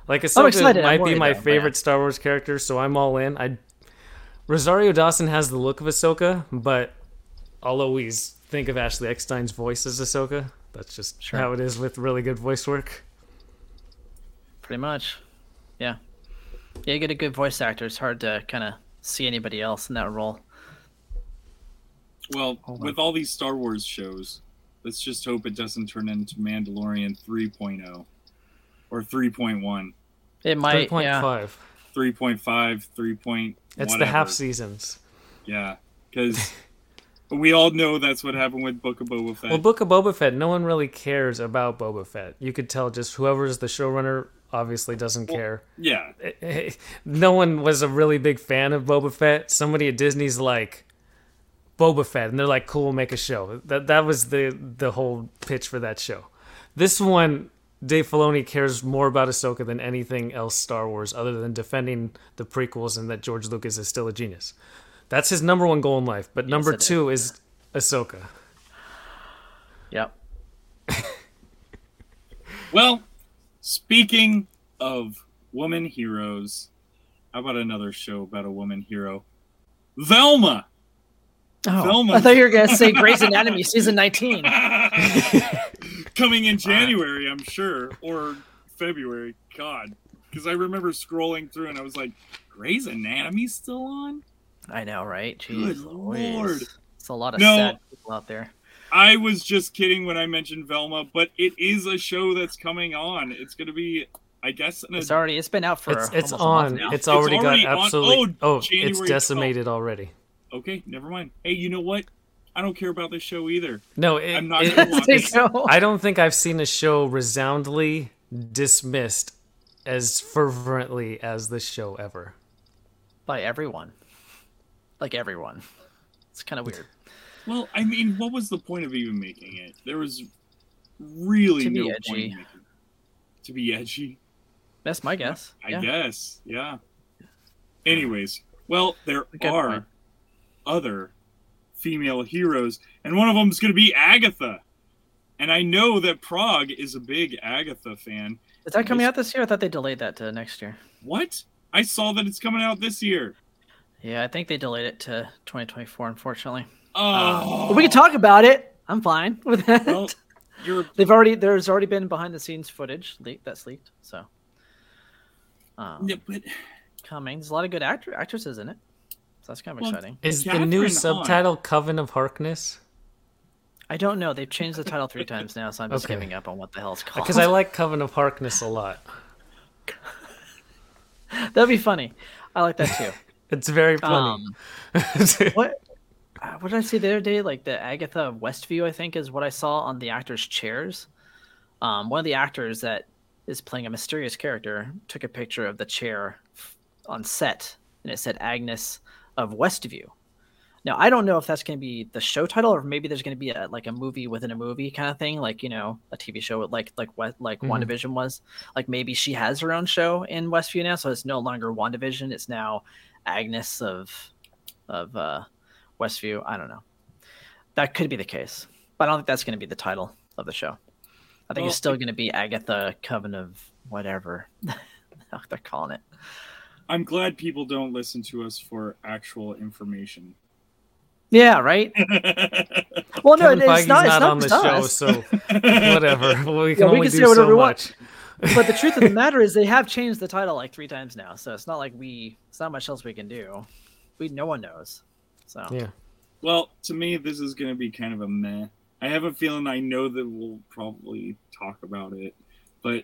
Like 0.07 0.21
Ahsoka. 0.21 0.63
I'm 0.63 0.83
might 0.83 1.03
be 1.03 1.15
my 1.15 1.33
though, 1.33 1.41
favorite 1.41 1.73
yeah. 1.73 1.79
Star 1.79 1.97
Wars 1.97 2.19
character, 2.19 2.59
so 2.59 2.77
I'm 2.79 2.95
all 2.95 3.17
in. 3.17 3.37
I 3.37 3.57
Rosario 4.47 4.91
Dawson 4.93 5.27
has 5.27 5.49
the 5.49 5.57
look 5.57 5.81
of 5.81 5.87
Ahsoka, 5.87 6.45
but 6.51 6.93
I'll 7.61 7.81
always 7.81 8.29
think 8.47 8.69
of 8.69 8.77
Ashley 8.77 9.09
Eckstein's 9.09 9.51
voice 9.51 9.85
as 9.85 9.99
Ahsoka. 9.99 10.51
That's 10.73 10.95
just 10.95 11.21
Sure. 11.21 11.39
how 11.39 11.51
it 11.53 11.59
is 11.59 11.77
with 11.77 11.97
really 11.97 12.21
good 12.21 12.39
voice 12.39 12.65
work. 12.67 13.03
Pretty 14.61 14.79
much. 14.79 15.17
Yeah. 15.79 15.95
Yeah, 16.85 16.93
you 16.93 16.99
get 16.99 17.11
a 17.11 17.15
good 17.15 17.33
voice 17.33 17.59
actor. 17.59 17.85
It's 17.85 17.97
hard 17.97 18.19
to 18.21 18.43
kind 18.47 18.63
of 18.63 18.75
see 19.01 19.27
anybody 19.27 19.61
else 19.61 19.89
in 19.89 19.95
that 19.95 20.11
role. 20.11 20.39
Well, 22.33 22.57
Hold 22.63 22.81
on. 22.81 22.85
with 22.87 22.99
all 22.99 23.11
these 23.11 23.29
Star 23.29 23.55
Wars 23.55 23.85
shows, 23.85 24.41
let's 24.83 24.99
just 25.01 25.25
hope 25.25 25.45
it 25.45 25.55
doesn't 25.55 25.87
turn 25.87 26.07
into 26.09 26.35
Mandalorian 26.35 27.17
3.0 27.21 28.05
or 28.89 29.01
3.1, 29.01 29.93
It 30.43 30.57
might. 30.57 30.89
3.5. 30.89 31.03
Yeah. 31.03 31.47
3.5, 31.97 32.87
3. 32.95 33.15
Point 33.15 33.57
It's 33.77 33.97
the 33.97 34.05
half 34.05 34.29
seasons. 34.29 34.99
Yeah, 35.45 35.77
because 36.09 36.53
we 37.31 37.53
all 37.53 37.71
know 37.71 37.97
that's 37.97 38.23
what 38.23 38.35
happened 38.35 38.63
with 38.63 38.81
Book 38.81 39.01
of 39.01 39.07
Boba 39.07 39.35
Fett. 39.35 39.49
Well, 39.49 39.59
Book 39.59 39.81
of 39.81 39.87
Boba 39.87 40.13
Fett, 40.13 40.33
no 40.33 40.47
one 40.47 40.63
really 40.63 40.87
cares 40.87 41.39
about 41.39 41.79
Boba 41.79 42.05
Fett. 42.05 42.35
You 42.39 42.53
could 42.53 42.69
tell 42.69 42.89
just 42.89 43.15
whoever's 43.15 43.57
the 43.57 43.67
showrunner 43.67 44.27
obviously 44.53 44.95
doesn't 44.95 45.27
care. 45.27 45.63
yeah, 45.77 46.11
eh, 46.21 46.31
eh, 46.41 46.69
no 47.03 47.33
one 47.33 47.63
was 47.63 47.81
a 47.81 47.87
really 47.87 48.17
big 48.17 48.39
fan 48.39 48.73
of 48.73 48.83
Boba 48.83 49.11
Fett. 49.11 49.49
Somebody 49.49 49.87
at 49.87 49.97
Disney's 49.97 50.39
like 50.39 50.85
Boba 51.79 52.05
Fett, 52.05 52.29
and 52.29 52.37
they're 52.37 52.45
like, 52.47 52.67
"Cool, 52.67 52.83
we'll 52.83 52.93
make 52.93 53.11
a 53.11 53.17
show." 53.17 53.61
That 53.65 53.87
that 53.87 54.05
was 54.05 54.29
the 54.29 54.55
the 54.77 54.91
whole 54.91 55.29
pitch 55.41 55.67
for 55.67 55.79
that 55.79 55.99
show. 55.99 56.27
This 56.75 57.01
one, 57.01 57.49
Dave 57.85 58.07
Filoni 58.07 58.45
cares 58.45 58.83
more 58.83 59.07
about 59.07 59.27
Ahsoka 59.27 59.65
than 59.65 59.79
anything 59.79 60.33
else 60.33 60.55
Star 60.55 60.87
Wars, 60.89 61.13
other 61.13 61.39
than 61.39 61.53
defending 61.53 62.11
the 62.37 62.45
prequels 62.45 62.97
and 62.97 63.09
that 63.09 63.21
George 63.21 63.47
Lucas 63.47 63.77
is 63.77 63.87
still 63.87 64.07
a 64.07 64.13
genius. 64.13 64.53
That's 65.09 65.29
his 65.29 65.41
number 65.41 65.65
one 65.67 65.81
goal 65.81 65.97
in 65.99 66.05
life. 66.05 66.29
But 66.33 66.47
number 66.47 66.73
it 66.73 66.81
is. 66.81 66.87
two 66.87 67.09
is 67.09 67.39
Ahsoka. 67.73 68.27
Yep. 69.91 70.17
Well, 72.71 73.01
speaking 73.61 74.47
of 74.79 75.25
woman 75.53 75.85
heroes, 75.85 76.69
how 77.33 77.39
about 77.39 77.55
another 77.55 77.91
show 77.93 78.23
about 78.23 78.45
a 78.45 78.51
woman 78.51 78.81
hero? 78.81 79.23
Velma. 79.97 80.65
Oh, 81.65 81.83
Velma. 81.83 82.13
I 82.13 82.19
thought 82.21 82.35
you 82.35 82.43
were 82.43 82.49
gonna 82.49 82.67
say 82.67 82.91
Grey's 82.91 83.21
Anatomy 83.21 83.63
season 83.63 83.95
19. 83.95 84.43
Coming 86.17 86.45
in 86.45 86.57
January, 86.57 87.29
I'm 87.29 87.43
sure, 87.43 87.91
or 88.01 88.35
February. 88.75 89.35
God, 89.55 89.93
because 90.29 90.47
I 90.47 90.51
remember 90.53 90.91
scrolling 90.91 91.51
through 91.51 91.67
and 91.69 91.77
I 91.77 91.81
was 91.81 91.95
like, 91.95 92.11
"Grey's 92.49 92.87
Anatomy's 92.87 93.53
still 93.53 93.85
on." 93.85 94.23
I 94.69 94.83
know, 94.83 95.03
right? 95.03 95.37
Good 95.47 95.77
Jeez, 95.77 95.85
Louise. 95.85 96.35
lord. 96.35 96.61
It's 96.95 97.07
a 97.09 97.13
lot 97.13 97.33
of 97.35 97.39
No. 97.39 97.55
sad 97.55 97.79
people 97.89 98.11
out 98.13 98.27
there. 98.27 98.51
I 98.91 99.15
was 99.17 99.43
just 99.43 99.73
kidding 99.73 100.05
when 100.05 100.17
I 100.17 100.25
mentioned 100.25 100.67
Velma, 100.67 101.03
but 101.13 101.29
it 101.37 101.53
is 101.59 101.85
a 101.85 101.97
show 101.97 102.33
that's 102.33 102.55
coming 102.55 102.95
on. 102.95 103.31
It's 103.31 103.53
going 103.53 103.67
to 103.67 103.73
be, 103.73 104.07
I 104.41 104.51
guess, 104.51 104.83
an 104.83 104.95
It's 104.95 105.11
already 105.11 105.37
it's 105.37 105.49
been 105.49 105.63
out 105.63 105.79
for 105.81 105.91
It's 105.91 106.09
it's 106.13 106.31
almost 106.31 106.33
a 106.33 106.37
month 106.47 106.71
on. 106.71 106.75
now. 106.77 106.87
It's 106.87 106.95
It's 106.95 107.07
already 107.07 107.37
already 107.37 107.63
got 107.63 107.73
on- 107.73 107.77
oh, 107.79 107.83
absolutely. 107.85 108.35
oh, 108.41 108.53
Oh, 108.53 108.57
it's 108.57 108.67
January 108.69 109.07
decimated 109.07 109.67
already. 109.67 110.11
okay. 110.53 110.81
Never 110.85 111.09
mind. 111.09 111.31
Hey, 111.43 111.51
you 111.53 111.69
know 111.69 111.81
what? 111.81 112.05
I 112.57 112.61
don't 112.63 112.75
care 112.75 112.89
about 112.89 113.11
this 113.11 113.21
show 113.23 113.49
either. 113.49 113.81
No, 113.95 114.17
it, 114.17 114.35
I'm 114.35 114.47
not 114.49 114.63
it- 114.65 114.75
gonna 114.75 114.91
watch 114.91 115.05
There 115.05 115.15
it. 115.17 115.31
go. 115.31 115.65
I 115.69 115.79
don't 115.79 115.99
think 116.01 116.17
I've 116.19 116.33
seen 116.33 116.59
a 116.59 116.65
show 116.65 117.05
resoundly 117.05 118.11
dismissed 118.51 119.33
as 119.85 120.19
fervently 120.19 121.21
as 121.21 121.47
this 121.49 121.65
show 121.69 121.95
ever. 121.95 122.33
by 123.25 123.41
everyone, 123.43 123.93
like 124.99 125.13
everyone. 125.13 125.61
It's 126.31 126.43
kind 126.43 126.59
of 126.59 126.65
weird. 126.65 126.85
Well, 127.45 127.69
I 127.73 127.83
mean, 127.85 128.15
what 128.17 128.33
was 128.33 128.49
the 128.49 128.57
point 128.57 128.83
of 128.85 128.93
even 128.93 129.19
making 129.19 129.55
it? 129.57 129.75
There 129.85 129.97
was 129.97 130.23
really 130.99 131.63
To 131.63 131.69
be 131.69 131.87
no 131.87 131.93
edgy. 131.93 132.09
point 132.09 132.21
in 132.23 132.29
making 132.31 132.45
to 133.43 133.53
be 133.53 133.73
edgy. 133.73 134.17
That's 134.83 135.03
my 135.03 135.15
guess. 135.15 135.53
I 135.63 135.69
yeah. 135.69 135.81
guess, 135.81 136.41
yeah. 136.45 136.77
Anyways, 137.85 138.41
well, 138.67 138.95
there 139.05 139.25
Good 139.31 139.45
are 139.45 139.69
point. 139.69 139.83
other 140.65 141.11
female 141.77 142.23
heroes, 142.23 142.79
and 143.03 143.15
one 143.15 143.29
of 143.29 143.35
them 143.35 143.49
is 143.49 143.59
going 143.59 143.71
to 143.71 143.75
be 143.75 143.93
Agatha. 143.93 144.59
And 145.39 145.51
I 145.51 145.61
know 145.61 145.99
that 145.99 146.21
Prague 146.21 146.71
is 146.71 146.95
a 146.95 146.99
big 146.99 147.37
Agatha 147.43 147.95
fan. 147.95 148.39
Is 148.65 148.73
that 148.73 148.87
coming 148.87 149.05
out 149.05 149.15
this 149.15 149.33
year? 149.33 149.43
I 149.43 149.45
thought 149.45 149.59
they 149.59 149.69
delayed 149.69 149.99
that 149.99 150.15
to 150.17 150.31
next 150.31 150.61
year. 150.61 150.77
What? 151.03 151.43
I 151.71 151.83
saw 151.83 152.11
that 152.13 152.25
it's 152.25 152.39
coming 152.39 152.61
out 152.61 152.79
this 152.79 153.03
year. 153.03 153.35
Yeah, 154.01 154.23
I 154.23 154.27
think 154.27 154.47
they 154.47 154.57
delayed 154.57 154.85
it 154.85 154.99
to 155.01 155.29
2024. 155.45 156.07
Unfortunately, 156.09 156.65
Oh, 156.95 157.67
but 157.67 157.75
we 157.75 157.83
can 157.83 157.91
talk 157.91 158.13
about 158.13 158.43
it. 158.45 158.75
I'm 158.87 159.01
fine 159.01 159.39
with 159.45 159.65
that. 159.67 159.85
Well, 159.85 160.09
you're 160.63 160.85
They've 160.95 161.11
already 161.11 161.35
there's 161.35 161.69
already 161.69 161.85
been 161.85 162.07
behind 162.07 162.33
the 162.33 162.39
scenes 162.39 162.69
footage 162.69 163.15
leaked 163.19 163.45
that's 163.45 163.67
leaked. 163.67 163.91
So, 164.01 164.25
um, 165.77 166.09
yeah, 166.09 166.15
but 166.25 166.41
coming. 167.03 167.37
There's 167.37 167.51
a 167.51 167.53
lot 167.53 167.65
of 167.65 167.71
good 167.71 167.83
actor 167.83 168.13
actresses 168.15 168.57
in 168.57 168.69
it, 168.69 168.77
so 169.47 169.53
that's 169.53 169.61
kind 169.61 169.77
of 169.77 169.81
Well, 169.81 169.91
exciting. 169.91 170.17
Is 170.21 170.43
the 170.43 170.59
new 170.65 170.81
Hahn. 170.81 170.89
subtitle 170.89 171.55
Coven 171.55 171.99
of 171.99 172.09
Harkness? 172.09 172.81
I 173.89 173.95
don't 173.95 174.19
know. 174.19 174.33
They've 174.33 174.49
changed 174.49 174.77
the 174.77 174.83
title 174.83 175.07
three 175.07 175.23
times 175.23 175.55
now, 175.55 175.71
so 175.71 175.85
I'm 175.85 175.89
just 175.89 176.03
Okay. 176.03 176.15
giving 176.15 176.33
up 176.33 176.49
on 176.49 176.57
what 176.57 176.73
the 176.73 176.81
hell 176.81 176.91
it's 176.91 177.01
called. 177.03 177.23
Because 177.25 177.37
I 177.37 177.45
like 177.45 177.71
Coven 177.79 178.01
of 178.01 178.11
Harkness 178.11 178.59
a 178.59 178.67
lot. 178.67 178.99
That'd 181.53 181.69
be 181.69 181.77
funny. 181.77 182.11
I 182.53 182.61
like 182.61 182.75
that 182.77 182.95
too. 182.97 183.11
It's 183.49 183.69
very 183.69 183.97
funny. 183.97 184.43
Um, 184.43 184.55
what 185.53 185.75
uh, 186.41 186.57
what 186.59 186.71
did 186.71 186.73
I 186.77 186.81
see 186.81 186.97
the 186.97 187.07
other 187.07 187.21
day? 187.21 187.41
Like 187.41 187.63
the 187.63 187.81
Agatha 187.81 188.35
Westview, 188.37 188.83
I 188.83 188.91
think, 188.91 189.15
is 189.15 189.31
what 189.31 189.41
I 189.41 189.47
saw 189.47 189.79
on 189.79 189.99
the 189.99 190.09
actors' 190.09 190.45
chairs. 190.45 191.07
Um, 191.81 192.09
one 192.09 192.19
of 192.19 192.25
the 192.25 192.33
actors 192.33 192.81
that 192.81 193.05
is 193.47 193.61
playing 193.61 193.85
a 193.85 193.89
mysterious 193.89 194.35
character 194.35 194.91
took 195.07 195.23
a 195.23 195.29
picture 195.29 195.65
of 195.65 195.77
the 195.77 195.85
chair 195.85 196.41
on 197.05 197.23
set, 197.23 197.73
and 198.03 198.11
it 198.11 198.17
said 198.19 198.35
Agnes 198.41 198.99
of 199.37 199.51
Westview. 199.53 200.05
Now 200.85 200.95
I 200.97 201.09
don't 201.09 201.25
know 201.25 201.37
if 201.37 201.45
that's 201.45 201.63
going 201.63 201.77
to 201.77 201.81
be 201.81 202.07
the 202.11 202.21
show 202.21 202.45
title, 202.45 202.73
or 202.73 202.81
maybe 202.81 203.07
there's 203.07 203.21
going 203.21 203.35
to 203.35 203.39
be 203.39 203.49
a 203.49 203.67
like 203.69 203.87
a 203.87 203.91
movie 203.91 204.27
within 204.27 204.51
a 204.51 204.55
movie 204.55 204.89
kind 204.91 205.09
of 205.09 205.17
thing, 205.19 205.39
like 205.39 205.61
you 205.63 205.69
know 205.69 205.99
a 206.11 206.17
TV 206.17 206.41
show 206.41 206.59
like 206.61 206.93
like 206.97 207.09
what 207.15 207.35
like 207.39 207.59
Mhm. 207.59 207.69
WandaVision 207.69 208.11
was. 208.13 208.41
Like 208.75 208.87
maybe 208.87 209.13
she 209.13 209.33
has 209.33 209.59
her 209.59 209.73
own 209.73 209.85
show 209.85 210.23
in 210.23 210.49
Westview 210.49 210.83
now, 210.83 210.95
so 210.95 211.11
it's 211.11 211.25
no 211.25 211.39
longer 211.39 211.73
WandaVision. 211.73 212.31
It's 212.31 212.47
now 212.47 212.83
Agnes 213.25 213.81
of 213.81 214.09
of 214.87 215.15
uh, 215.15 215.43
Westview. 215.99 216.41
I 216.45 216.55
don't 216.57 216.69
know. 216.69 216.83
That 217.75 217.93
could 217.93 218.09
be 218.09 218.15
the 218.15 218.23
case, 218.23 218.67
but 218.97 219.07
I 219.07 219.11
don't 219.11 219.19
think 219.19 219.27
that's 219.27 219.43
going 219.43 219.53
to 219.59 219.59
be 219.59 219.65
the 219.65 219.75
title 219.75 220.15
of 220.37 220.45
the 220.45 220.53
show. 220.53 220.77
I 221.49 221.53
think 221.53 221.63
Well, 221.63 221.67
it's 221.67 221.75
still 221.77 221.95
going 221.95 222.07
to 222.07 222.13
be 222.13 222.31
Agatha 222.31 222.95
Coven 223.03 223.35
of 223.35 223.61
whatever 223.89 224.47
they're 224.63 225.59
calling 225.63 225.91
it. 225.91 226.01
I'm 226.89 227.03
glad 227.03 227.37
people 227.37 227.65
don't 227.65 227.93
listen 227.93 228.21
to 228.23 228.43
us 228.45 228.57
for 228.59 228.95
actual 229.03 229.55
information. 229.55 230.33
Yeah, 231.29 231.59
right. 231.59 231.91
Well, 233.23 233.35
no, 233.37 233.45
Kevin 233.55 233.59
it's 233.63 233.69
Feige's 233.71 233.87
not. 233.87 234.05
not, 234.05 234.37
It's 234.43 234.49
not 234.51 234.65
on 234.65 234.81
the 234.83 234.83
show, 234.83 234.85
us. 234.85 234.93
so 234.93 235.93
whatever. 235.93 236.27
We 236.63 236.75
can 236.75 236.85
Yeah, 236.87 236.91
we 236.93 237.01
can 237.01 237.11
say 237.11 237.17
do 237.19 237.29
whatever 237.29 237.35
so 237.35 237.47
we 237.47 237.53
want. 237.55 237.95
much. 238.39 238.55
but 238.55 238.67
the 238.67 238.73
truth 238.73 238.95
of 238.95 239.03
the 239.03 239.09
matter 239.23 239.41
is, 239.41 239.53
they 239.53 239.65
have 239.65 239.87
changed 239.87 240.19
the 240.19 240.27
title 240.27 240.55
like 240.55 240.71
three 240.71 240.87
times 240.87 241.15
now, 241.15 241.35
so 241.35 241.53
it's 241.53 241.67
not 241.67 241.77
like 241.77 241.93
we. 241.95 242.37
It's 242.49 242.59
not 242.59 242.71
much 242.71 242.87
else 242.89 243.03
we 243.03 243.13
can 243.13 243.27
do. 243.27 243.65
We 244.19 244.29
no 244.29 244.45
one 244.45 244.61
knows. 244.61 245.01
So 245.47 245.65
Yeah. 245.71 245.87
Well, 246.41 246.69
to 246.83 246.93
me, 246.93 247.17
this 247.17 247.39
is 247.39 247.53
going 247.55 247.69
to 247.71 247.75
be 247.75 247.89
kind 247.89 248.13
of 248.13 248.21
a 248.21 248.27
meh. 248.27 248.67
I 249.01 249.07
have 249.09 249.23
a 249.23 249.33
feeling 249.33 249.65
I 249.67 249.79
know 249.79 250.07
that 250.07 250.27
we'll 250.29 250.59
probably 250.69 251.35
talk 251.57 251.79
about 251.83 252.13
it, 252.13 252.35
but 252.83 253.03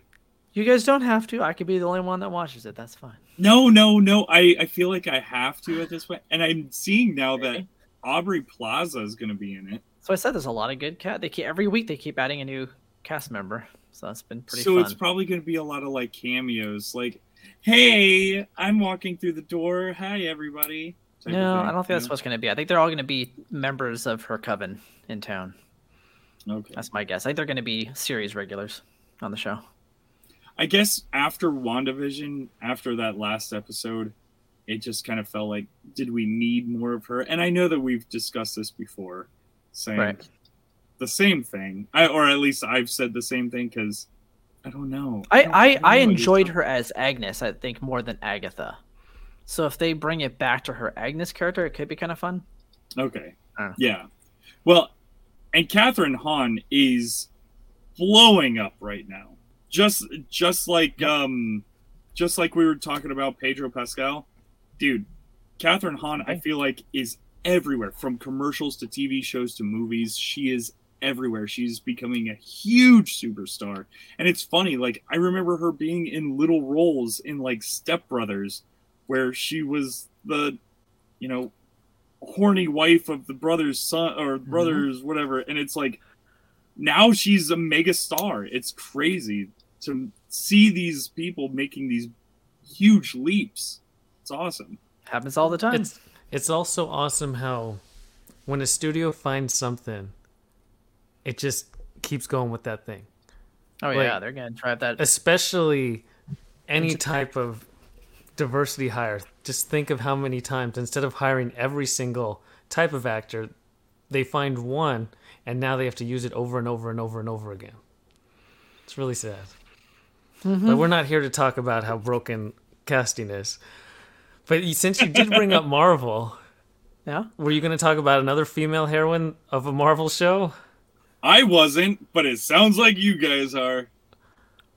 you 0.54 0.64
guys 0.64 0.84
don't 0.84 1.02
have 1.02 1.28
to. 1.28 1.42
I 1.42 1.54
could 1.54 1.68
be 1.68 1.80
the 1.80 1.86
only 1.86 2.02
one 2.02 2.20
that 2.22 2.32
watches 2.32 2.66
it. 2.66 2.76
That's 2.76 2.96
fine. 2.96 3.18
no, 3.38 3.70
no, 3.70 4.00
no. 4.00 4.26
I, 4.30 4.56
I 4.60 4.66
feel 4.66 4.90
like 4.90 5.08
I 5.08 5.20
have 5.20 5.62
to 5.62 5.82
at 5.82 5.90
this 5.90 6.06
point. 6.06 6.22
and 6.32 6.44
I'm 6.44 6.72
seeing 6.72 7.16
now 7.16 7.38
that 7.38 7.66
Aubrey 8.04 8.42
Plaza 8.42 9.02
is 9.02 9.16
going 9.16 9.30
to 9.30 9.36
be 9.36 9.56
in 9.56 9.74
it. 9.74 9.82
So 10.02 10.14
I 10.14 10.16
said 10.16 10.34
there's 10.34 10.46
a 10.46 10.52
lot 10.52 10.70
of 10.70 10.80
good 10.80 11.00
cat. 11.00 11.22
They 11.22 11.30
keep 11.30 11.46
every 11.46 11.68
week 11.68 11.88
they 11.88 11.98
keep 11.98 12.20
adding 12.20 12.42
a 12.42 12.46
new 12.46 12.68
cast 13.04 13.32
member. 13.32 13.68
So 13.92 14.08
that's 14.08 14.22
been 14.22 14.42
pretty 14.42 14.64
so 14.64 14.76
fun. 14.76 14.84
it's 14.84 14.94
probably 14.94 15.26
going 15.26 15.40
to 15.40 15.46
be 15.46 15.56
a 15.56 15.64
lot 15.64 15.84
of 15.84 15.90
like 15.90 16.12
cameos, 16.12 16.96
like, 16.96 17.22
"Hey, 17.62 18.48
I'm 18.58 18.80
walking 18.80 19.18
through 19.18 19.34
the 19.34 19.42
door. 19.44 19.94
Hi, 19.94 20.22
everybody." 20.22 20.96
no, 21.26 21.62
I 21.62 21.72
don't 21.72 21.88
think 21.88 22.00
that's 22.00 22.10
what's 22.10 22.22
going 22.22 22.34
to 22.36 22.38
be. 22.38 22.50
I 22.50 22.56
think 22.56 22.68
they're 22.68 22.80
all 22.80 22.88
going 22.88 22.98
to 22.98 23.04
be 23.04 23.32
members 23.50 24.06
of 24.08 24.24
her 24.24 24.38
coven 24.38 24.82
in 25.08 25.22
town. 25.22 25.54
Okay. 26.50 26.74
That's 26.76 26.92
my 26.92 27.06
guess. 27.06 27.26
I 27.26 27.30
think 27.30 27.38
they're 27.38 27.46
going 27.46 27.56
to 27.58 27.62
be 27.64 27.92
series 27.94 28.36
regulars 28.36 28.82
on 29.22 29.32
the 29.32 29.38
show. 29.38 29.60
I 30.58 30.66
guess 30.68 31.04
after 31.14 31.50
WandaVision, 31.50 32.48
after 32.62 32.96
that 32.98 33.18
last 33.18 33.54
episode, 33.54 34.14
it 34.68 34.78
just 34.78 35.06
kind 35.06 35.20
of 35.20 35.28
felt 35.28 35.50
like, 35.50 35.66
did 35.96 36.12
we 36.12 36.26
need 36.26 36.70
more 36.70 36.94
of 36.94 37.06
her? 37.08 37.22
And 37.22 37.42
I 37.42 37.50
know 37.50 37.68
that 37.68 37.80
we've 37.80 38.08
discussed 38.10 38.56
this 38.56 38.72
before, 38.72 39.28
saying 39.72 40.00
Right. 40.00 40.30
the 41.00 41.08
same 41.08 41.44
thing, 41.44 41.88
I, 41.94 42.08
or 42.08 42.30
at 42.30 42.38
least 42.38 42.64
I've 42.64 42.90
said 42.90 43.14
the 43.14 43.22
same 43.22 43.50
thing 43.50 43.68
because 43.70 44.08
I 44.64 44.70
don't 44.70 44.90
know. 44.90 45.24
I 45.32 45.44
I, 45.44 45.66
I 45.84 46.00
know 46.00 46.06
what 46.06 46.12
enjoyed 46.12 46.48
her 46.50 46.64
as 46.64 46.92
Agnes. 46.96 47.42
I 47.42 47.52
think 47.52 47.82
more 47.82 48.02
than 48.02 48.18
Agatha. 48.22 48.78
So 49.46 49.66
if 49.66 49.78
they 49.78 49.92
bring 49.92 50.22
it 50.22 50.38
back 50.38 50.64
to 50.66 50.74
her 50.74 50.94
Agnes 50.96 51.34
character, 51.34 51.66
it 51.66 51.72
could 51.72 51.90
be 51.90 51.98
kind 51.98 52.12
of 52.14 52.20
fun. 52.20 52.44
Okay. 52.98 53.36
Uh. 53.60 53.74
Yeah. 53.78 54.06
Well, 54.64 54.92
and 55.54 55.68
Kathryn 55.68 56.16
Hahn 56.16 56.60
is 56.72 57.28
blowing 57.98 58.58
up 58.58 58.76
right 58.80 59.08
now. 59.10 59.32
Just 59.74 60.06
just 60.30 60.68
like 60.68 61.02
um 61.02 61.64
just 62.14 62.38
like 62.38 62.56
we 62.56 62.64
were 62.64 62.76
talking 62.76 63.10
about 63.10 63.40
Pedro 63.40 63.72
Pascal. 63.72 64.28
Dude, 64.78 65.04
Kathryn 65.60 65.98
Hahn, 65.98 66.24
I 66.28 66.38
feel 66.38 66.60
like 66.60 66.84
is 66.94 67.18
everywhere 67.44 67.92
from 67.92 68.20
commercials 68.20 68.76
to 68.78 68.88
TV 68.88 69.24
shows 69.24 69.56
to 69.56 69.64
movies. 69.64 70.16
She 70.16 70.52
is 70.52 70.74
everywhere. 71.02 71.48
She's 71.48 71.80
becoming 71.80 72.30
a 72.30 72.36
huge 72.36 73.20
superstar. 73.20 73.86
And 74.20 74.28
it's 74.28 74.44
funny, 74.44 74.78
like 74.78 75.04
I 75.12 75.16
remember 75.16 75.58
her 75.58 75.72
being 75.72 76.06
in 76.06 76.38
little 76.38 76.62
roles 76.62 77.20
in 77.22 77.40
like 77.40 77.64
Step 77.64 78.08
Brothers 78.08 78.62
where 79.08 79.34
she 79.34 79.64
was 79.64 80.08
the 80.24 80.56
you 81.18 81.28
know 81.28 81.52
horny 82.22 82.68
wife 82.68 83.10
of 83.10 83.26
the 83.26 83.34
brother's 83.34 83.80
son 83.80 84.14
or 84.18 84.38
brother's 84.38 85.02
whatever 85.04 85.40
and 85.42 85.58
it's 85.58 85.76
like 85.76 86.00
now 86.78 87.12
she's 87.12 87.50
a 87.50 87.58
mega 87.58 87.94
star 87.94 88.46
it's 88.46 88.72
crazy 88.72 89.50
to 89.86 90.12
see 90.30 90.70
these 90.70 91.08
people 91.08 91.50
making 91.50 91.90
these 91.90 92.08
huge 92.66 93.14
leaps 93.16 93.82
it's 94.22 94.32
awesome 94.32 94.78
Happens 95.06 95.38
all 95.38 95.50
the 95.50 95.58
time. 95.58 95.76
It's 95.76 96.00
it's 96.32 96.50
also 96.50 96.90
awesome 96.90 97.36
how 97.36 97.78
when 98.46 98.62
a 98.62 98.68
studio 98.68 99.12
finds 99.12 99.54
something, 99.54 100.12
it 101.24 101.38
just 101.38 101.68
keeps 102.02 102.28
going 102.28 102.50
with 102.50 102.64
that 102.64 102.86
thing. 102.86 103.06
oh 103.82 103.88
like- 103.90 103.98
yeah, 103.98 104.20
they're 104.20 104.32
going 104.32 104.54
to 104.54 104.60
drive 104.60 104.80
that. 104.80 105.00
Especially 105.00 106.06
any 106.68 106.96
type 106.96 107.36
of 107.36 107.66
diversity 108.36 108.88
hire. 108.88 109.22
Just 109.44 109.70
think 109.70 109.90
of 109.90 110.00
how 110.00 110.16
many 110.16 110.42
times 110.42 110.78
instead 110.78 111.04
of 111.04 111.16
hiring 111.16 111.52
every 111.56 111.86
single 111.86 112.42
type 112.70 112.94
of 112.94 113.06
actor, 113.06 113.50
they 114.10 114.24
find 114.24 114.58
one 114.60 115.10
and 115.46 115.60
now 115.60 115.76
they 115.76 115.86
have 115.86 115.96
to 115.96 116.06
use 116.06 116.26
it 116.26 116.34
over 116.34 116.58
and 116.58 116.68
over 116.68 116.90
and 116.90 117.00
over 117.00 117.20
and 117.20 117.30
over 117.30 117.52
again. 117.52 117.76
It's 118.86 118.98
really 118.98 119.14
sad. 119.14 119.38
But 120.44 120.78
we're 120.78 120.88
not 120.88 121.06
here 121.06 121.22
to 121.22 121.30
talk 121.30 121.58
about 121.58 121.84
how 121.84 121.98
broken 121.98 122.54
casting 122.86 123.30
is. 123.30 123.60
But 124.48 124.64
since 124.74 125.02
you 125.02 125.08
did 125.08 125.30
bring 125.30 125.54
up 125.54 125.64
Marvel, 125.66 126.38
Yeah. 127.06 127.26
were 127.38 127.52
you 127.52 127.62
going 127.62 127.72
to 127.72 127.78
talk 127.78 127.98
about 127.98 128.20
another 128.20 128.44
female 128.46 128.86
heroine 128.88 129.36
of 129.50 129.66
a 129.68 129.72
Marvel 129.72 130.10
show? 130.10 130.54
i 131.26 131.42
wasn't 131.42 132.12
but 132.12 132.26
it 132.26 132.38
sounds 132.38 132.78
like 132.78 132.98
you 132.98 133.16
guys 133.18 133.56
are 133.56 133.88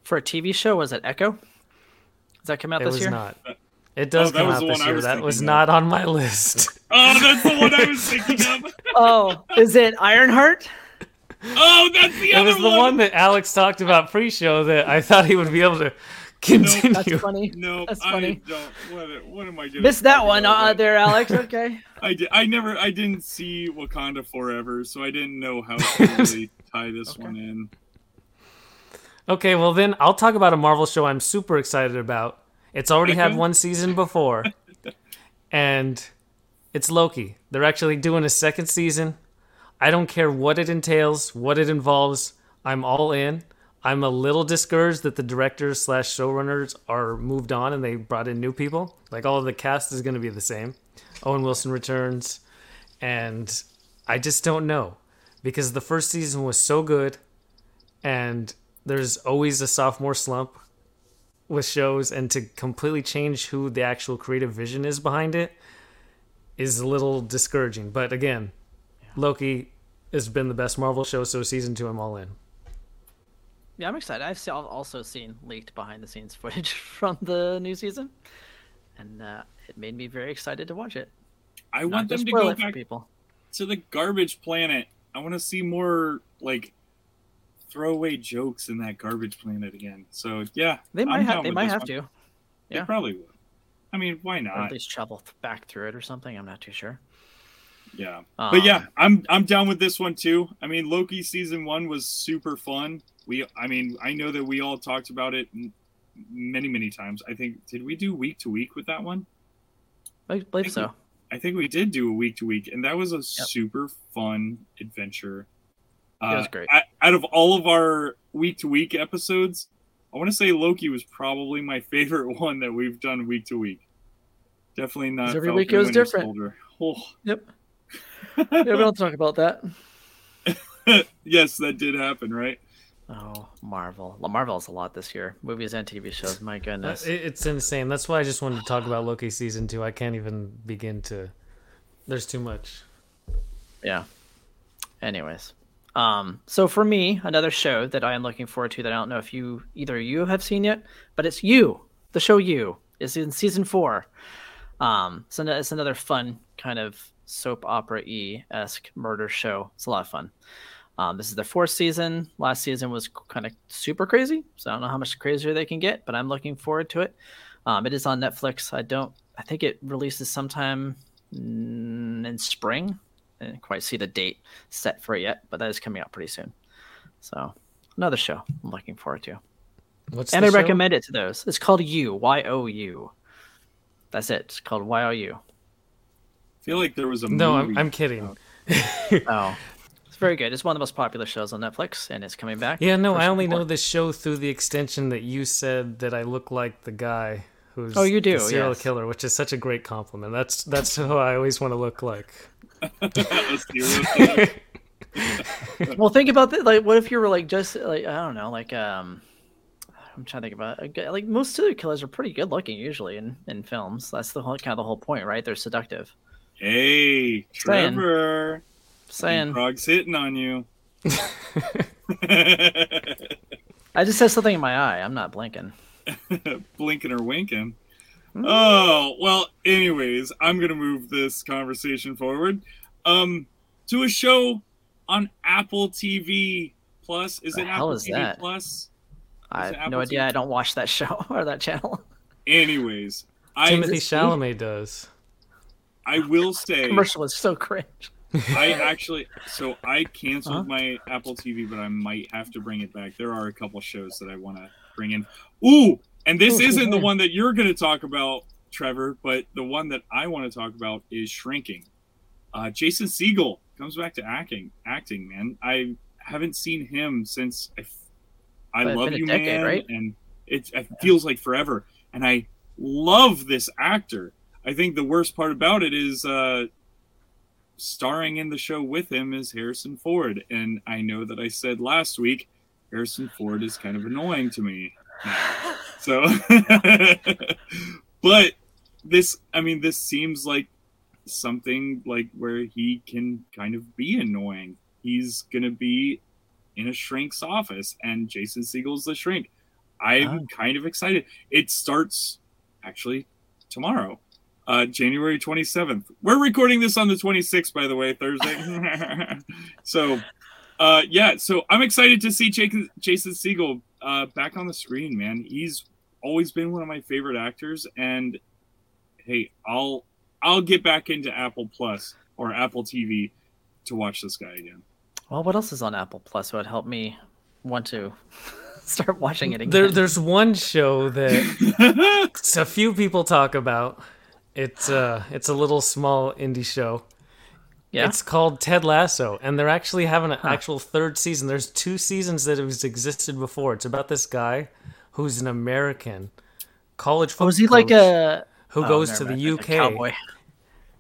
For 0.05 0.19
a 0.19 0.23
TV 0.23 0.55
show, 0.55 0.77
was 0.77 0.93
it 0.93 1.01
Echo? 1.03 1.33
Does 1.33 1.39
that 2.47 2.61
come 2.61 2.73
out 2.73 2.83
It 2.83 2.85
this 2.85 2.95
was 2.95 3.01
year? 3.01 3.11
not. 3.11 3.37
Uh, 3.45 3.55
it 3.97 4.11
does 4.11 4.31
Oh, 4.31 4.33
come 4.39 4.51
out 4.51 4.61
this 4.61 4.85
year. 4.85 4.95
was 4.95 5.05
That 5.05 5.21
was 5.23 5.37
thinking 5.39 5.47
not 5.47 5.69
on 5.69 5.87
my 5.89 6.05
list. 6.05 6.79
oh 6.93 7.19
that's 7.21 7.43
the 7.43 7.59
one 7.59 7.75
i 7.75 7.85
was 7.89 8.09
thinking 8.09 8.47
of 8.65 8.73
Oh, 8.95 9.45
is 9.57 9.75
it 9.75 9.95
Ironheart? 10.01 10.69
Oh, 11.57 11.91
that's 11.93 12.19
the 12.19 12.31
It 12.33 12.35
other 12.35 12.55
was 12.55 12.63
the 12.63 12.71
one 12.71 12.97
that 12.99 13.13
Alex 13.13 13.53
talked 13.53 13.81
about 13.81 14.11
pre-show 14.11 14.65
that 14.65 14.89
I 14.89 15.01
thought 15.01 15.27
he 15.27 15.37
would 15.37 15.53
be 15.53 15.63
able 15.63 15.79
to 15.79 15.93
continue. 16.41 16.95
That's 16.95 17.21
funny. 17.21 17.53
No, 17.57 17.87
That's 17.87 18.01
I 18.03 18.13
funny. 18.13 18.43
don't. 18.47 18.61
What, 18.93 19.27
what 19.27 19.47
am 19.47 19.59
I 19.59 19.69
doing? 19.69 19.83
Missed 19.83 20.03
that 20.05 20.25
one 20.27 20.45
uh, 20.47 20.73
there, 20.73 20.97
Alex. 20.97 21.31
Okay. 21.31 21.81
I 22.03 22.15
did. 22.15 22.29
I 22.31 22.47
never. 22.47 22.77
I 22.79 22.91
didn't 22.91 23.23
see 23.23 23.69
Wakanda 23.69 24.27
Forever, 24.27 24.85
so 24.85 25.03
I 25.03 25.11
didn't 25.11 25.39
know 25.39 25.63
how 25.63 25.77
to 25.97 26.07
really 26.19 26.51
tie 26.73 26.91
this 26.91 27.17
one 27.17 27.37
in. 27.37 27.71
Okay, 29.29 29.55
well 29.57 29.73
then 29.73 29.97
I'll 29.99 30.15
talk 30.15 30.35
about 30.35 30.53
a 30.53 30.57
Marvel 30.57 30.87
show 30.87 31.07
I'm 31.07 31.21
super 31.21 31.59
excited 31.59 31.97
about. 31.97 32.43
It's 32.73 32.91
already 32.91 33.15
had 33.15 33.35
one 33.35 33.55
season 33.55 33.95
before, 33.95 34.45
and 35.51 36.05
it's 36.73 36.91
Loki. 36.91 37.37
They're 37.51 37.65
actually 37.65 37.97
doing 37.97 38.25
a 38.25 38.29
second 38.29 38.67
season. 38.67 39.17
I 39.81 39.91
don't 39.91 40.09
care 40.09 40.31
what 40.31 40.59
it 40.59 40.69
entails, 40.69 41.35
what 41.35 41.59
it 41.59 41.69
involves. 41.69 42.33
I'm 42.65 42.85
all 42.85 43.13
in. 43.13 43.45
I'm 43.85 44.03
a 44.03 44.09
little 44.09 44.43
discouraged 44.43 45.03
that 45.05 45.17
the 45.17 45.23
directors 45.23 45.81
slash 45.81 46.09
showrunners 46.09 46.75
are 46.89 47.17
moved 47.17 47.53
on 47.53 47.73
and 47.73 47.85
they 47.85 47.95
brought 47.95 48.27
in 48.27 48.41
new 48.41 48.53
people. 48.53 48.97
Like 49.11 49.25
all 49.25 49.39
of 49.39 49.45
the 49.45 49.53
cast 49.53 49.93
is 49.93 50.03
going 50.03 50.15
to 50.15 50.21
be 50.21 50.29
the 50.29 50.41
same. 50.41 50.75
Owen 51.23 51.43
Wilson 51.43 51.71
returns, 51.71 52.41
and 53.01 53.63
I 54.09 54.19
just 54.19 54.43
don't 54.43 54.67
know 54.67 54.97
because 55.43 55.73
the 55.73 55.81
first 55.81 56.11
season 56.11 56.43
was 56.43 56.59
so 56.59 56.83
good, 56.83 57.19
and 58.03 58.53
there's 58.85 59.17
always 59.19 59.61
a 59.61 59.67
sophomore 59.67 60.15
slump 60.15 60.59
with 61.49 61.65
shows, 61.65 62.11
and 62.11 62.31
to 62.33 62.43
completely 62.43 63.03
change 63.03 63.47
who 63.47 63.71
the 63.71 63.83
actual 63.83 64.17
creative 64.17 64.53
vision 64.53 64.85
is 64.85 64.99
behind 64.99 65.35
it 65.35 65.53
is 66.57 66.81
a 66.81 66.87
little 66.87 67.21
discouraging. 67.21 67.91
But 67.91 68.13
again, 68.13 68.51
Loki 69.17 69.73
has 70.13 70.29
been 70.29 70.49
the 70.49 70.55
best 70.55 70.79
Marvel 70.79 71.05
show, 71.05 71.25
so 71.25 71.43
season 71.43 71.75
two, 71.75 71.89
I'm 71.89 71.99
all 71.99 72.17
in. 72.17 72.29
Yeah, 73.79 73.89
I'm 73.89 73.97
excited. 73.97 74.25
I've 74.25 74.49
also 74.49 75.03
seen 75.03 75.37
leaked 75.45 75.75
behind 75.75 76.03
the 76.03 76.07
scenes 76.07 76.35
footage 76.35 76.73
from 76.75 77.19
the 77.23 77.59
new 77.61 77.75
season, 77.75 78.11
and 78.99 79.21
uh, 79.21 79.43
it 79.69 79.77
made 79.77 79.97
me 79.97 80.07
very 80.07 80.31
excited 80.31 80.69
to 80.69 80.75
watch 80.75 80.97
it. 80.97 81.11
I 81.73 81.83
Not 81.83 81.91
want 81.91 82.09
them 82.09 82.25
to 82.25 82.33
go 82.33 82.49
it 82.49 82.57
for 82.57 82.63
back 82.63 82.75
people. 82.75 83.09
to 83.53 83.67
the 83.67 83.77
garbage 83.91 84.41
planet. 84.41 84.89
I 85.15 85.19
want 85.19 85.33
to 85.35 85.41
see 85.41 85.63
more 85.63 86.21
like 86.41 86.73
throwaway 87.69 88.17
jokes 88.17 88.69
in 88.69 88.79
that 88.79 88.97
garbage 88.99 89.39
planet 89.39 89.75
again. 89.75 90.07
So 90.11 90.45
yeah, 90.55 90.79
They 90.95 91.05
might 91.05 91.21
I'm 91.21 91.25
have. 91.27 91.45
They 91.45 91.51
might 91.51 91.69
have 91.69 91.81
one. 91.83 91.87
to, 91.89 92.09
They 92.69 92.77
yeah. 92.77 92.85
probably 92.85 93.15
would. 93.15 93.27
I 93.93 93.99
mean, 93.99 94.19
why 94.23 94.41
or 94.41 94.49
at 94.49 94.73
least 94.73 94.91
travel 94.91 95.23
back 95.41 95.67
through 95.69 95.89
it 95.89 95.95
or 95.95 96.01
something. 96.01 96.37
I'm 96.37 96.45
not 96.45 96.61
too 96.61 96.73
sure. 96.73 97.01
Yeah. 97.97 98.19
Um, 98.39 98.51
But 98.51 98.63
yeah, 98.65 98.87
I'm 98.97 99.25
I'm 99.29 99.45
down 99.45 99.69
with 99.69 99.79
this 99.79 99.99
one 100.01 100.15
too. 100.15 100.49
I 100.63 100.67
mean, 100.67 100.89
Loki 100.89 101.23
season 101.23 101.65
one 101.65 101.89
was 101.89 102.07
super 102.07 102.57
fun. 102.57 103.03
We, 103.27 103.45
I 103.57 103.67
mean, 103.67 103.97
I 104.03 104.13
know 104.13 104.31
that 104.31 104.45
we 104.45 104.61
all 104.61 104.79
talked 104.79 105.11
about 105.11 105.35
it 105.35 105.49
many, 106.31 106.69
many 106.69 106.91
times. 106.91 107.23
I 107.29 107.35
think 107.35 107.65
did 107.67 107.83
we 107.83 107.97
do 107.97 108.15
week 108.15 108.39
to 108.41 108.51
week 108.51 108.77
with 108.77 108.87
that 108.87 109.03
one? 109.03 109.27
I 110.29 110.41
believe 110.41 110.67
think 110.67 110.75
so. 110.75 110.93
I 111.33 111.39
think 111.39 111.57
we 111.57 111.67
did 111.69 111.91
do 111.91 112.09
a 112.09 112.13
week 112.13 112.37
to 112.37 112.47
week, 112.47 112.69
and 112.73 112.85
that 112.85 112.97
was 112.97 113.13
a 113.13 113.23
super 113.23 113.89
fun 114.15 114.59
adventure. 114.81 115.47
Uh, 116.23 116.33
It 116.33 116.37
was 116.37 116.49
great. 116.49 116.69
o- 116.73 116.81
Out 117.03 117.15
of 117.15 117.25
all 117.25 117.59
of 117.59 117.67
our 117.67 118.17
week 118.33 118.59
to 118.59 118.69
week 118.69 118.95
episodes, 118.95 119.69
I 120.15 120.19
want 120.19 120.31
to 120.31 120.37
say 120.37 120.53
Loki 120.53 120.89
was 120.89 121.03
probably 121.03 121.61
my 121.61 121.81
favorite 121.93 122.39
one 122.41 122.61
that 122.61 122.73
we've 122.73 123.01
done 123.01 123.27
week 123.27 123.47
to 123.47 123.59
week. 123.59 123.81
Definitely 124.77 125.11
not. 125.11 125.31
every 125.31 125.49
Falcon 125.49 125.55
week 125.57 125.73
it 125.73 125.79
was 125.79 125.91
different. 125.91 126.55
Oh, 126.81 126.95
Yep. 127.25 127.45
Yeah, 128.37 128.45
we 128.51 128.63
don't 128.65 128.97
talk 128.97 129.13
about 129.15 129.37
that. 129.37 129.63
yes, 131.25 131.57
that 131.59 131.79
did 131.79 131.95
happen, 131.95 132.33
right? 132.33 132.59
Oh, 133.09 133.49
Marvel. 133.63 134.17
Well, 134.19 134.31
Marvel's 134.31 134.67
a 134.67 134.73
lot 134.73 134.95
this 134.95 135.15
year. 135.15 135.37
Movies 135.43 135.75
and 135.75 135.87
TV 135.87 136.13
shows. 136.13 136.41
My 136.41 136.57
Uh, 136.57 136.61
goodness. 136.61 137.07
It's 137.07 137.47
insane. 137.47 137.89
That's 137.89 138.09
why 138.09 138.19
I 138.19 138.25
just 138.25 138.43
wanted 138.43 138.59
to 138.61 138.65
talk 138.67 138.85
about 138.85 139.05
Loki 139.05 139.31
season 139.31 139.69
two. 139.69 139.83
I 139.85 139.93
can't 139.93 140.17
even 140.17 140.53
begin 140.67 141.03
to. 141.03 141.31
There's 142.09 142.27
too 142.27 142.41
much. 142.41 142.83
Yeah. 143.85 144.05
Anyways, 145.03 145.53
um, 145.95 146.41
so 146.47 146.67
for 146.67 146.85
me, 146.85 147.21
another 147.23 147.51
show 147.51 147.87
that 147.87 148.03
I 148.03 148.15
am 148.15 148.23
looking 148.23 148.47
forward 148.47 148.73
to 148.73 148.83
that 148.83 148.93
I 148.93 148.97
don't 148.97 149.09
know 149.09 149.19
if 149.19 149.33
you 149.33 149.63
either 149.75 150.01
you 150.01 150.25
have 150.27 150.43
seen 150.43 150.65
yet, 150.65 150.83
but 151.15 151.27
it's 151.27 151.45
you. 151.45 151.81
The 152.13 152.21
show 152.21 152.39
you 152.39 152.79
is 152.99 153.17
in 153.17 153.31
season 153.31 153.65
four. 153.65 154.07
Um, 154.81 155.27
so 155.29 155.45
it's 155.47 155.71
another 155.73 155.95
fun 155.95 156.39
kind 156.59 156.79
of 156.79 156.99
soap 157.27 157.65
opera 157.67 158.01
e 158.01 158.45
esque 158.51 158.91
murder 158.95 159.29
show. 159.29 159.71
It's 159.75 159.87
a 159.87 159.91
lot 159.91 160.01
of 160.01 160.09
fun. 160.09 160.31
Um, 160.99 161.19
this 161.19 161.29
is 161.29 161.35
the 161.35 161.45
fourth 161.45 161.71
season. 161.71 162.31
Last 162.39 162.63
season 162.63 162.91
was 162.91 163.09
kind 163.29 163.45
of 163.45 163.53
super 163.69 164.07
crazy, 164.07 164.45
so 164.57 164.71
I 164.71 164.75
don't 164.75 164.81
know 164.81 164.89
how 164.89 164.97
much 164.97 165.19
crazier 165.19 165.53
they 165.53 165.67
can 165.67 165.79
get, 165.79 166.07
but 166.07 166.15
I'm 166.15 166.29
looking 166.29 166.57
forward 166.57 166.89
to 166.91 167.03
it. 167.03 167.15
Um, 167.67 167.85
it 167.85 167.93
is 167.93 168.07
on 168.07 168.21
Netflix. 168.21 168.73
I 168.73 168.83
don't. 168.83 169.13
I 169.37 169.43
think 169.43 169.63
it 169.63 169.79
releases 169.83 170.31
sometime 170.31 170.97
in 171.33 172.39
spring. 172.39 172.99
I 173.41 173.47
didn't 173.47 173.61
quite 173.61 173.83
see 173.83 173.99
the 173.99 174.07
date 174.07 174.39
set 174.71 175.03
for 175.03 175.15
it 175.15 175.21
yet, 175.21 175.43
but 175.51 175.59
that 175.59 175.69
is 175.69 175.79
coming 175.79 176.01
out 176.01 176.13
pretty 176.13 176.29
soon. 176.29 176.53
So 177.21 177.53
another 177.99 178.17
show 178.17 178.43
I'm 178.65 178.71
looking 178.71 178.95
forward 178.95 179.23
to, 179.25 179.39
What's 180.13 180.33
and 180.33 180.45
I 180.45 180.49
show? 180.49 180.55
recommend 180.55 180.95
it 180.95 181.03
to 181.05 181.13
those. 181.13 181.45
It's 181.47 181.59
called 181.59 181.83
You 181.83 182.15
Y 182.15 182.43
O 182.45 182.65
U. 182.67 183.11
That's 184.13 184.31
it. 184.31 184.43
It's 184.43 184.61
called 184.61 184.83
Y 184.85 185.03
O 185.03 185.11
U. 185.11 185.39
I 186.67 186.71
feel 186.71 186.79
like 186.79 186.97
there 186.97 187.07
was 187.07 187.23
a 187.23 187.29
No, 187.29 187.59
movie. 187.59 187.73
I'm, 187.75 187.79
I'm 187.79 187.91
kidding. 187.91 188.37
Oh, 189.29 189.57
it's 190.09 190.17
very 190.17 190.35
good. 190.35 190.53
It's 190.53 190.65
one 190.65 190.73
of 190.75 190.79
the 190.79 190.81
most 190.81 190.97
popular 190.97 191.25
shows 191.27 191.53
on 191.53 191.61
Netflix, 191.61 192.11
and 192.11 192.25
it's 192.25 192.35
coming 192.35 192.59
back. 192.59 192.81
Yeah, 192.81 192.97
no, 192.97 193.15
I 193.15 193.21
some 193.27 193.31
only 193.33 193.47
know 193.47 193.63
this 193.63 193.81
show 193.85 194.11
through 194.11 194.39
the 194.39 194.49
extension 194.49 195.11
that 195.11 195.23
you 195.23 195.45
said 195.45 196.01
that 196.01 196.13
I 196.13 196.23
look 196.23 196.51
like 196.51 196.83
the 196.83 196.91
guy 196.91 197.45
who's 197.77 197.97
Oh, 197.97 198.03
you 198.03 198.17
the 198.17 198.33
do, 198.33 198.39
serial 198.41 198.71
yes. 198.71 198.83
killer, 198.83 199.07
which 199.07 199.23
is 199.23 199.33
such 199.33 199.53
a 199.53 199.57
great 199.57 199.85
compliment. 199.85 200.33
That's 200.33 200.65
that's 200.65 200.97
who 200.97 201.17
I 201.17 201.37
always 201.37 201.61
want 201.61 201.71
to 201.71 201.77
look 201.77 202.03
like. 202.03 202.33
A 203.01 203.59
serial 203.59 204.05
killer. 204.17 204.49
well, 205.97 206.09
think 206.09 206.29
about 206.29 206.51
that. 206.51 206.65
Like, 206.65 206.85
what 206.85 206.97
if 206.97 207.13
you 207.13 207.21
were 207.21 207.29
like 207.29 207.47
just 207.47 207.77
like 207.77 208.05
I 208.07 208.17
don't 208.17 208.35
know, 208.35 208.51
like 208.51 208.73
um, 208.73 209.23
I'm 210.17 210.25
trying 210.25 210.43
to 210.43 210.47
think 210.49 210.55
about 210.55 210.83
a 210.83 210.89
guy- 210.89 211.11
like 211.11 211.25
most 211.27 211.55
serial 211.55 211.77
killers 211.77 212.03
are 212.03 212.09
pretty 212.09 212.33
good 212.33 212.51
looking 212.51 212.77
usually 212.77 213.17
in 213.17 213.37
in 213.47 213.63
films. 213.63 214.11
That's 214.11 214.33
the 214.33 214.43
whole 214.43 214.57
kind 214.59 214.73
of 214.73 214.79
the 214.79 214.83
whole 214.85 214.99
point, 214.99 215.25
right? 215.25 215.45
They're 215.45 215.55
seductive. 215.55 216.13
Hey, 216.57 217.47
Trevor. 217.53 218.63
Saying, 219.09 219.53
Frog's 219.53 219.85
hitting 219.85 220.15
on 220.15 220.35
you. 220.37 220.65
I 223.95 224.05
just 224.05 224.19
have 224.21 224.31
something 224.31 224.55
in 224.55 224.61
my 224.61 224.75
eye. 224.77 225.01
I'm 225.01 225.15
not 225.15 225.33
blinking. 225.33 225.73
Blinking 226.77 227.13
or 227.13 227.23
winking. 227.23 227.75
Hmm. 228.33 228.45
Oh, 228.47 229.17
well, 229.21 229.49
anyways, 229.65 230.33
I'm 230.41 230.59
going 230.59 230.69
to 230.69 230.75
move 230.75 231.09
this 231.09 231.43
conversation 231.43 232.17
forward. 232.17 232.61
Um, 233.05 233.47
to 233.89 234.03
a 234.03 234.09
show 234.09 234.63
on 235.09 235.31
Apple 235.45 235.89
TV 235.91 236.73
Plus. 237.05 237.41
Is 237.41 237.55
The 237.55 237.63
it 237.63 237.67
hell 237.69 237.75
Apple 237.75 237.93
is 237.93 238.05
TV 238.07 238.13
that? 238.13 238.39
Plus? 238.39 238.91
I 239.51 239.67
have 239.67 239.75
Apple 239.75 239.91
no 239.93 240.01
idea. 240.01 240.21
TV? 240.21 240.25
I 240.29 240.31
don't 240.33 240.49
watch 240.49 240.75
that 240.75 240.89
show 240.89 241.25
or 241.31 241.45
that 241.45 241.61
channel. 241.61 242.03
Anyways, 242.47 243.27
I 243.57 243.73
Timothée 243.73 243.95
Chalamet 243.95 244.59
does. 244.59 245.09
I 246.07 246.21
will 246.21 246.55
say 246.55 246.83
the 246.83 246.89
Commercial 246.89 247.25
is 247.25 247.35
so 247.35 247.55
cringe. 247.57 248.13
I 248.51 248.73
actually 248.73 249.27
so 249.47 249.77
I 249.85 250.05
canceled 250.05 250.57
Uh-huh. 250.57 250.65
my 250.65 250.99
Apple 251.09 251.35
TV, 251.35 251.69
but 251.69 251.79
I 251.79 251.89
might 251.89 252.29
have 252.33 252.51
to 252.53 252.61
bring 252.61 252.81
it 252.81 252.93
back. 252.93 253.17
There 253.17 253.33
are 253.33 253.47
a 253.47 253.53
couple 253.53 253.81
shows 253.81 254.19
that 254.19 254.29
I 254.29 254.37
want 254.37 254.59
to 254.59 254.71
bring 254.95 255.13
in. 255.13 255.27
Ooh, 255.67 255.99
and 256.27 256.41
this 256.41 256.61
Ooh, 256.61 256.65
isn't 256.65 256.91
the 256.91 256.99
one 256.99 257.17
that 257.19 257.33
you're 257.33 257.53
going 257.53 257.69
to 257.69 257.75
talk 257.75 258.03
about, 258.03 258.45
Trevor, 258.71 259.17
but 259.23 259.45
the 259.55 259.63
one 259.63 259.89
that 259.89 260.03
I 260.13 260.27
want 260.27 260.51
to 260.51 260.59
talk 260.59 260.75
about 260.75 261.03
is 261.11 261.31
Shrinking. 261.31 261.85
Uh, 262.53 262.71
Jason 262.71 263.07
Segel 263.07 263.59
comes 263.79 263.97
back 263.97 264.15
to 264.15 264.23
acting. 264.25 264.71
Acting, 264.87 265.29
man. 265.29 265.57
I 265.63 265.95
haven't 266.19 266.57
seen 266.57 266.87
him 266.87 267.25
since 267.25 267.71
I, 267.79 267.85
I 268.75 268.85
But 268.85 268.97
love 268.97 269.13
you, 269.13 269.27
decade, 269.27 269.47
man, 269.47 269.65
right? 269.65 269.87
and 269.89 270.15
it, 270.47 270.71
it 270.75 270.89
feels 271.01 271.25
like 271.25 271.39
forever. 271.39 271.85
And 272.13 272.27
I 272.27 272.47
love 272.79 273.47
this 273.47 273.69
actor. 273.79 274.33
I 274.67 274.75
think 274.75 274.95
the 274.97 275.05
worst 275.05 275.37
part 275.37 275.53
about 275.53 275.83
it 275.83 275.95
is 275.95 276.25
uh, 276.25 276.67
starring 277.77 278.39
in 278.39 278.49
the 278.51 278.59
show 278.59 278.83
with 278.83 279.11
him 279.11 279.33
is 279.33 279.53
Harrison 279.53 279.97
Ford. 279.97 280.45
And 280.51 280.81
I 280.87 281.03
know 281.03 281.25
that 281.25 281.39
I 281.39 281.49
said 281.49 281.81
last 281.81 282.19
week 282.19 282.49
Harrison 282.91 283.31
Ford 283.39 283.63
is 283.63 283.77
kind 283.79 283.97
of 283.97 284.05
annoying 284.05 284.51
to 284.51 284.63
me. 284.63 284.93
now. 285.25 285.75
So, 285.99 286.25
but 288.23 288.53
this, 289.05 289.39
I 289.53 289.61
mean, 289.61 289.81
this 289.81 289.97
seems 289.97 290.47
like 290.47 290.69
something 291.25 292.03
like 292.07 292.29
where 292.37 292.59
he 292.65 293.03
can 293.07 293.45
kind 293.55 293.75
of 293.75 293.97
be 293.97 294.21
annoying. 294.21 294.77
He's 295.03 295.43
going 295.53 295.63
to 295.65 295.71
be 295.71 296.21
in 296.77 296.89
a 296.89 296.93
shrink's 296.93 297.43
office, 297.43 297.97
and 298.05 298.29
Jason 298.29 298.63
Segel's 298.63 299.05
the 299.05 299.15
shrink. 299.17 299.51
I'm 300.01 300.29
Oh. 300.41 300.47
kind 300.55 300.77
of 300.77 300.87
excited. 300.87 301.25
It 301.51 301.71
starts 301.71 302.39
actually 302.85 303.27
tomorrow, 303.71 304.21
uh, 304.67 304.87
January 304.87 305.39
27th. 305.39 306.05
We're 306.23 306.41
recording 306.41 306.81
this 306.81 306.97
on 306.97 307.09
the 307.09 307.15
26th, 307.15 307.73
by 307.73 307.87
the 307.87 307.97
way, 307.97 308.13
Thursday. 308.13 309.39
so 309.83 310.21
uh, 310.79 311.03
yeah, 311.09 311.37
so 311.37 311.63
I'm 311.71 311.83
excited 311.83 312.21
to 312.23 312.31
see 312.31 312.51
Jason, 312.51 312.89
Jason 312.99 313.33
Segel 313.33 313.81
uh, 314.03 314.27
back 314.35 314.57
on 314.57 314.67
the 314.67 314.75
screen, 314.75 315.17
man. 315.17 315.45
He's 315.47 315.85
always 316.23 316.53
been 316.53 316.73
one 316.73 316.83
of 316.83 316.89
my 316.89 317.01
favorite 317.03 317.37
actors, 317.37 317.87
and 317.97 318.39
hey, 319.17 319.51
I'll 319.67 320.05
I'll 320.43 320.61
get 320.61 320.83
back 320.83 321.09
into 321.09 321.37
Apple 321.37 321.71
Plus 321.75 322.15
or 322.37 322.53
Apple 322.53 322.85
TV 322.85 323.31
to 323.87 323.97
watch 323.97 324.21
this 324.21 324.37
guy 324.37 324.53
again. 324.53 324.83
Well, 325.31 325.43
what 325.43 325.55
else 325.55 325.73
is 325.73 325.83
on 325.83 325.95
Apple 325.95 326.21
Plus 326.21 326.51
that 326.51 326.59
would 326.59 326.67
help 326.67 326.87
me 326.87 327.19
want 327.63 327.87
to 327.87 328.13
start 328.83 329.19
watching 329.19 329.53
it 329.53 329.63
again? 329.63 329.71
There, 329.71 329.91
there's 329.91 330.19
one 330.19 330.55
show 330.55 331.09
that 331.09 332.55
a 332.57 332.65
few 332.65 332.93
people 332.93 333.25
talk 333.25 333.55
about. 333.55 334.03
It's 334.57 334.89
uh, 334.89 335.23
it's 335.31 335.51
a 335.51 335.55
little 335.55 335.83
small 335.83 336.33
indie 336.33 336.65
show. 336.65 337.05
yeah. 337.91 338.07
It's 338.07 338.23
called 338.23 338.59
Ted 338.59 338.85
Lasso, 338.85 339.39
and 339.43 339.59
they're 339.59 339.69
actually 339.69 340.07
having 340.07 340.33
an 340.33 340.39
actual 340.43 340.79
third 340.79 341.19
season. 341.19 341.47
There's 341.47 341.71
two 341.71 341.99
seasons 341.99 342.47
that 342.47 342.57
have 342.57 342.71
existed 342.83 343.39
before. 343.39 343.75
It's 343.75 343.85
about 343.85 344.09
this 344.09 344.25
guy 344.25 344.69
who's 345.13 345.43
an 345.43 345.47
American 345.47 346.31
college 346.97 347.33
football. 347.33 347.49
Oh, 347.49 347.51
is 347.51 347.59
he 347.59 347.67
like 347.67 347.91
a 347.91 348.47
who 348.69 348.83
oh, 348.83 348.89
goes 348.89 349.19
to 349.19 349.25
the 349.25 349.37
mind, 349.37 349.61
UK 349.61 349.67
cowboy? 349.67 350.13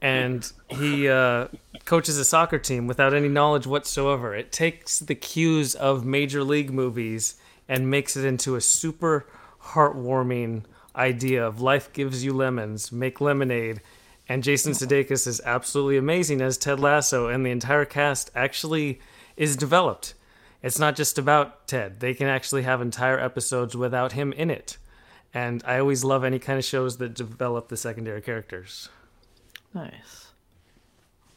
and 0.03 0.53
he 0.69 1.09
uh, 1.09 1.49
coaches 1.87 2.19
a 2.19 2.25
soccer 2.27 2.59
team 2.59 2.87
without 2.87 3.15
any 3.15 3.29
knowledge 3.29 3.67
whatsoever. 3.67 4.35
It 4.35 4.53
takes 4.53 4.99
the 4.99 5.15
cues 5.15 5.75
of 5.75 6.05
major 6.05 6.45
league 6.45 6.71
movies 6.71 7.37
and 7.69 7.91
makes 7.91 8.17
it 8.17 8.25
into 8.27 8.55
a 8.55 8.61
super 8.61 9.27
heartwarming 9.63 10.65
idea 10.97 11.47
of 11.47 11.61
life 11.61 11.93
gives 11.93 12.25
you 12.25 12.33
lemons, 12.33 12.91
make 12.91 13.21
lemonade. 13.21 13.81
And 14.29 14.43
Jason 14.43 14.73
mm-hmm. 14.73 14.85
Sudeikis 14.85 15.27
is 15.27 15.41
absolutely 15.45 15.97
amazing 15.97 16.41
as 16.41 16.59
Ted 16.59 16.81
Lasso, 16.81 17.29
and 17.29 17.45
the 17.47 17.51
entire 17.51 17.85
cast 17.85 18.31
actually 18.35 19.01
is 19.37 19.57
developed. 19.57 20.15
It's 20.63 20.79
not 20.79 20.97
just 20.97 21.19
about 21.19 21.69
Ted. 21.69 22.01
They 22.01 22.15
can 22.15 22.27
actually 22.27 22.63
have 22.63 22.81
entire 22.81 23.21
episodes 23.21 23.77
without 23.77 24.13
him 24.13 24.33
in 24.33 24.51
it. 24.51 24.79
And 25.33 25.63
I 25.67 25.79
always 25.79 26.03
love 26.03 26.25
any 26.25 26.39
kind 26.39 26.59
of 26.59 26.65
shows 26.65 26.97
that 26.97 27.15
develop 27.15 27.69
the 27.69 27.77
secondary 27.77 28.23
characters. 28.23 28.89
Nice. 29.75 30.33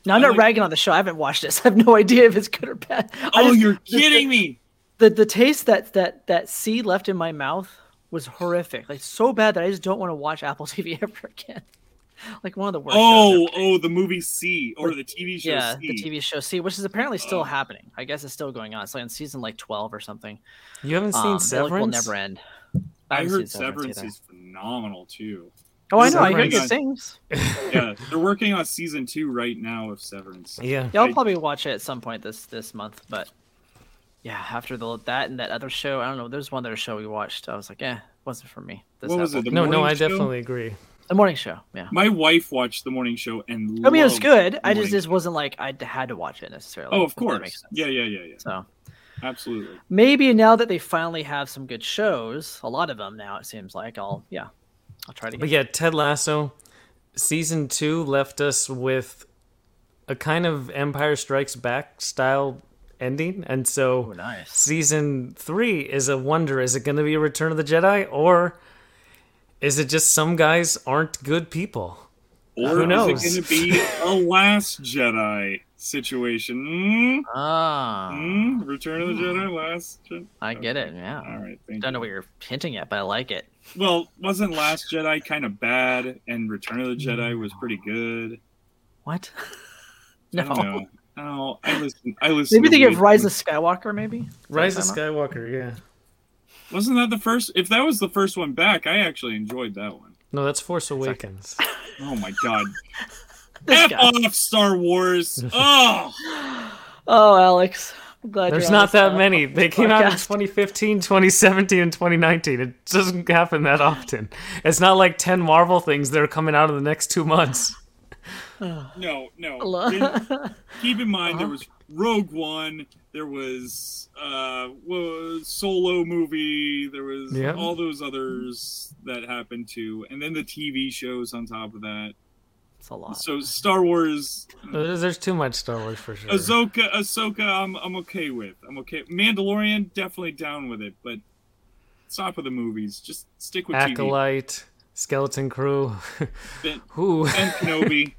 Now 0.05 0.15
I'm 0.15 0.21
not 0.21 0.31
like- 0.31 0.39
ragging 0.39 0.63
on 0.63 0.69
the 0.69 0.77
show. 0.77 0.93
I 0.93 0.97
haven't 0.97 1.17
watched 1.17 1.41
this. 1.41 1.59
I 1.59 1.63
have 1.63 1.77
no 1.77 1.95
idea 1.95 2.25
if 2.25 2.37
it's 2.37 2.47
good 2.47 2.69
or 2.69 2.75
bad. 2.75 3.11
Oh, 3.33 3.49
just- 3.49 3.59
you're 3.59 3.73
the- 3.73 3.79
kidding 3.99 4.29
me! 4.29 4.59
The 4.97 5.09
the 5.09 5.25
taste 5.25 5.65
that 5.67 5.93
that 5.93 6.27
that 6.27 6.49
See 6.49 6.81
left 6.81 7.07
in 7.07 7.15
my 7.15 7.31
mouth 7.31 7.77
was 8.11 8.25
horrific. 8.27 8.89
Like 8.89 9.01
so 9.01 9.33
bad 9.33 9.55
that 9.55 9.63
I 9.63 9.69
just 9.69 9.81
don't 9.83 9.99
want 9.99 10.09
to 10.11 10.15
watch 10.15 10.43
Apple 10.43 10.65
TV 10.65 10.97
ever 11.01 11.13
again. 11.37 11.61
Like 12.43 12.57
one 12.57 12.67
of 12.67 12.73
the 12.73 12.79
worst. 12.81 12.97
Oh, 12.99 13.47
oh, 13.55 13.77
the 13.77 13.87
movie 13.89 14.19
See 14.19 14.73
or 14.77 14.93
the 14.93 15.05
TV 15.05 15.35
show 15.35 15.39
See 15.39 15.49
yeah, 15.51 15.77
See. 15.79 15.87
the 15.87 16.03
TV 16.03 16.21
show 16.21 16.39
See, 16.41 16.59
which 16.59 16.77
is 16.77 16.83
apparently 16.83 17.17
still 17.17 17.39
Oh. 17.39 17.43
happening. 17.43 17.89
I 17.97 18.03
guess 18.03 18.23
it's 18.25 18.33
still 18.33 18.51
going 18.51 18.75
on. 18.75 18.83
It's 18.83 18.93
like 18.93 19.03
in 19.03 19.09
season 19.09 19.39
like 19.41 19.55
twelve 19.57 19.93
or 19.93 19.99
something. 20.01 20.37
You 20.83 20.95
haven't 20.95 21.13
seen 21.13 21.21
Um, 21.21 21.27
it, 21.29 21.31
like, 21.33 21.41
Severance? 21.41 21.81
will 21.81 21.87
never 21.87 22.13
end. 22.15 22.39
I 23.09 23.15
haven't 23.17 23.31
heard 23.31 23.49
seen 23.49 23.61
Severance 23.61 23.97
either. 23.99 24.07
is 24.07 24.21
phenomenal 24.27 25.05
too. 25.09 25.51
Oh, 25.91 25.99
I 25.99 26.09
know. 26.09 26.19
I 26.19 26.33
heard 26.33 26.51
Severance- 26.51 26.59
good 26.59 26.69
things. 26.69 27.19
Yeah, 27.73 27.93
they're 28.09 28.19
working 28.19 28.53
on 28.53 28.65
season 28.65 29.05
two 29.05 29.31
right 29.31 29.57
now 29.57 29.89
of 29.91 30.01
Severance. 30.01 30.59
Yeah. 30.61 30.89
Yeah, 30.93 31.01
I'll 31.03 31.09
I- 31.09 31.13
probably 31.13 31.35
watch 31.37 31.65
it 31.65 31.71
at 31.71 31.81
some 31.81 32.01
point 32.01 32.21
this 32.21 32.45
this 32.47 32.73
month. 32.73 33.01
But 33.09 33.29
yeah, 34.21 34.43
after 34.51 34.77
the 34.77 34.97
that 35.05 35.29
and 35.29 35.39
that 35.39 35.51
other 35.51 35.69
show, 35.69 36.01
I 36.01 36.07
don't 36.07 36.17
know. 36.17 36.27
There's 36.27 36.51
one 36.51 36.65
other 36.65 36.75
show 36.75 36.97
we 36.97 37.07
watched. 37.07 37.47
I 37.47 37.55
was 37.55 37.69
like, 37.69 37.81
eh, 37.81 37.97
wasn't 38.25 38.49
for 38.49 38.61
me. 38.61 38.83
This 38.99 39.09
What 39.09 39.19
was 39.19 39.35
it? 39.35 39.45
The 39.45 39.51
No, 39.51 39.65
no, 39.65 39.83
I 39.83 39.93
show? 39.93 40.07
definitely 40.09 40.39
agree. 40.39 40.75
The 41.07 41.15
morning 41.15 41.35
show. 41.35 41.59
Yeah. 41.73 41.87
My 41.91 42.07
wife 42.09 42.51
watched 42.51 42.83
the 42.83 42.91
morning 42.91 43.15
show 43.15 43.43
and 43.47 43.85
I 43.85 43.89
mean, 43.89 44.01
it 44.01 44.03
was 44.03 44.19
good. 44.19 44.59
I 44.63 44.73
just 44.73 44.77
Morning 44.77 44.91
just 44.91 45.07
wasn't 45.07 45.33
like 45.33 45.55
I 45.57 45.73
had 45.81 46.09
to 46.09 46.15
watch 46.15 46.43
it 46.43 46.51
necessarily. 46.51 46.95
Oh, 46.95 47.03
of 47.03 47.15
course. 47.15 47.63
Yeah, 47.71 47.87
yeah, 47.87 48.03
yeah, 48.03 48.25
yeah. 48.25 48.35
So 48.37 48.65
Absolutely. 49.23 49.79
maybe 49.89 50.31
now 50.33 50.55
that 50.55 50.67
they 50.67 50.77
finally 50.77 51.23
have 51.23 51.49
some 51.49 51.65
good 51.65 51.83
shows, 51.83 52.59
a 52.61 52.69
lot 52.69 52.91
of 52.91 52.97
them 52.97 53.17
now 53.17 53.37
it 53.37 53.45
seems 53.47 53.73
like 53.73 53.97
I'll 53.97 54.23
yeah, 54.29 54.49
I'll 55.07 55.13
try 55.15 55.29
to 55.31 55.37
get. 55.37 55.39
But 55.39 55.49
yeah, 55.49 55.63
Ted 55.63 55.95
Lasso, 55.95 56.53
season 57.15 57.69
two 57.69 58.03
left 58.03 58.39
us 58.39 58.69
with 58.69 59.25
a 60.07 60.15
kind 60.15 60.45
of 60.45 60.69
Empire 60.69 61.15
Strikes 61.15 61.55
Back 61.55 62.01
style 62.01 62.61
ending. 62.99 63.43
And 63.47 63.67
so 63.67 64.07
Oh, 64.09 64.13
nice. 64.13 64.51
season 64.51 65.33
three 65.37 65.81
is 65.81 66.09
a 66.09 66.17
wonder. 66.17 66.59
Is 66.59 66.75
it 66.75 66.81
going 66.83 66.97
to 66.97 67.03
be 67.03 67.13
a 67.13 67.19
Return 67.19 67.51
of 67.51 67.57
the 67.57 67.63
Jedi 67.63 68.07
or 68.11 68.57
is 69.61 69.77
it 69.79 69.85
just 69.89 70.13
some 70.13 70.35
guys 70.35 70.77
aren't 70.87 71.21
good 71.23 71.49
people? 71.49 72.07
Or 72.57 72.69
Who 72.69 72.87
knows? 72.87 73.23
is 73.23 73.37
it 73.37 73.47
going 73.49 73.71
to 73.71 73.73
be 73.73 73.81
a 74.03 74.27
Last 74.27 74.81
Jedi 74.81 75.61
situation? 75.77 76.57
Mm? 76.65 77.21
Ah, 77.33 78.09
Mm? 78.13 78.67
Return 78.67 79.01
of 79.01 79.07
the 79.09 79.13
Jedi, 79.13 79.53
Last 79.55 80.03
Jedi. 80.09 80.25
I 80.41 80.53
get 80.55 80.75
it. 80.75 80.93
Yeah. 80.93 81.21
All 81.25 81.37
right, 81.37 81.57
thank 81.67 81.81
Don't 81.81 81.93
know 81.93 81.99
what 81.99 82.09
you're 82.09 82.25
hinting 82.41 82.75
at, 82.75 82.89
but 82.89 82.99
I 82.99 83.01
like 83.03 83.31
it. 83.31 83.45
Well, 83.77 84.07
wasn't 84.21 84.51
Last 84.53 84.91
Jedi 84.91 85.23
kind 85.23 85.45
of 85.45 85.57
bad, 85.59 86.19
and 86.27 86.49
Return 86.51 86.81
of 86.81 86.87
the 86.87 86.95
Jedi 86.95 87.37
was 87.39 87.53
pretty 87.59 87.77
good? 87.77 88.39
What? 89.03 89.31
No. 90.31 90.85
Know. 91.25 91.59
Oh, 91.63 91.69
I 91.69 91.79
listen. 91.79 92.15
I 92.21 92.29
listen. 92.29 92.57
Maybe 92.57 92.67
to 92.67 92.71
they 92.71 92.77
give 92.79 92.95
way- 92.99 93.01
Rise 93.01 93.25
of 93.25 93.31
Skywalker. 93.31 93.93
Maybe. 93.93 94.27
Rise 94.49 94.77
of 94.77 94.87
what 94.87 94.95
you're 94.97 95.07
talking 95.13 95.41
Skywalker, 95.43 95.51
yeah. 95.51 95.75
Wasn't 96.71 96.95
that 96.97 97.09
the 97.09 97.17
first? 97.17 97.51
If 97.55 97.69
that 97.69 97.81
was 97.81 97.99
the 97.99 98.09
first 98.09 98.37
one 98.37 98.53
back, 98.53 98.85
I 98.87 98.99
actually 98.99 99.35
enjoyed 99.35 99.73
that 99.75 99.99
one. 99.99 100.13
No, 100.31 100.45
that's 100.45 100.59
Force 100.59 100.91
Awakens. 100.91 101.57
Oh 102.01 102.15
my 102.15 102.31
god! 102.43 102.65
about? 103.63 103.77
F 103.85 103.89
guy. 103.89 103.97
off 104.25 104.35
Star 104.35 104.77
Wars! 104.77 105.43
Oh, 105.53 106.13
Oh, 107.07 107.35
Alex. 107.37 107.93
I'm 108.23 108.31
glad 108.31 108.51
There's 108.53 108.69
not 108.69 108.91
that 108.91 109.15
many. 109.15 109.45
They 109.45 109.69
came 109.69 109.89
out 109.91 110.03
in 110.03 110.11
2015, 110.11 110.99
2017, 110.99 111.79
and 111.79 111.91
2019. 111.91 112.59
It 112.59 112.85
doesn't 112.85 113.27
happen 113.29 113.63
that 113.63 113.79
often. 113.81 114.29
It's 114.63 114.79
not 114.79 114.97
like 114.97 115.17
10 115.17 115.39
Marvel 115.41 115.79
things 115.79 116.11
that 116.11 116.21
are 116.21 116.27
coming 116.27 116.53
out 116.53 116.69
in 116.69 116.75
the 116.75 116.81
next 116.83 117.07
two 117.11 117.23
months. 117.23 117.73
no, 118.97 119.29
no. 119.37 119.59
Hello? 119.59 119.89
Keep 120.81 120.99
in 120.99 121.09
mind 121.09 121.35
Uh-huh. 121.35 121.39
there 121.39 121.47
was 121.47 121.67
Rogue 121.89 122.31
One. 122.31 122.85
There 123.11 123.25
was 123.25 124.09
uh, 124.21 124.69
was 124.85 125.47
Solo 125.47 126.03
movie. 126.05 126.87
There 126.87 127.03
was 127.03 127.33
Yep. 127.33 127.55
all 127.57 127.75
those 127.75 128.01
others 128.01 128.93
that 129.05 129.23
happened 129.23 129.67
too, 129.67 130.05
and 130.09 130.21
then 130.21 130.33
the 130.33 130.43
TV 130.43 130.91
shows 130.91 131.33
on 131.33 131.45
top 131.45 131.73
of 131.73 131.81
that. 131.81 132.13
It's 132.79 132.89
a 132.89 132.95
lot. 132.95 133.17
So 133.17 133.39
Star 133.41 133.83
Wars, 133.83 134.47
There's 134.71 135.01
there's 135.01 135.17
too 135.17 135.33
much 135.33 135.55
Star 135.55 135.77
Wars 135.77 135.97
for 135.99 136.15
sure. 136.15 136.29
Ahsoka, 136.31 136.89
Ahsoka, 136.93 137.41
I'm 137.45 137.75
I'm 137.77 137.95
okay 137.97 138.29
with. 138.29 138.55
I'm 138.67 138.77
okay. 138.79 139.03
Mandalorian, 139.03 139.93
definitely 139.93 140.31
down 140.33 140.69
with 140.69 140.81
it, 140.81 140.93
but 141.03 141.19
stop 142.07 142.35
with 142.37 142.45
the 142.45 142.51
movies. 142.51 142.99
Just 142.99 143.25
stick 143.37 143.67
with 143.67 143.77
TV. 143.77 143.91
Acolyte, 143.91 144.65
Skeleton 144.93 145.49
Crew. 145.49 145.95
Ben- 146.63 146.81
Who? 146.89 147.25
and 147.25 147.51
Kenobi. 147.53 148.13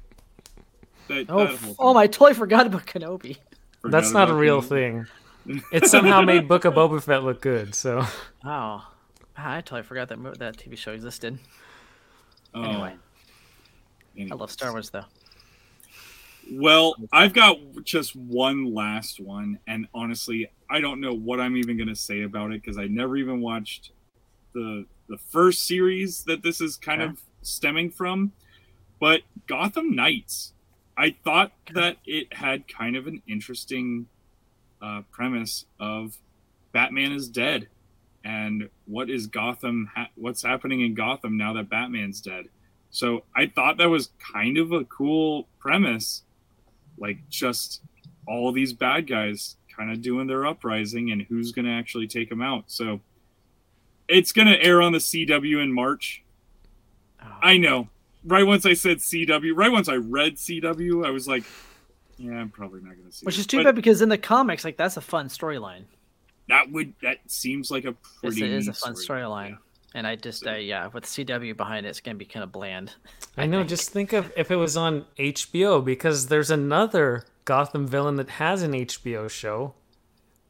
That, 1.07 1.25
Oh, 1.29 1.39
that 1.39 1.53
f- 1.53 1.61
whole 1.63 1.75
oh, 1.79 1.97
I 1.97 2.07
totally 2.07 2.33
forgot 2.33 2.67
about 2.67 2.85
Kenobi. 2.85 3.37
Forgot 3.81 3.91
That's 3.91 4.11
not 4.11 4.29
a 4.29 4.33
real 4.33 4.61
Kenobi. 4.61 4.67
thing. 4.69 5.07
It 5.71 5.87
somehow 5.87 6.21
made 6.21 6.47
Book 6.47 6.65
of 6.65 6.75
Boba 6.75 7.01
Fett 7.01 7.23
look 7.23 7.41
good. 7.41 7.73
So 7.73 8.05
Wow. 8.43 8.83
I 9.35 9.61
totally 9.61 9.81
forgot 9.83 10.09
that 10.09 10.19
mo- 10.19 10.33
that 10.37 10.55
TV 10.57 10.77
show 10.77 10.91
existed. 10.91 11.39
Oh, 12.53 12.61
Anyway, 12.61 12.93
I 14.29 14.35
love 14.35 14.51
Star 14.51 14.71
Wars 14.71 14.89
though. 14.91 15.05
Well, 16.51 16.95
I've 17.13 17.33
got 17.33 17.57
just 17.83 18.15
one 18.15 18.73
last 18.73 19.19
one, 19.19 19.57
and 19.67 19.87
honestly, 19.93 20.47
I 20.69 20.81
don't 20.81 20.99
know 20.99 21.13
what 21.13 21.39
I'm 21.39 21.55
even 21.55 21.77
gonna 21.77 21.95
say 21.95 22.23
about 22.23 22.51
it 22.51 22.61
because 22.61 22.77
I 22.77 22.85
never 22.87 23.15
even 23.17 23.41
watched 23.41 23.91
the 24.53 24.85
the 25.07 25.17
first 25.17 25.65
series 25.65 26.23
that 26.25 26.43
this 26.43 26.61
is 26.61 26.77
kind 26.77 27.01
Okay. 27.01 27.11
of 27.11 27.21
stemming 27.41 27.89
from. 27.89 28.31
But 28.99 29.21
Gotham 29.47 29.95
Knights, 29.95 30.53
I 30.97 31.15
thought 31.23 31.51
that 31.73 31.97
it 32.05 32.33
had 32.33 32.67
kind 32.67 32.95
of 32.95 33.07
an 33.07 33.21
interesting 33.27 34.07
uh, 34.81 35.01
premise 35.11 35.65
of 35.79 36.17
Batman 36.71 37.11
is 37.11 37.27
dead, 37.27 37.67
and 38.23 38.69
what 38.85 39.09
is 39.09 39.27
Gotham? 39.27 39.89
Ha- 39.95 40.09
what's 40.15 40.43
happening 40.43 40.81
in 40.81 40.93
Gotham 40.93 41.37
now 41.37 41.53
that 41.53 41.69
Batman's 41.69 42.21
dead? 42.21 42.45
So 42.91 43.23
I 43.35 43.47
thought 43.47 43.77
that 43.77 43.89
was 43.89 44.09
kind 44.33 44.57
of 44.57 44.71
a 44.73 44.83
cool 44.85 45.47
premise, 45.59 46.23
like 46.97 47.17
just 47.29 47.81
all 48.27 48.51
these 48.51 48.73
bad 48.73 49.07
guys 49.07 49.55
kind 49.75 49.91
of 49.91 50.01
doing 50.01 50.27
their 50.27 50.45
uprising 50.45 51.11
and 51.11 51.23
who's 51.23 51.51
going 51.51 51.65
to 51.65 51.71
actually 51.71 52.07
take 52.07 52.29
them 52.29 52.41
out. 52.41 52.65
So 52.67 52.99
it's 54.07 54.31
going 54.33 54.47
to 54.47 54.61
air 54.61 54.81
on 54.81 54.91
the 54.91 54.99
CW 54.99 55.63
in 55.63 55.71
March. 55.71 56.23
Oh. 57.23 57.27
I 57.41 57.57
know. 57.57 57.87
Right 58.23 58.45
once 58.45 58.65
I 58.65 58.73
said 58.73 58.97
CW, 58.97 59.53
right 59.55 59.71
once 59.71 59.89
I 59.89 59.95
read 59.95 60.35
CW, 60.35 61.05
I 61.05 61.09
was 61.09 61.27
like, 61.27 61.43
yeah, 62.17 62.33
I'm 62.33 62.49
probably 62.49 62.81
not 62.81 62.95
going 62.95 63.09
to 63.09 63.11
see. 63.11 63.23
It. 63.23 63.25
Which 63.25 63.37
it. 63.37 63.41
is 63.41 63.47
too 63.47 63.57
But 63.57 63.63
bad 63.65 63.75
because 63.75 64.01
in 64.01 64.09
the 64.09 64.17
comics, 64.17 64.63
like 64.63 64.77
that's 64.77 64.97
a 64.97 65.01
fun 65.01 65.27
storyline. 65.27 65.83
That 66.47 66.71
would 66.71 66.93
that 67.01 67.17
seems 67.27 67.71
like 67.71 67.85
a 67.85 67.93
pretty. 68.19 68.43
it 68.43 68.51
is 68.51 68.67
a 68.67 68.71
neat 68.71 68.77
fun 68.77 68.95
story. 68.95 69.21
storyline. 69.21 69.57
And 69.93 70.07
I 70.07 70.15
just, 70.15 70.47
uh, 70.47 70.53
yeah, 70.53 70.87
with 70.87 71.03
CW 71.03 71.57
behind 71.57 71.85
it, 71.85 71.89
it's 71.89 71.99
gonna 71.99 72.15
be 72.15 72.25
kind 72.25 72.43
of 72.43 72.51
bland. 72.51 72.93
I 73.37 73.45
know. 73.45 73.59
think. 73.59 73.69
Just 73.69 73.89
think 73.89 74.13
of 74.13 74.31
if 74.37 74.51
it 74.51 74.55
was 74.55 74.77
on 74.77 75.05
HBO 75.17 75.83
because 75.83 76.27
there's 76.27 76.49
another 76.51 77.25
Gotham 77.45 77.87
villain 77.87 78.15
that 78.17 78.29
has 78.31 78.61
an 78.61 78.73
HBO 78.73 79.29
show, 79.29 79.73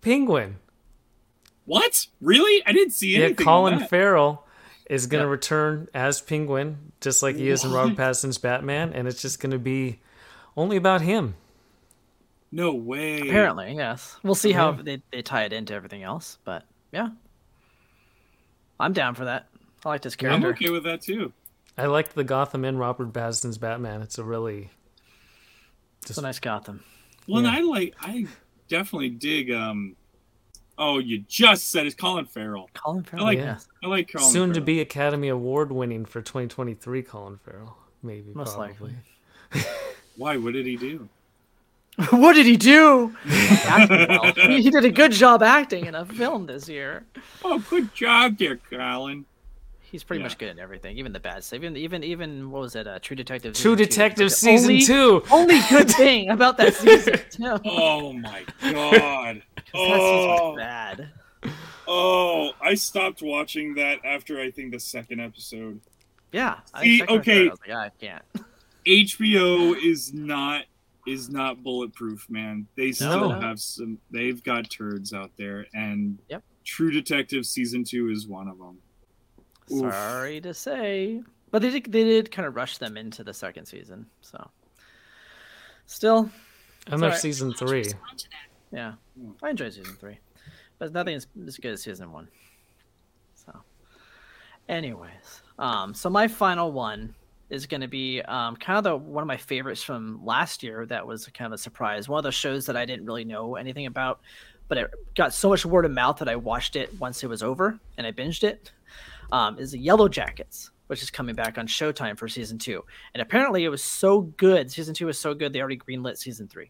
Penguin. 0.01 0.57
What? 1.65 2.07
Really? 2.19 2.63
I 2.65 2.74
didn't 2.74 2.93
see 2.93 3.15
anything. 3.15 3.22
Yeah, 3.22 3.26
anything. 3.28 3.45
Colin 3.45 3.80
that. 3.80 3.89
Farrell 3.89 4.45
is 4.91 5.07
going 5.07 5.21
to 5.21 5.27
Yeah. 5.27 5.31
return 5.31 5.87
as 5.93 6.19
Penguin, 6.21 6.91
just 6.99 7.23
like 7.23 7.37
he 7.37 7.47
is 7.49 7.63
in 7.63 7.71
Robert 7.71 7.95
Pattinson's 7.97 8.37
Batman, 8.37 8.91
and 8.93 9.07
it's 9.07 9.21
just 9.21 9.39
going 9.39 9.51
to 9.51 9.57
be 9.59 9.99
only 10.57 10.75
about 10.75 11.01
him. 11.01 11.35
No 12.51 12.73
way. 12.73 13.21
Apparently, 13.21 13.73
yes. 13.73 14.17
We'll 14.21 14.35
see 14.35 14.51
how 14.51 14.71
Yeah. 14.73 14.81
they, 14.83 15.01
they 15.11 15.21
tie 15.21 15.43
it 15.43 15.53
into 15.53 15.73
everything 15.73 16.03
else, 16.03 16.37
but 16.43 16.65
yeah. 16.91 17.09
I'm 18.79 18.93
down 18.93 19.15
for 19.15 19.25
that. 19.25 19.47
I 19.85 19.89
like 19.89 20.01
this 20.01 20.15
character. 20.15 20.47
I'm 20.47 20.53
okay 20.53 20.69
with 20.69 20.83
that 20.83 21.01
too. 21.01 21.31
I 21.77 21.85
like 21.85 22.13
the 22.13 22.23
Gotham 22.25 22.65
in 22.65 22.77
Robert 22.77 23.13
Pattinson's 23.13 23.57
Batman. 23.57 24.01
It's 24.01 24.17
a 24.17 24.23
really 24.23 24.69
It's 26.01 26.17
a 26.17 26.21
nice 26.21 26.39
Gotham. 26.39 26.83
Well, 27.27 27.41
Yeah. 27.43 27.47
and 27.49 27.57
I 27.57 27.61
like. 27.61 27.95
I 28.01 28.25
definitely 28.67 29.09
dig. 29.09 29.51
Um. 29.51 29.95
Oh, 30.84 30.97
you 30.97 31.19
just 31.27 31.69
said 31.69 31.86
it's 31.86 31.93
Colin 31.95 32.25
Farrell. 32.25 32.67
Colin 32.73 33.03
Farrell. 33.03 33.27
I 33.27 33.36
Farrell. 33.36 33.47
like. 33.53 33.61
Yeah. 33.82 33.88
I 33.88 33.89
like 33.91 34.11
Colin. 34.11 34.32
soon 34.32 34.53
to 34.53 34.61
be 34.61 34.79
Academy 34.82 35.27
Award 35.27 35.71
winning 35.71 36.05
for 36.05 36.21
2023 36.21 37.03
Colin 37.03 37.38
Farrell. 37.45 37.77
Maybe 38.01 38.32
Most 38.34 38.55
probably. 38.55 38.95
likely. 39.53 39.63
Why? 40.17 40.38
What 40.38 40.53
did 40.53 40.65
he 40.65 40.77
do? 40.77 41.07
what 42.09 42.34
did 42.34 42.47
he 42.47 42.57
do? 42.57 43.15
Well. 43.29 44.32
he, 44.36 44.61
he 44.63 44.69
did 44.71 44.86
a 44.86 44.89
good 44.89 45.11
job 45.11 45.43
acting 45.43 45.86
in 45.86 45.93
a 45.93 46.03
film 46.03 46.47
this 46.47 46.67
year. 46.67 47.03
Oh, 47.45 47.59
good 47.69 47.93
job 47.93 48.39
there, 48.39 48.55
Colin. 48.57 49.25
He's 49.82 50.03
pretty 50.05 50.21
Yeah. 50.21 50.27
much 50.29 50.38
good 50.38 50.49
in 50.49 50.57
everything, 50.57 50.97
even 50.97 51.11
the 51.11 51.19
bad 51.19 51.43
stuff. 51.43 51.57
Even 51.57 51.75
even 51.77 52.01
even 52.03 52.49
what 52.49 52.61
was 52.61 52.75
it? 52.75 52.88
Uh, 52.88 52.97
True 52.99 53.15
Detective. 53.15 53.53
True 53.53 53.75
season 53.75 53.77
two. 53.77 53.86
Detective 53.86 54.32
season 54.32 54.71
only- 54.71 54.82
two. 54.82 55.23
Only 55.29 55.59
good 55.69 55.91
thing 55.91 56.29
about 56.29 56.57
that 56.57 56.73
season. 56.73 57.19
too. 57.29 57.59
Oh 57.65 58.13
my 58.13 58.45
god. 58.71 59.43
That 59.74 59.99
season 59.99 60.38
Oh, 60.41 60.55
bad. 60.57 61.09
oh, 61.88 62.51
I 62.61 62.74
stopped 62.76 63.22
watching 63.22 63.76
that 63.76 63.99
after 64.05 64.39
I 64.39 64.51
think 64.51 64.72
the 64.72 64.80
second 64.80 65.19
episode. 65.22 65.80
Yeah. 66.32 66.59
See, 66.82 66.99
second 66.99 67.15
or 67.15 67.24
third, 67.24 67.30
okay. 67.30 67.47
I 67.47 67.49
was 67.49 67.59
like, 67.67 67.78
ah, 67.78 67.80
I 67.82 67.89
can't. 67.99 68.24
HBO 68.86 69.76
is 69.84 70.13
not 70.13 70.65
is 71.07 71.30
not 71.30 71.63
bulletproof, 71.63 72.28
man. 72.30 72.67
They 72.78 72.91
still 72.91 73.30
No. 73.32 73.39
have 73.39 73.59
some. 73.59 73.97
They've 74.11 74.41
got 74.43 74.69
turds 74.69 75.13
out 75.13 75.32
there, 75.38 75.65
and 75.74 76.19
Yep. 76.30 76.43
True 76.63 76.91
Detective 76.91 77.45
season 77.45 77.84
two 77.84 78.09
is 78.09 78.28
one 78.28 78.47
of 78.47 78.57
them. 78.59 78.78
Oof. 79.72 79.91
Sorry 79.91 80.39
to 80.41 80.53
say, 80.53 81.24
but 81.49 81.61
they 81.63 81.72
did, 81.72 81.91
they 81.91 82.03
did 82.03 82.32
kind 82.32 82.47
of 82.47 82.55
rush 82.55 82.78
them 82.78 82.97
into 82.97 83.24
the 83.24 83.34
second 83.34 83.65
season. 83.65 84.05
So, 84.22 84.51
still, 85.88 86.30
And 86.88 87.01
there's 87.01 87.01
alright. 87.03 87.19
season 87.19 87.53
three. 87.53 87.86
Yeah, 88.72 88.93
Hmm. 89.19 89.32
I 89.43 89.49
enjoyed 89.49 89.74
season 89.74 89.95
three, 89.95 90.17
but 90.80 90.93
nothing 90.93 91.15
is 91.15 91.28
as 91.45 91.57
good 91.57 91.74
as 91.74 91.82
season 91.82 92.11
one. 92.11 92.28
So, 93.36 93.51
anyways, 94.69 95.41
um, 95.59 95.93
so 95.93 96.09
my 96.09 96.28
final 96.28 96.72
one 96.72 97.13
is 97.49 97.65
going 97.65 97.82
to 97.82 97.88
be 97.88 98.22
um, 98.22 98.55
kind 98.55 98.78
of 98.78 98.84
the 98.84 98.95
one 98.95 99.22
of 99.22 99.28
my 99.28 99.38
favorites 99.38 99.84
from 99.84 100.26
last 100.26 100.63
year. 100.63 100.86
That 100.86 101.05
was 101.05 101.28
kind 101.28 101.47
of 101.47 101.53
a 101.53 101.57
surprise. 101.57 102.07
One 102.07 102.17
of 102.19 102.24
those 102.24 102.36
shows 102.36 102.65
that 102.67 102.78
I 102.78 102.86
didn't 102.86 103.05
really 103.05 103.26
know 103.26 103.55
anything 103.55 103.88
about, 103.88 104.22
but 104.69 104.78
it 104.78 104.91
got 105.15 105.34
so 105.34 105.49
much 105.49 105.65
word 105.65 105.84
of 105.86 105.91
mouth 105.91 106.17
that 106.19 106.30
I 106.30 106.38
watched 106.38 106.76
it 106.78 106.97
once 106.99 107.24
it 107.24 107.28
was 107.28 107.43
over 107.43 107.78
and 107.97 108.07
I 108.07 108.11
binged 108.11 108.43
it. 108.43 108.72
Um, 109.34 109.57
is 109.59 109.72
the 109.72 109.86
Yellowjackets, 109.86 110.72
which 110.88 111.01
is 111.01 111.09
coming 111.09 111.36
back 111.36 111.57
on 111.57 111.65
Showtime 111.65 112.17
for 112.17 112.28
season 112.28 112.57
two. 112.57 112.84
And 113.13 113.22
apparently, 113.22 113.63
it 113.63 113.69
was 113.69 113.82
so 113.84 114.22
good. 114.22 114.69
Season 114.72 114.93
two 114.93 115.05
was 115.05 115.17
so 115.19 115.34
good 115.34 115.53
they 115.53 115.59
already 115.59 115.78
greenlit 115.78 116.17
season 116.17 116.47
three. 116.49 116.69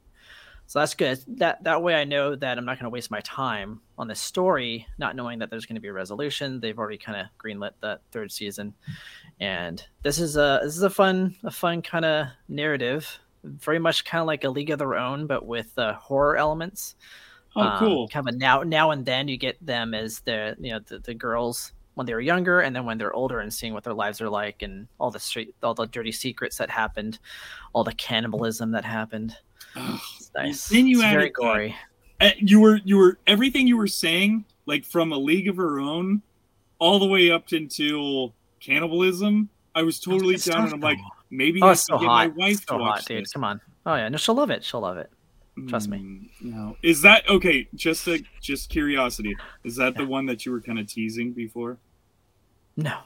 So 0.71 0.79
that's 0.79 0.93
good. 0.93 1.19
That 1.27 1.65
that 1.65 1.83
way 1.83 1.95
I 1.95 2.05
know 2.05 2.33
that 2.33 2.57
I'm 2.57 2.63
not 2.63 2.77
going 2.77 2.85
to 2.85 2.89
waste 2.91 3.11
my 3.11 3.19
time 3.19 3.81
on 3.97 4.07
this 4.07 4.21
story, 4.21 4.87
not 4.97 5.17
knowing 5.17 5.39
that 5.39 5.49
there's 5.49 5.65
going 5.65 5.75
to 5.75 5.81
be 5.81 5.89
a 5.89 5.93
resolution. 5.93 6.61
They've 6.61 6.79
already 6.79 6.97
kind 6.97 7.19
of 7.19 7.27
greenlit 7.37 7.71
that 7.81 7.99
third 8.13 8.31
season, 8.31 8.73
and 9.41 9.85
this 10.01 10.17
is 10.17 10.37
a 10.37 10.61
this 10.63 10.77
is 10.77 10.83
a 10.83 10.89
fun 10.89 11.35
a 11.43 11.51
fun 11.51 11.81
kind 11.81 12.05
of 12.05 12.27
narrative, 12.47 13.19
very 13.43 13.79
much 13.79 14.05
kind 14.05 14.21
of 14.21 14.27
like 14.27 14.45
a 14.45 14.49
League 14.49 14.69
of 14.69 14.79
Their 14.79 14.95
Own, 14.95 15.27
but 15.27 15.45
with 15.45 15.77
uh, 15.77 15.91
horror 15.95 16.37
elements. 16.37 16.95
Oh, 17.53 17.63
Um, 17.63 17.79
cool. 17.79 18.07
Kind 18.07 18.29
of 18.29 18.35
a 18.35 18.37
now 18.37 18.63
now 18.63 18.91
and 18.91 19.05
then 19.05 19.27
you 19.27 19.35
get 19.35 19.57
them 19.59 19.93
as 19.93 20.21
the 20.21 20.55
you 20.57 20.71
know 20.71 20.79
the, 20.79 20.99
the 20.99 21.13
girls 21.13 21.73
when 21.95 22.07
they 22.07 22.13
were 22.13 22.21
younger 22.21 22.61
and 22.61 22.73
then 22.73 22.85
when 22.85 22.97
they're 22.97 23.13
older 23.13 23.41
and 23.41 23.53
seeing 23.53 23.73
what 23.73 23.83
their 23.83 23.93
lives 23.93 24.21
are 24.21 24.29
like 24.29 24.61
and 24.61 24.87
all 25.01 25.11
the 25.11 25.19
street 25.19 25.53
all 25.61 25.73
the 25.73 25.85
dirty 25.85 26.13
secrets 26.13 26.59
that 26.59 26.69
happened, 26.69 27.19
all 27.73 27.83
the 27.83 27.91
cannibalism 27.91 28.71
that 28.71 28.85
happened. 28.85 29.35
It's 29.75 30.31
nice. 30.35 30.67
Then 30.69 30.87
you 30.87 30.97
it's 30.97 31.01
very 31.03 31.15
added 31.23 31.27
that. 31.29 31.33
gory. 31.33 31.75
Uh, 32.19 32.29
you 32.37 32.59
were 32.59 32.79
you 32.85 32.97
were 32.97 33.17
everything 33.27 33.67
you 33.67 33.77
were 33.77 33.87
saying, 33.87 34.45
like 34.65 34.85
from 34.85 35.11
a 35.11 35.17
League 35.17 35.47
of 35.47 35.57
Her 35.57 35.79
Own, 35.79 36.21
all 36.79 36.99
the 36.99 37.05
way 37.07 37.31
up 37.31 37.51
until 37.51 38.33
cannibalism. 38.59 39.49
I 39.73 39.83
was 39.83 39.99
totally 39.99 40.35
down, 40.35 40.65
and 40.65 40.73
I'm 40.73 40.79
like, 40.81 40.99
maybe 41.29 41.61
Oh, 41.61 41.67
I 41.69 41.73
so 41.73 41.97
get 41.97 42.07
hot. 42.07 42.27
my 42.27 42.27
wife 42.27 42.57
so 42.67 42.77
to 42.77 42.83
hot, 42.83 42.89
watch 42.89 43.05
dude. 43.05 43.23
this. 43.23 43.31
Come 43.33 43.43
on. 43.43 43.61
Oh 43.85 43.95
yeah, 43.95 44.09
no, 44.09 44.17
she'll 44.17 44.35
love 44.35 44.49
it. 44.51 44.63
She'll 44.63 44.81
love 44.81 44.97
it. 44.97 45.09
Trust 45.67 45.89
me. 45.89 45.97
Mm, 45.99 46.29
No, 46.41 46.77
is 46.81 47.01
that 47.01 47.27
okay? 47.29 47.67
Just 47.75 48.07
a, 48.07 48.23
just 48.41 48.69
curiosity. 48.69 49.35
Is 49.63 49.75
that 49.77 49.95
the 49.95 50.05
one 50.05 50.25
that 50.27 50.45
you 50.45 50.51
were 50.51 50.61
kind 50.61 50.79
of 50.79 50.87
teasing 50.87 51.31
before? 51.33 51.77
No. 52.77 52.99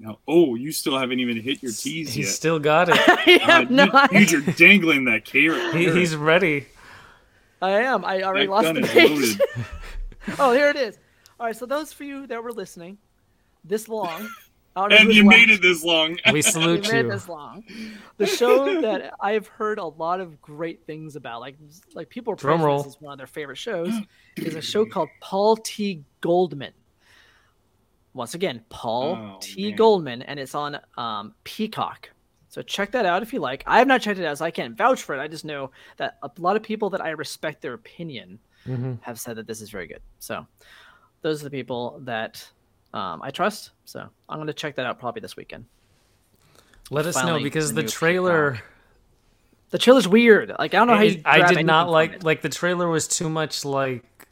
No. 0.00 0.18
Oh, 0.26 0.54
you 0.56 0.72
still 0.72 0.98
haven't 0.98 1.20
even 1.20 1.36
hit 1.40 1.62
your 1.62 1.72
tease 1.72 2.12
He's 2.12 2.16
yet. 2.26 2.28
still 2.28 2.58
got 2.58 2.88
it. 2.88 2.96
I 3.06 3.36
Uh, 3.42 3.46
have 3.46 3.70
not. 3.70 4.12
you, 4.12 4.20
you're 4.20 4.40
dangling 4.54 5.04
that 5.06 5.24
carrot. 5.24 5.74
He, 5.74 5.90
he's 5.90 6.16
ready. 6.16 6.66
I 7.62 7.70
am. 7.82 8.04
I 8.04 8.22
already 8.22 8.46
that 8.46 8.50
lost 8.52 8.64
gun 8.64 8.74
the 8.74 8.82
page. 8.82 9.10
loaded. 9.10 9.40
oh, 10.38 10.52
here 10.52 10.68
it 10.68 10.76
is. 10.76 10.98
All 11.38 11.46
right. 11.46 11.56
So 11.56 11.64
those 11.64 11.92
for 11.92 12.04
you 12.04 12.26
that 12.26 12.42
were 12.42 12.52
listening, 12.52 12.98
this 13.64 13.88
long. 13.88 14.28
I 14.76 14.86
and 14.86 14.92
who's 15.06 15.16
you 15.16 15.24
made 15.24 15.50
it 15.50 15.62
this 15.62 15.84
long. 15.84 16.18
We 16.26 16.32
We 16.32 16.42
salute 16.42 16.82
made 16.82 16.94
it 16.98 17.04
you. 17.04 17.10
this 17.12 17.28
long. 17.28 17.62
The 18.16 18.26
show 18.26 18.80
that 18.80 19.14
I've 19.20 19.46
heard 19.46 19.78
a 19.78 19.84
lot 19.86 20.18
of 20.20 20.42
great 20.42 20.84
things 20.84 21.14
about, 21.14 21.40
like 21.40 21.54
like 21.94 22.08
people 22.10 22.32
are 22.32 22.36
Drum 22.36 22.56
praising 22.58 22.66
roll. 22.66 22.82
this 22.82 22.96
as 22.96 23.00
one 23.00 23.12
of 23.12 23.18
their 23.18 23.28
favorite 23.28 23.56
shows, 23.58 23.92
is 24.36 24.56
a 24.56 24.60
show 24.60 24.84
called 24.84 25.08
Paul 25.20 25.56
T. 25.58 26.02
Goldman. 26.20 26.72
Once 28.14 28.34
again, 28.34 28.64
Paul 28.70 29.18
Oh, 29.34 29.38
T. 29.40 29.68
man. 29.70 29.76
Goldman, 29.76 30.22
and 30.22 30.38
it's 30.40 30.54
on 30.54 30.78
um, 30.96 31.34
Peacock. 31.44 32.10
So 32.48 32.62
check 32.62 32.92
that 32.92 33.04
out 33.04 33.22
if 33.22 33.32
you 33.32 33.40
like. 33.40 33.64
I 33.66 33.78
have 33.78 33.88
not 33.88 34.00
checked 34.00 34.20
it 34.20 34.24
out, 34.24 34.38
so 34.38 34.44
I 34.44 34.52
can't 34.52 34.76
vouch 34.76 35.02
for 35.02 35.16
it. 35.16 35.20
I 35.20 35.26
just 35.26 35.44
know 35.44 35.72
that 35.96 36.18
a 36.22 36.30
lot 36.38 36.54
of 36.54 36.62
people 36.62 36.88
that 36.90 37.00
I 37.00 37.10
respect 37.10 37.60
their 37.60 37.74
opinion 37.74 38.38
hmm 38.64 38.94
have 39.02 39.20
said 39.20 39.36
that 39.36 39.46
this 39.46 39.60
is 39.60 39.68
very 39.68 39.86
good. 39.86 40.00
So 40.20 40.46
those 41.20 41.42
are 41.42 41.44
the 41.44 41.50
people 41.50 42.00
that 42.04 42.48
um, 42.94 43.20
I 43.22 43.30
trust. 43.30 43.72
So 43.84 44.08
I'm 44.28 44.38
going 44.38 44.46
to 44.46 44.54
check 44.54 44.76
that 44.76 44.86
out 44.86 44.98
probably 45.00 45.20
this 45.20 45.36
weekend. 45.36 45.66
Let 46.90 47.04
us 47.06 47.16
know 47.16 47.42
because 47.42 47.74
the 47.74 47.82
the 47.82 47.88
trailer. 47.88 48.52
Peacock. 48.52 48.66
The 49.70 49.78
trailer's 49.78 50.06
weird. 50.06 50.52
Like 50.56 50.72
I 50.72 50.78
don't 50.78 50.86
know 50.86 50.94
how 50.94 51.02
you. 51.02 51.14
it- 51.14 51.22
I 51.24 51.52
did 51.52 51.66
not 51.66 51.90
like 51.90 52.22
like 52.22 52.42
the 52.42 52.48
trailer 52.48 52.88
was 52.88 53.08
too 53.08 53.28
much 53.28 53.64
like 53.64 54.28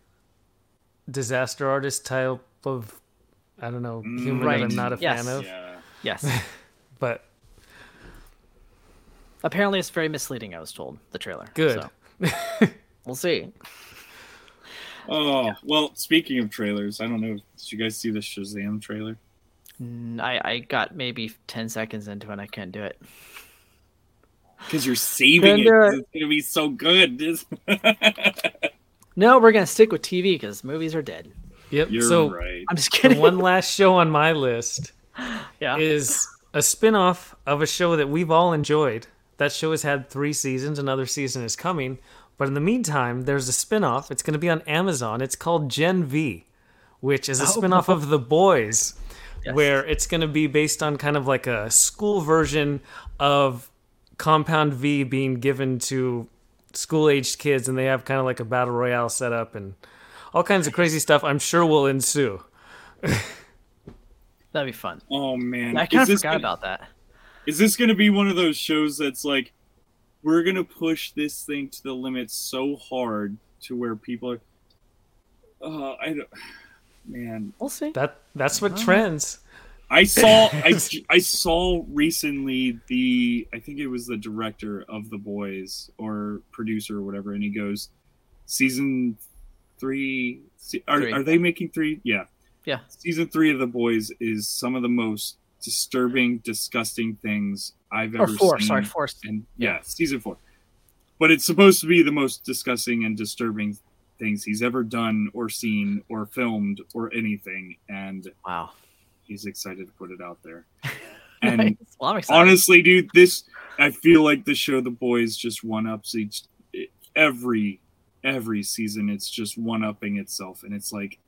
disaster 1.11 1.69
artist 1.69 2.07
type 2.07 2.41
of 2.65 3.02
I 3.63 3.71
don't 3.71 3.81
know 3.83 4.03
humor 4.03 4.45
that 4.45 4.63
I'm 4.65 4.75
not 4.77 4.93
a 4.93 4.99
Yes. 5.01 5.25
fan 5.25 5.37
of. 5.39 5.45
yeah. 5.45 5.77
Yes. 6.03 6.27
But 6.99 7.25
Apparently, 9.45 9.81
it's 9.81 9.91
very 9.91 10.09
misleading. 10.09 10.55
I 10.55 10.61
was 10.61 10.73
told 10.73 10.99
the 11.11 11.19
trailer. 11.19 11.47
Good. 11.55 11.83
So, 12.21 12.69
we'll 13.05 13.17
see. 13.17 13.51
Oh 15.09 15.53
well. 15.65 15.91
Speaking 15.97 16.39
of 16.39 16.49
trailers, 16.51 17.01
I 17.01 17.07
don't 17.09 17.21
know. 17.21 17.35
Did 17.57 17.73
you 17.73 17.79
guys 17.79 17.97
see 17.97 18.11
the 18.13 18.21
Shazam 18.21 18.81
trailer? 18.81 19.17
Mm, 19.83 20.21
I 20.21 20.41
I 20.45 20.59
got 20.61 20.95
maybe 20.95 21.33
ten 21.49 21.69
seconds 21.69 22.07
into 22.07 22.29
it. 22.29 22.33
and 22.33 22.41
I 22.41 22.47
couldn't 22.47 22.71
do 22.71 22.85
it. 22.85 23.01
Because 24.65 24.87
you're 24.87 24.95
saving 24.95 25.59
it. 25.61 25.67
it. 25.67 25.95
It's 25.95 26.09
gonna 26.15 26.29
be 26.29 26.41
so 26.41 26.69
good. 26.69 27.21
No, 29.15 29.39
we're 29.41 29.53
gonna 29.53 29.67
stick 29.67 29.93
with 29.93 30.01
TV 30.01 30.35
because 30.35 30.65
movies 30.65 30.95
are 30.95 31.03
dead. 31.03 31.31
Yep. 31.73 31.91
you're 31.91 32.03
so 32.03 32.31
right. 32.31 32.65
I'm 32.69 32.77
just 32.77 32.93
the 32.93 32.99
kidding. 32.99 33.19
one 33.19 33.39
last 33.39 33.73
show 33.73 33.95
on 33.95 34.11
my 34.11 34.33
list 34.33 34.93
yeah. 35.61 35.77
is 35.77 36.27
a 36.55 36.63
spin-off 36.63 37.35
of 37.47 37.63
a 37.63 37.67
show 37.67 37.97
that 37.97 38.09
we've 38.09 38.31
all 38.31 38.53
enjoyed. 38.53 39.07
That 39.39 39.53
show 39.53 39.71
has 39.71 39.83
had 39.83 40.09
3 40.09 40.33
seasons, 40.33 40.79
another 40.79 41.07
season 41.07 41.43
is 41.43 41.57
coming, 41.57 41.99
but 42.39 42.49
in 42.49 42.55
the 42.55 42.61
meantime, 42.61 43.23
there's 43.23 43.49
a 43.49 43.53
spin-off. 43.53 44.11
It's 44.11 44.23
going 44.23 44.35
to 44.35 44.39
be 44.39 44.51
on 44.51 44.61
Amazon. 44.63 45.21
It's 45.21 45.37
called 45.37 45.71
Gen 45.71 46.05
V, 46.05 46.47
which 47.01 47.29
is 47.29 47.41
a 47.41 47.45
oh. 47.45 47.47
spin-off 47.47 47.89
of 47.89 48.09
The 48.09 48.19
Boys. 48.19 48.95
Yes. 49.45 49.57
where 49.57 49.85
it's 49.85 50.07
going 50.07 50.21
to 50.21 50.29
be 50.29 50.47
based 50.47 50.85
on 50.85 50.97
kind 50.97 51.17
of 51.17 51.27
like 51.27 51.49
a 51.49 51.69
school 51.69 52.21
version 52.21 52.81
of 53.19 53.69
Compound 54.17 54.73
V 54.73 55.03
being 55.03 55.41
given 55.41 55.81
to 55.81 56.29
school 56.75 57.09
aged 57.09 57.39
kids, 57.39 57.69
and 57.69 57.77
they 57.77 57.87
have 57.87 58.05
kind 58.05 58.21
of 58.21 58.25
like 58.27 58.41
a 58.41 58.45
battle 58.45 58.75
royale 58.75 59.09
set 59.09 59.33
up 59.33 59.55
and 59.55 59.75
all 60.35 60.43
kinds 60.43 60.67
of 60.67 60.73
crazy 60.73 60.99
stuff. 60.99 61.23
I'm 61.25 61.39
sure 61.39 61.65
will 61.65 61.87
ensue. 61.87 62.43
That'd 64.53 64.67
be 64.69 64.73
fun. 64.73 65.01
Oh 65.11 65.37
man, 65.37 65.77
I 65.77 65.87
kind 65.87 66.03
Is 66.03 66.11
of 66.11 66.19
forgot 66.21 66.29
gonna- 66.33 66.39
about 66.39 66.61
that. 66.63 66.89
Is 67.47 67.59
this 67.59 67.75
going 67.77 67.89
to 67.89 67.95
be 67.97 68.09
one 68.09 68.29
of 68.29 68.37
those 68.37 68.57
shows 68.57 68.97
that's 68.97 69.25
like, 69.25 69.53
we're 70.23 70.45
going 70.45 70.55
to 70.55 70.63
push 70.63 71.11
this 71.11 71.43
thing 71.45 71.69
to 71.71 71.83
the 71.83 71.93
limit 71.93 72.31
so 72.31 72.77
hard 72.77 73.37
to 73.63 73.77
where 73.77 73.97
people 73.97 74.31
are. 74.31 74.41
uh, 75.61 75.97
I 76.01 76.07
don't, 76.13 76.29
man, 77.05 77.53
We'll 77.59 77.69
see. 77.71 77.91
That 77.93 78.19
that's 78.37 78.63
what 78.63 78.77
trends. 78.77 79.41
I 79.91 80.05
saw 80.05 80.49
I, 80.53 80.79
I 81.11 81.19
saw 81.19 81.83
recently 81.89 82.79
the 82.87 83.49
I 83.53 83.59
think 83.59 83.79
it 83.81 83.89
was 83.89 84.07
the 84.07 84.17
director 84.17 84.85
of 84.89 85.11
the 85.11 85.19
boys 85.19 85.91
or 85.99 86.43
producer 86.53 86.99
or 86.99 87.03
whatever, 87.03 87.33
and 87.35 87.43
he 87.43 87.49
goes, 87.51 87.89
season 88.47 89.19
three. 89.83 90.41
Are, 90.87 91.01
Three. 91.01 91.13
are 91.13 91.23
they 91.25 91.39
making 91.39 91.71
three? 91.71 92.01
Yeah, 92.05 92.25
Yeah. 92.65 92.79
Season 92.89 93.27
three 93.27 93.51
of 93.53 93.59
the 93.59 93.67
boys 93.67 94.13
is 94.21 94.49
some 94.49 94.77
of 94.77 94.83
the 94.83 94.89
most 94.89 95.39
disturbing, 95.61 96.39
disgusting 96.39 97.17
things 97.17 97.73
I've 97.91 98.15
ever 98.15 98.25
Or 98.33 98.37
four. 98.37 98.59
seen. 98.61 98.69
Sorry, 98.69 98.85
four. 98.85 99.09
and 99.25 99.45
yeah, 99.59 99.81
season 99.83 100.21
four. 100.21 100.37
But 101.19 101.33
it's 101.33 101.45
supposed 101.45 101.81
to 101.81 101.87
be 101.89 102.03
the 102.03 102.13
most 102.13 102.45
disgusting 102.45 103.05
and 103.05 103.17
disturbing 103.17 103.77
things 104.21 104.45
he's 104.45 104.63
ever 104.63 104.85
done 104.85 105.29
or 105.35 105.49
seen 105.49 106.03
or 106.09 106.27
filmed 106.27 106.81
or 106.95 107.13
anything, 107.13 107.77
and 107.89 108.31
Wow. 108.47 108.71
he's 109.25 109.47
excited 109.47 109.87
to 109.89 109.93
put 109.95 110.11
it 110.13 110.21
out 110.21 110.39
there. 110.45 110.65
And 111.45 111.77
Well, 111.99 112.21
honestly, 112.29 112.83
dude, 112.83 113.11
this 113.15 113.43
I 113.77 113.91
feel 113.91 114.23
like 114.23 114.45
the 114.45 114.55
show 114.55 114.81
The 114.81 114.91
Boys 114.93 115.37
just 115.37 115.65
one 115.65 115.89
ups 115.89 116.15
each 116.15 116.43
every 117.17 117.81
every 118.25 118.63
season. 118.63 119.09
It's 119.09 119.29
just 119.31 119.57
one 119.59 119.85
upping 119.85 120.17
itself, 120.19 120.63
and 120.63 120.73
it's 120.75 120.93
like 120.93 121.19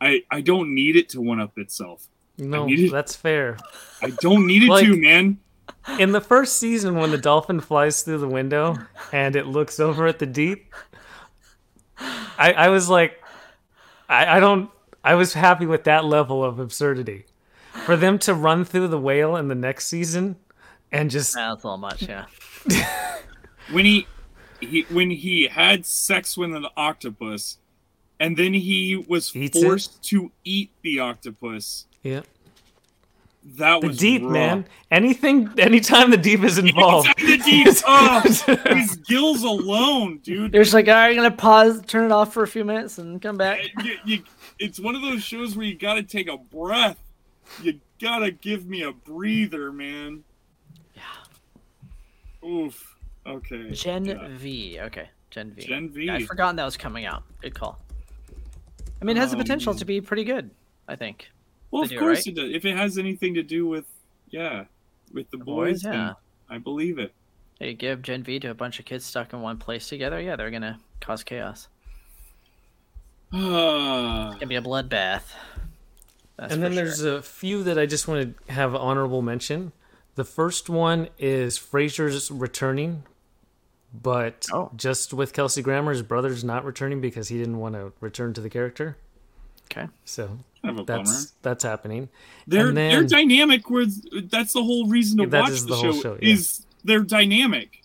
I 0.00 0.22
I 0.30 0.40
don't 0.40 0.74
need 0.74 0.96
it 0.96 1.08
to 1.10 1.20
one 1.20 1.40
up 1.40 1.58
itself. 1.58 2.06
No, 2.38 2.66
needed- 2.66 2.90
that's 2.92 3.14
fair. 3.16 3.58
I 4.02 4.10
don't 4.20 4.46
need 4.46 4.62
it 4.64 4.68
Like- 4.70 4.86
to, 4.86 4.96
man. 4.96 5.38
In 5.98 6.10
the 6.12 6.20
first 6.20 6.56
season, 6.56 6.96
when 6.96 7.10
the 7.10 7.18
dolphin 7.18 7.60
flies 7.60 8.02
through 8.02 8.18
the 8.18 8.28
window 8.28 8.76
and 9.12 9.36
it 9.36 9.46
looks 9.46 9.78
over 9.78 10.06
at 10.06 10.18
the 10.18 10.26
deep, 10.26 10.74
I, 12.38 12.52
I 12.52 12.68
was 12.68 12.88
like, 12.88 13.22
I, 14.08 14.36
I 14.36 14.40
don't. 14.40 14.70
I 15.04 15.14
was 15.14 15.32
happy 15.34 15.66
with 15.66 15.84
that 15.84 16.04
level 16.04 16.44
of 16.44 16.58
absurdity. 16.58 17.24
For 17.86 17.96
them 17.96 18.18
to 18.20 18.34
run 18.34 18.64
through 18.64 18.88
the 18.88 18.98
whale 18.98 19.36
in 19.36 19.48
the 19.48 19.54
next 19.54 19.86
season 19.86 20.36
and 20.92 21.10
just 21.10 21.34
that's 21.34 21.62
a 21.62 21.66
little 21.66 21.78
much. 21.78 22.02
Yeah. 22.02 22.26
When 23.70 23.84
he 23.84 24.06
he 24.60 24.82
when 24.90 25.10
he 25.10 25.46
had 25.46 25.86
sex 25.86 26.36
with 26.36 26.54
an 26.54 26.66
octopus, 26.76 27.58
and 28.18 28.36
then 28.36 28.54
he 28.54 28.96
was 28.96 29.34
Eats 29.34 29.56
it? 29.58 29.62
forced 29.64 30.02
to 30.04 30.30
eat 30.44 30.70
the 30.82 30.98
octopus. 31.00 31.86
yeah, 32.02 32.22
That 33.56 33.76
was 33.76 33.82
the 33.82 33.88
was 33.88 33.96
deep 33.98 34.22
raw. 34.22 34.28
man. 34.30 34.66
Anything, 34.90 35.50
anytime 35.58 36.10
the 36.10 36.16
deep 36.16 36.42
is 36.42 36.58
involved, 36.58 37.08
Inside 37.18 37.26
the 37.26 37.44
deep. 37.44 37.66
Oh, 37.86 38.74
his 38.76 38.96
gills 38.96 39.42
alone, 39.44 40.18
dude. 40.18 40.52
You're 40.52 40.62
just 40.64 40.74
like, 40.74 40.88
all 40.88 40.94
right, 40.94 41.10
I'm 41.10 41.16
gonna 41.16 41.30
pause, 41.30 41.80
turn 41.86 42.04
it 42.04 42.12
off 42.12 42.32
for 42.34 42.42
a 42.42 42.48
few 42.48 42.64
minutes, 42.64 42.98
and 42.98 43.20
come 43.22 43.36
back. 43.36 43.60
You- 43.84 43.98
you- 44.04 44.22
it's 44.58 44.78
one 44.78 44.94
of 44.94 45.00
those 45.00 45.22
shows 45.22 45.56
where 45.56 45.64
you 45.64 45.74
got 45.74 45.94
to 45.94 46.02
take 46.02 46.28
a 46.28 46.36
breath. 46.36 46.98
You 47.62 47.80
gotta 48.00 48.30
give 48.30 48.66
me 48.66 48.82
a 48.82 48.92
breather, 48.92 49.72
man. 49.72 50.22
Yeah. 50.94 52.46
Oof. 52.48 52.89
Okay. 53.26 53.70
Gen 53.72 54.04
Yeah. 54.04 54.28
V. 54.30 54.78
Okay, 54.80 55.08
Gen 55.30 55.52
V. 55.52 55.62
Gen 55.62 55.90
V. 55.90 56.04
Yeah, 56.04 56.14
I'd 56.14 56.26
forgotten 56.26 56.56
that 56.56 56.64
was 56.64 56.76
coming 56.76 57.04
out. 57.04 57.22
Good 57.42 57.54
call. 57.54 57.80
I 59.00 59.04
mean, 59.04 59.16
it 59.16 59.20
has 59.20 59.30
the 59.30 59.36
Oh, 59.36 59.40
potential 59.40 59.74
to 59.74 59.84
um, 59.84 59.86
be 59.86 60.00
pretty 60.00 60.24
good. 60.24 60.50
I 60.88 60.96
think. 60.96 61.30
Well, 61.70 61.82
They 61.82 61.86
of 61.86 61.90
do, 61.90 61.98
course 61.98 62.18
right? 62.18 62.26
it 62.28 62.34
does. 62.36 62.50
If 62.52 62.64
it 62.64 62.76
has 62.76 62.98
anything 62.98 63.34
to 63.34 63.42
do 63.42 63.66
with, 63.66 63.84
yeah, 64.28 64.64
with 65.12 65.30
the, 65.30 65.38
The 65.38 65.44
boys, 65.44 65.72
boys, 65.74 65.82
then 65.82 65.92
yeah. 65.94 66.12
I 66.48 66.58
believe 66.58 66.98
it. 66.98 67.12
Hey, 67.58 67.74
give 67.74 68.02
Gen 68.02 68.22
V 68.24 68.40
to 68.40 68.50
a 68.50 68.54
bunch 68.54 68.78
of 68.78 68.86
kids 68.86 69.04
stuck 69.04 69.32
in 69.32 69.40
one 69.42 69.58
place 69.58 69.88
together. 69.88 70.20
Yeah, 70.20 70.36
they're 70.36 70.50
gonna 70.50 70.80
cause 71.00 71.22
chaos. 71.22 71.68
It's 73.32 73.38
gonna 73.40 74.46
be 74.46 74.56
a 74.56 74.62
bloodbath. 74.62 75.22
That's 76.36 76.52
and 76.54 76.62
then 76.62 76.72
sure. 76.72 76.84
there's 76.84 77.02
a 77.02 77.22
few 77.22 77.62
that 77.64 77.78
I 77.78 77.86
just 77.86 78.08
want 78.08 78.34
to 78.46 78.52
have 78.52 78.74
honorable 78.74 79.22
mention. 79.22 79.72
The 80.14 80.24
first 80.24 80.68
one 80.68 81.08
is 81.18 81.58
Frasier's 81.58 82.30
returning, 82.30 83.04
but 83.92 84.46
Oh. 84.52 84.70
just 84.76 85.12
with 85.12 85.32
Kelsey 85.32 85.62
Grammer, 85.62 85.92
his 85.92 86.02
brother's 86.02 86.44
not 86.44 86.64
returning 86.64 87.00
because 87.00 87.28
he 87.28 87.38
didn't 87.38 87.58
want 87.58 87.74
to 87.74 87.92
return 88.00 88.32
to 88.34 88.40
the 88.40 88.50
character. 88.50 88.96
okay. 89.70 89.88
So 90.04 90.38
kind 90.62 90.78
of 90.78 90.80
a 90.80 90.84
bummer. 90.84 91.04
that's 91.04 91.32
that's 91.42 91.64
happening. 91.64 92.08
They're 92.46 92.68
and 92.68 92.76
they're 92.76 93.04
dynamic. 93.04 93.68
Where 93.70 93.86
that's 94.24 94.52
the 94.52 94.62
whole 94.62 94.86
reason 94.88 95.18
to 95.18 95.26
That 95.26 95.40
watch 95.42 95.50
is 95.50 95.62
the, 95.64 95.70
the 95.70 95.76
whole 95.76 95.92
show, 95.92 96.00
show, 96.02 96.18
yeah. 96.20 96.32
is 96.34 96.66
they're 96.84 97.00
dynamic. 97.02 97.82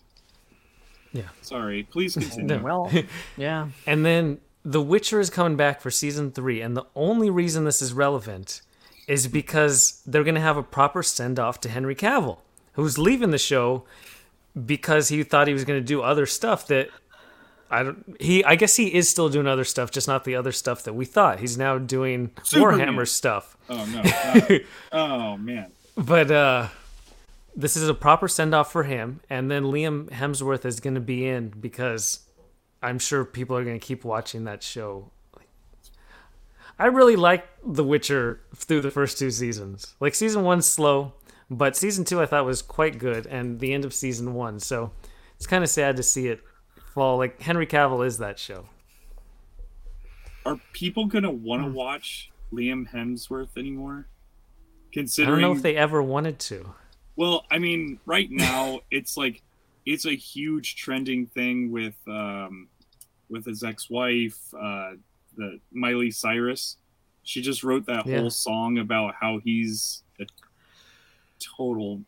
Yeah. 1.12 1.28
Sorry. 1.42 1.82
Please 1.84 2.14
continue. 2.14 2.62
Well, 2.62 2.90
yeah. 3.36 3.68
And 3.86 4.04
then 4.04 4.38
The 4.64 4.82
Witcher 4.82 5.18
is 5.20 5.30
coming 5.30 5.56
back 5.56 5.80
for 5.80 5.90
season 5.90 6.30
three, 6.32 6.60
and 6.60 6.76
the 6.76 6.84
only 6.94 7.30
reason 7.30 7.64
this 7.64 7.80
is 7.80 7.92
relevant 7.92 8.60
is 9.08 9.26
because 9.28 10.02
they're 10.04 10.24
going 10.24 10.34
to 10.34 10.40
have 10.40 10.56
a 10.56 10.62
proper 10.62 11.02
send 11.02 11.38
off 11.38 11.60
to 11.60 11.68
Henry 11.70 11.94
Cavill, 11.94 12.40
who's 12.72 12.98
leaving 12.98 13.30
the 13.30 13.38
show 13.38 13.84
because 14.64 15.08
he 15.08 15.22
thought 15.22 15.48
he 15.48 15.52
was 15.52 15.64
going 15.64 15.80
to 15.80 15.84
do 15.84 16.02
other 16.02 16.26
stuff 16.26 16.66
that 16.68 16.88
I 17.70 17.82
don't. 17.82 18.16
He, 18.20 18.44
I 18.44 18.54
guess 18.54 18.76
he 18.76 18.94
is 18.94 19.08
still 19.08 19.28
doing 19.28 19.46
other 19.46 19.64
stuff, 19.64 19.90
just 19.90 20.06
not 20.06 20.24
the 20.24 20.36
other 20.36 20.52
stuff 20.52 20.84
that 20.84 20.94
we 20.94 21.04
thought. 21.04 21.40
He's 21.40 21.58
now 21.58 21.78
doing 21.78 22.30
Superman. 22.44 22.88
Warhammer 22.88 23.08
stuff. 23.08 23.56
Oh 23.68 23.84
no. 23.86 24.02
God. 24.02 24.60
oh 24.92 25.36
man. 25.36 25.72
But 25.96 26.30
uh 26.30 26.68
this 27.56 27.76
is 27.76 27.88
a 27.88 27.94
proper 27.94 28.28
send 28.28 28.54
off 28.54 28.70
for 28.70 28.82
him, 28.84 29.20
and 29.30 29.50
then 29.50 29.64
Liam 29.64 30.10
Hemsworth 30.10 30.66
is 30.66 30.78
going 30.78 30.94
to 30.94 31.00
be 31.00 31.26
in 31.26 31.48
because 31.48 32.20
I'm 32.82 32.98
sure 32.98 33.24
people 33.24 33.56
are 33.56 33.64
going 33.64 33.80
to 33.80 33.84
keep 33.84 34.04
watching 34.04 34.44
that 34.44 34.62
show. 34.62 35.10
I 36.78 36.86
really 36.86 37.16
like 37.16 37.46
The 37.64 37.82
Witcher 37.82 38.42
through 38.54 38.82
the 38.82 38.90
first 38.90 39.18
two 39.18 39.30
seasons. 39.30 39.94
Like 39.98 40.14
season 40.14 40.44
one's 40.44 40.66
slow, 40.66 41.14
but 41.50 41.76
season 41.76 42.04
two 42.04 42.20
I 42.20 42.26
thought 42.26 42.44
was 42.44 42.62
quite 42.62 42.98
good, 42.98 43.26
and 43.26 43.60
the 43.60 43.72
end 43.72 43.84
of 43.84 43.92
season 43.94 44.34
one. 44.34 44.58
So 44.60 44.92
it's 45.36 45.46
kind 45.46 45.62
of 45.64 45.70
sad 45.70 45.96
to 45.96 46.02
see 46.02 46.28
it 46.28 46.40
fall. 46.94 47.16
Like 47.18 47.40
Henry 47.40 47.66
Cavill 47.66 48.04
is 48.06 48.18
that 48.18 48.38
show. 48.38 48.66
Are 50.44 50.60
people 50.72 51.06
gonna 51.06 51.30
want 51.30 51.62
Hmm. 51.62 51.68
to 51.68 51.74
watch 51.74 52.30
Liam 52.52 52.88
Hemsworth 52.90 53.56
anymore? 53.56 54.06
Considering 54.92 55.38
I 55.38 55.40
don't 55.42 55.50
know 55.50 55.56
if 55.56 55.62
they 55.62 55.76
ever 55.76 56.02
wanted 56.02 56.38
to. 56.40 56.74
well, 57.16 57.44
I 57.50 57.58
mean, 57.58 57.98
right 58.06 58.30
now 58.30 58.80
it's 58.90 59.16
like 59.16 59.42
it's 59.84 60.04
a 60.04 60.14
huge 60.14 60.76
trending 60.76 61.26
thing 61.26 61.70
with 61.70 61.96
um, 62.06 62.68
with 63.28 63.44
his 63.44 63.62
ex-wife, 63.64 64.38
uh, 64.54 64.92
the 65.36 65.58
Miley 65.72 66.10
Cyrus. 66.10 66.76
She 67.24 67.42
just 67.42 67.64
wrote 67.64 67.86
that 67.86 68.06
Yeah. 68.06 68.20
whole 68.20 68.30
song 68.30 68.78
about 68.78 69.14
how 69.20 69.38
he's 69.42 70.04
a 70.20 70.26
total 71.38 72.02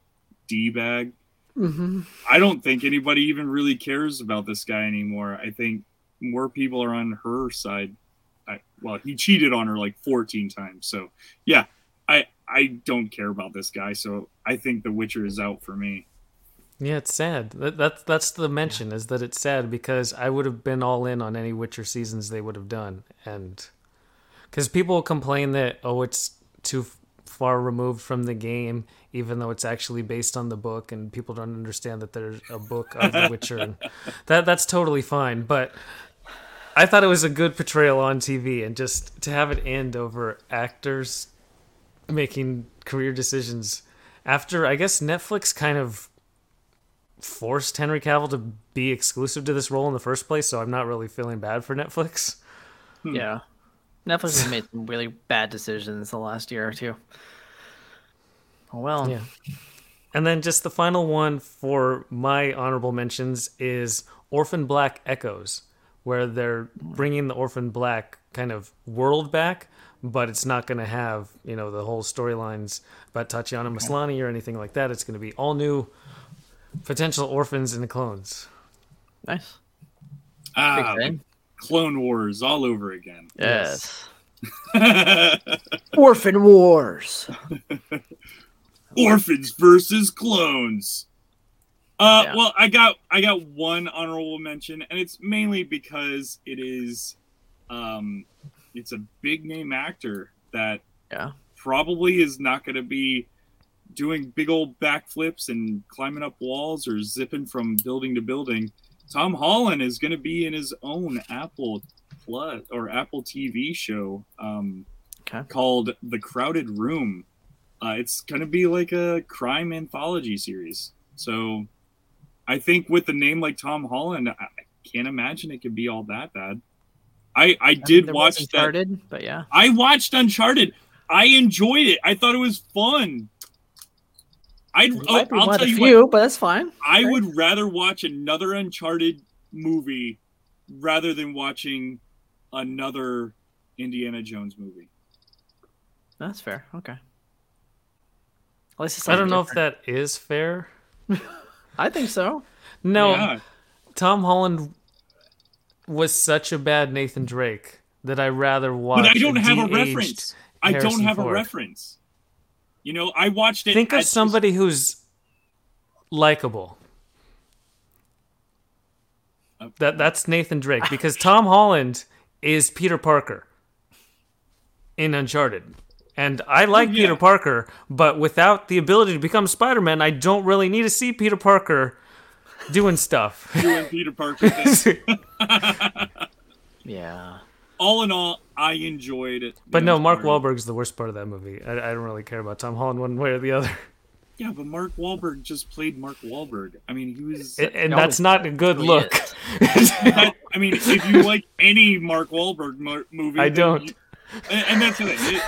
d 0.47 0.71
bag. 0.71 1.13
Mm-hmm. 1.57 2.03
I 2.31 2.39
don't 2.39 2.63
think 2.63 2.85
anybody 2.85 3.23
even 3.23 3.49
really 3.49 3.75
cares 3.75 4.21
about 4.21 4.47
this 4.47 4.65
guy 4.65 4.85
anymore. 4.85 5.35
I 5.35 5.51
think 5.51 5.83
more 6.21 6.49
people 6.49 6.83
are 6.83 6.95
on 6.95 7.19
her 7.25 7.51
side. 7.51 7.97
I, 8.47 8.61
well, 8.81 8.99
he 8.99 9.15
cheated 9.17 9.53
on 9.53 9.67
her 9.67 9.77
like 9.77 9.97
14 9.99 10.49
times. 10.49 10.87
So, 10.87 11.11
yeah, 11.45 11.67
I 12.09 12.27
I 12.49 12.81
don't 12.85 13.09
care 13.09 13.29
about 13.29 13.53
this 13.53 13.71
guy. 13.71 13.93
So, 13.93 14.29
I 14.47 14.57
think 14.57 14.83
The 14.83 14.93
Witcher 14.93 15.27
is 15.27 15.39
out 15.39 15.63
for 15.63 15.77
me. 15.77 16.07
Yeah, 16.81 16.99
it's 16.99 17.13
sad. 17.13 17.51
That, 17.51 17.77
that's 17.77 18.03
that's 18.05 18.31
the 18.31 18.49
mention 18.49 18.93
is 18.93 19.09
that 19.09 19.21
it's 19.21 19.41
sad 19.41 19.71
because 19.71 20.13
I 20.13 20.31
would 20.31 20.47
have 20.47 20.63
been 20.63 20.83
all 20.83 21.07
in 21.07 21.21
on 21.21 21.37
any 21.37 21.53
Witcher 21.53 21.85
seasons 21.85 22.29
they 22.29 22.41
would 22.41 22.55
have 22.55 22.69
done, 22.69 23.03
and 23.25 23.67
because 24.45 24.69
people 24.69 25.03
complain 25.03 25.53
that 25.53 25.81
oh 25.83 26.03
it's 26.03 26.37
too 26.63 26.83
f- 26.83 26.97
far 27.29 27.61
removed 27.61 28.01
from 28.01 28.25
the 28.25 28.35
game, 28.35 28.85
even 29.13 29.39
though 29.39 29.51
it's 29.51 29.65
actually 29.65 30.03
based 30.03 30.37
on 30.37 30.49
the 30.49 30.57
book, 30.57 30.93
and 30.93 31.13
people 31.13 31.35
don't 31.35 31.55
understand 31.55 32.03
that 32.03 32.13
there's 32.13 32.41
a 32.51 32.59
book 32.59 32.95
of 32.97 33.13
The 33.13 33.29
Witcher, 33.31 33.59
and 33.59 33.77
that 34.27 34.45
that's 34.45 34.67
totally 34.67 35.03
fine. 35.03 35.43
But 35.43 35.73
I 36.75 36.87
thought 36.87 37.05
it 37.05 37.09
was 37.09 37.25
a 37.25 37.29
good 37.29 37.57
portrayal 37.57 37.99
on 37.99 38.21
TV, 38.21 38.65
and 38.65 38.77
just 38.77 39.21
to 39.23 39.31
have 39.31 39.51
it 39.51 39.63
end 39.67 39.97
over 39.97 40.39
actors 40.51 41.29
making 42.09 42.67
career 42.85 43.13
decisions 43.13 43.83
after 44.25 44.67
I 44.67 44.77
guess 44.77 45.01
Netflix 45.01 45.55
kind 45.55 45.79
of 45.79 46.09
forced 47.21 47.77
Henry 47.77 48.01
Cavill 48.01 48.31
to 48.31 48.39
be 48.75 48.93
exclusive 48.93 49.45
to 49.45 49.53
this 49.53 49.71
role 49.71 49.89
in 49.89 49.93
the 49.93 50.01
first 50.01 50.29
place, 50.29 50.47
so 50.47 50.61
I'm 50.61 50.71
not 50.71 50.87
really 50.87 51.09
feeling 51.09 51.39
bad 51.39 51.65
for 51.65 51.75
Netflix. 51.75 52.37
Yeah. 53.05 53.41
Netflix 54.09 54.43
has 54.43 54.51
made 54.51 54.65
some 54.71 54.87
really 54.87 55.09
bad 55.09 55.51
decisions 55.51 56.11
the 56.11 56.19
last 56.19 56.51
year 56.51 56.67
or 56.67 56.73
two. 56.73 56.97
Oh 58.73 58.81
well. 58.81 59.09
Yeah. 59.09 59.21
And 60.15 60.27
then 60.27 60.41
just 60.43 60.63
the 60.63 60.71
final 60.71 61.07
one 61.07 61.39
for 61.39 62.07
my 62.11 62.53
honorable 62.53 62.93
mentions 62.93 63.51
is 63.59 64.05
Orphan 64.31 64.65
Black 64.67 65.01
Echoes, 65.07 65.63
where 66.03 66.27
they're 66.27 66.69
bringing 66.77 67.29
the 67.29 67.35
Orphan 67.35 67.71
Black 67.71 68.19
kind 68.33 68.51
of 68.51 68.71
world 68.87 69.31
back, 69.31 69.69
but 70.03 70.29
it's 70.29 70.47
not 70.47 70.67
going 70.67 70.79
to 70.79 70.87
have, 70.87 71.29
you 71.45 71.57
know, 71.57 71.71
the 71.71 71.85
whole 71.85 72.03
storylines 72.03 72.81
about 73.11 73.29
Tatiana 73.29 73.71
Maslany 73.71 74.23
or 74.23 74.29
anything 74.29 74.57
like 74.57 74.73
that. 74.73 74.91
It's 74.91 75.05
going 75.05 75.15
to 75.15 75.21
be 75.21 75.33
all 75.35 75.55
new 75.55 75.87
potential 76.85 77.27
orphans 77.27 77.75
and 77.75 77.89
clones. 77.89 78.49
Nice. 79.27 79.59
Ah, 80.57 80.95
Big 80.97 81.03
fan. 81.03 81.21
Clone 81.59 82.01
Wars 82.01 82.43
all 82.43 82.65
over 82.65 82.93
again. 82.93 83.29
Yes. 83.39 84.09
Orphan 85.97 86.43
Wars. 86.43 87.29
Orphans 88.97 89.53
versus 89.59 90.11
clones. 90.11 91.07
Uh, 91.99 92.23
Yeah. 92.27 92.37
well, 92.37 92.55
I 92.57 92.69
got 92.69 92.97
I 93.11 93.21
got 93.21 93.43
one 93.43 93.89
honorable 93.89 94.39
mention, 94.39 94.83
and 94.89 94.99
it's 94.99 95.19
mainly 95.21 95.65
because 95.65 96.39
it 96.47 96.59
is, 96.61 97.17
um, 97.71 98.25
it's 98.75 98.93
a 98.93 98.99
big 99.21 99.45
name 99.45 99.73
actor 99.73 100.31
that 100.53 100.81
Yeah. 101.11 101.33
probably 101.57 102.23
is 102.23 102.39
not 102.39 102.65
going 102.65 102.77
to 102.77 102.83
be 102.83 103.27
doing 103.95 104.31
big 104.37 104.49
old 104.49 104.79
backflips 104.79 105.49
and 105.49 105.83
climbing 105.89 106.23
up 106.23 106.37
walls 106.41 106.87
or 106.87 107.03
zipping 107.03 107.47
from 107.47 107.77
building 107.83 108.15
to 108.15 108.21
building. 108.21 108.71
Tom 109.11 109.35
Holland 109.35 109.83
is 109.83 109.99
going 109.99 110.11
to 110.11 110.19
be 110.19 110.47
in 110.47 110.53
his 110.53 110.75
own 110.83 111.23
Apple 111.31 111.83
Plus 112.25 112.63
or 112.71 112.91
Apple 112.91 113.23
TV 113.23 113.75
show 113.75 114.25
um, 114.39 114.85
Okay. 115.23 115.43
called 115.49 115.91
The 116.03 116.19
Crowded 116.19 116.71
Room. 116.71 117.25
Uh, 117.83 117.95
it's 117.99 118.23
going 118.23 118.41
to 118.41 118.47
be 118.47 118.67
like 118.67 118.93
a 118.93 119.23
crime 119.29 119.73
anthology 119.73 120.37
series. 120.37 120.93
So 121.17 121.67
I 122.47 122.59
think 122.59 122.89
with 122.89 123.09
a 123.09 123.13
name 123.13 123.41
like 123.41 123.57
Tom 123.57 123.85
Holland, 123.85 124.29
I 124.29 124.47
can't 124.91 125.07
imagine 125.07 125.51
it 125.51 125.61
could 125.63 125.75
be 125.75 125.89
all 125.89 126.03
that 126.05 126.33
bad. 126.33 126.61
I 127.37 127.57
I 127.61 127.75
did 127.75 128.11
watch 128.11 128.41
was 128.41 128.49
that. 128.49 128.99
But 129.11 129.23
yeah. 129.23 129.45
I 129.53 129.69
watched 129.69 130.15
Uncharted. 130.15 130.73
I 131.11 131.27
enjoyed 131.27 131.87
it. 131.87 131.99
I 132.03 132.15
thought 132.15 132.35
it 132.35 132.39
was 132.39 132.59
fun. 132.75 133.29
I'd, 134.79 134.93
It 134.93 135.03
oh, 135.09 135.27
I'll 135.33 135.47
one 135.49 135.59
tell 135.59 135.67
the 135.67 135.71
you 135.71 135.77
few, 135.77 136.01
what. 136.03 136.11
but 136.13 136.21
that's 136.21 136.37
fine. 136.37 136.71
I 136.87 137.03
right? 137.03 137.11
would 137.13 137.37
rather 137.37 137.67
watch 137.67 138.05
another 138.05 138.55
Uncharted 138.55 139.21
movie 139.53 140.19
rather 140.79 141.15
than 141.15 141.35
watching 141.35 141.99
another 142.53 143.35
Indiana 143.77 144.23
Jones 144.23 144.57
movie. 144.57 144.89
That's 146.19 146.41
fair. 146.41 146.67
Okay. 146.75 146.93
At 146.93 147.01
least 148.79 149.09
I 149.09 149.17
don't 149.17 149.29
something 149.29 149.31
know 149.31 149.41
if 149.41 149.51
that 149.55 149.81
is 149.87 150.17
fair. 150.17 150.69
I 151.79 151.91
think 151.91 152.09
so. 152.09 152.45
No, 152.85 153.11
Yeah. 153.11 153.41
Tom 153.97 154.23
Holland 154.23 154.75
was 155.89 156.15
such 156.15 156.53
a 156.53 156.59
bad 156.59 156.93
Nathan 156.93 157.25
Drake 157.25 157.81
that 158.05 158.21
I 158.21 158.29
rather 158.29 158.73
watch. 158.73 159.03
But 159.03 159.11
I 159.11 159.15
don't 159.15 159.37
have 159.37 159.59
a 159.59 159.67
de-aged 159.67 159.73
reference. 159.89 160.35
I 160.63 160.73
don't 160.73 160.83
Harrison 160.83 161.05
have 161.05 161.19
a 161.19 161.29
reference. 161.31 161.98
You 162.89 162.95
know, 162.95 163.13
I 163.15 163.29
watched 163.29 163.67
it. 163.67 163.75
Think 163.75 163.93
at 163.93 163.97
of 163.97 164.01
just- 164.05 164.15
somebody 164.15 164.53
who's 164.53 164.97
likable. 166.11 166.79
Uh, 169.61 169.69
That 169.79 169.99
that's 169.99 170.27
Nathan 170.27 170.59
Drake 170.59 170.85
because 170.89 171.15
Tom 171.15 171.45
Holland 171.45 172.07
is 172.41 172.71
Peter 172.71 172.97
Parker 172.97 173.47
in 174.97 175.13
Uncharted. 175.15 175.75
And 176.17 176.41
I 176.49 176.65
like 176.65 176.89
Oh, 176.89 176.93
yeah. 176.93 177.03
Peter 177.03 177.17
Parker, 177.17 177.69
but 177.91 178.19
without 178.19 178.69
the 178.69 178.79
ability 178.79 179.13
to 179.13 179.19
become 179.19 179.47
Spider-Man, 179.47 180.01
I 180.01 180.09
don't 180.09 180.45
really 180.47 180.71
need 180.71 180.83
to 180.83 180.91
see 180.91 181.13
Peter 181.13 181.37
Parker 181.37 181.99
doing 182.73 182.97
stuff. 182.97 183.51
doing 183.61 183.85
Peter 183.85 184.13
Parker. 184.13 184.49
Yeah. 186.85 187.41
all 187.77 188.03
in 188.03 188.11
all, 188.11 188.41
I 188.59 188.73
enjoyed 188.73 189.43
it. 189.45 189.57
But 189.69 189.85
no, 189.85 189.99
Mark 190.01 190.19
Uncharted. 190.19 190.43
Wahlberg's 190.57 190.65
the 190.65 190.75
worst 190.75 190.97
part 190.97 191.09
of 191.09 191.15
that 191.15 191.27
movie. 191.27 191.63
I, 191.65 191.73
I 191.75 191.95
don't 191.95 192.03
really 192.03 192.25
care 192.25 192.41
about 192.41 192.59
Tom 192.59 192.75
Holland 192.77 192.99
one 193.01 193.17
way 193.17 193.31
or 193.31 193.39
the 193.39 193.53
other. 193.53 193.71
Yeah, 194.41 194.53
but 194.53 194.67
Mark 194.67 194.95
Wahlberg 194.97 195.43
just 195.43 195.69
played 195.69 195.99
Mark 195.99 196.17
Wahlberg. 196.21 196.77
I 196.89 196.93
mean, 196.93 197.13
he 197.17 197.25
was. 197.25 197.59
And, 197.59 197.75
and 197.75 197.93
that's 197.93 198.21
not 198.21 198.47
a 198.47 198.53
good 198.53 198.79
look. 198.79 199.11
that- 199.59 200.33
I 200.55 200.59
mean, 200.59 200.75
if 200.75 200.87
you 201.11 201.25
like 201.25 201.45
any 201.59 201.99
Mark 201.99 202.31
Wahlberg 202.31 202.79
mo- 202.79 203.03
movie, 203.11 203.41
I 203.41 203.49
don't. 203.49 203.89
you- 203.89 203.95
and, 204.49 204.65
and 204.69 204.81
that's 204.81 204.99
the 204.99 205.07
thing. 205.07 205.41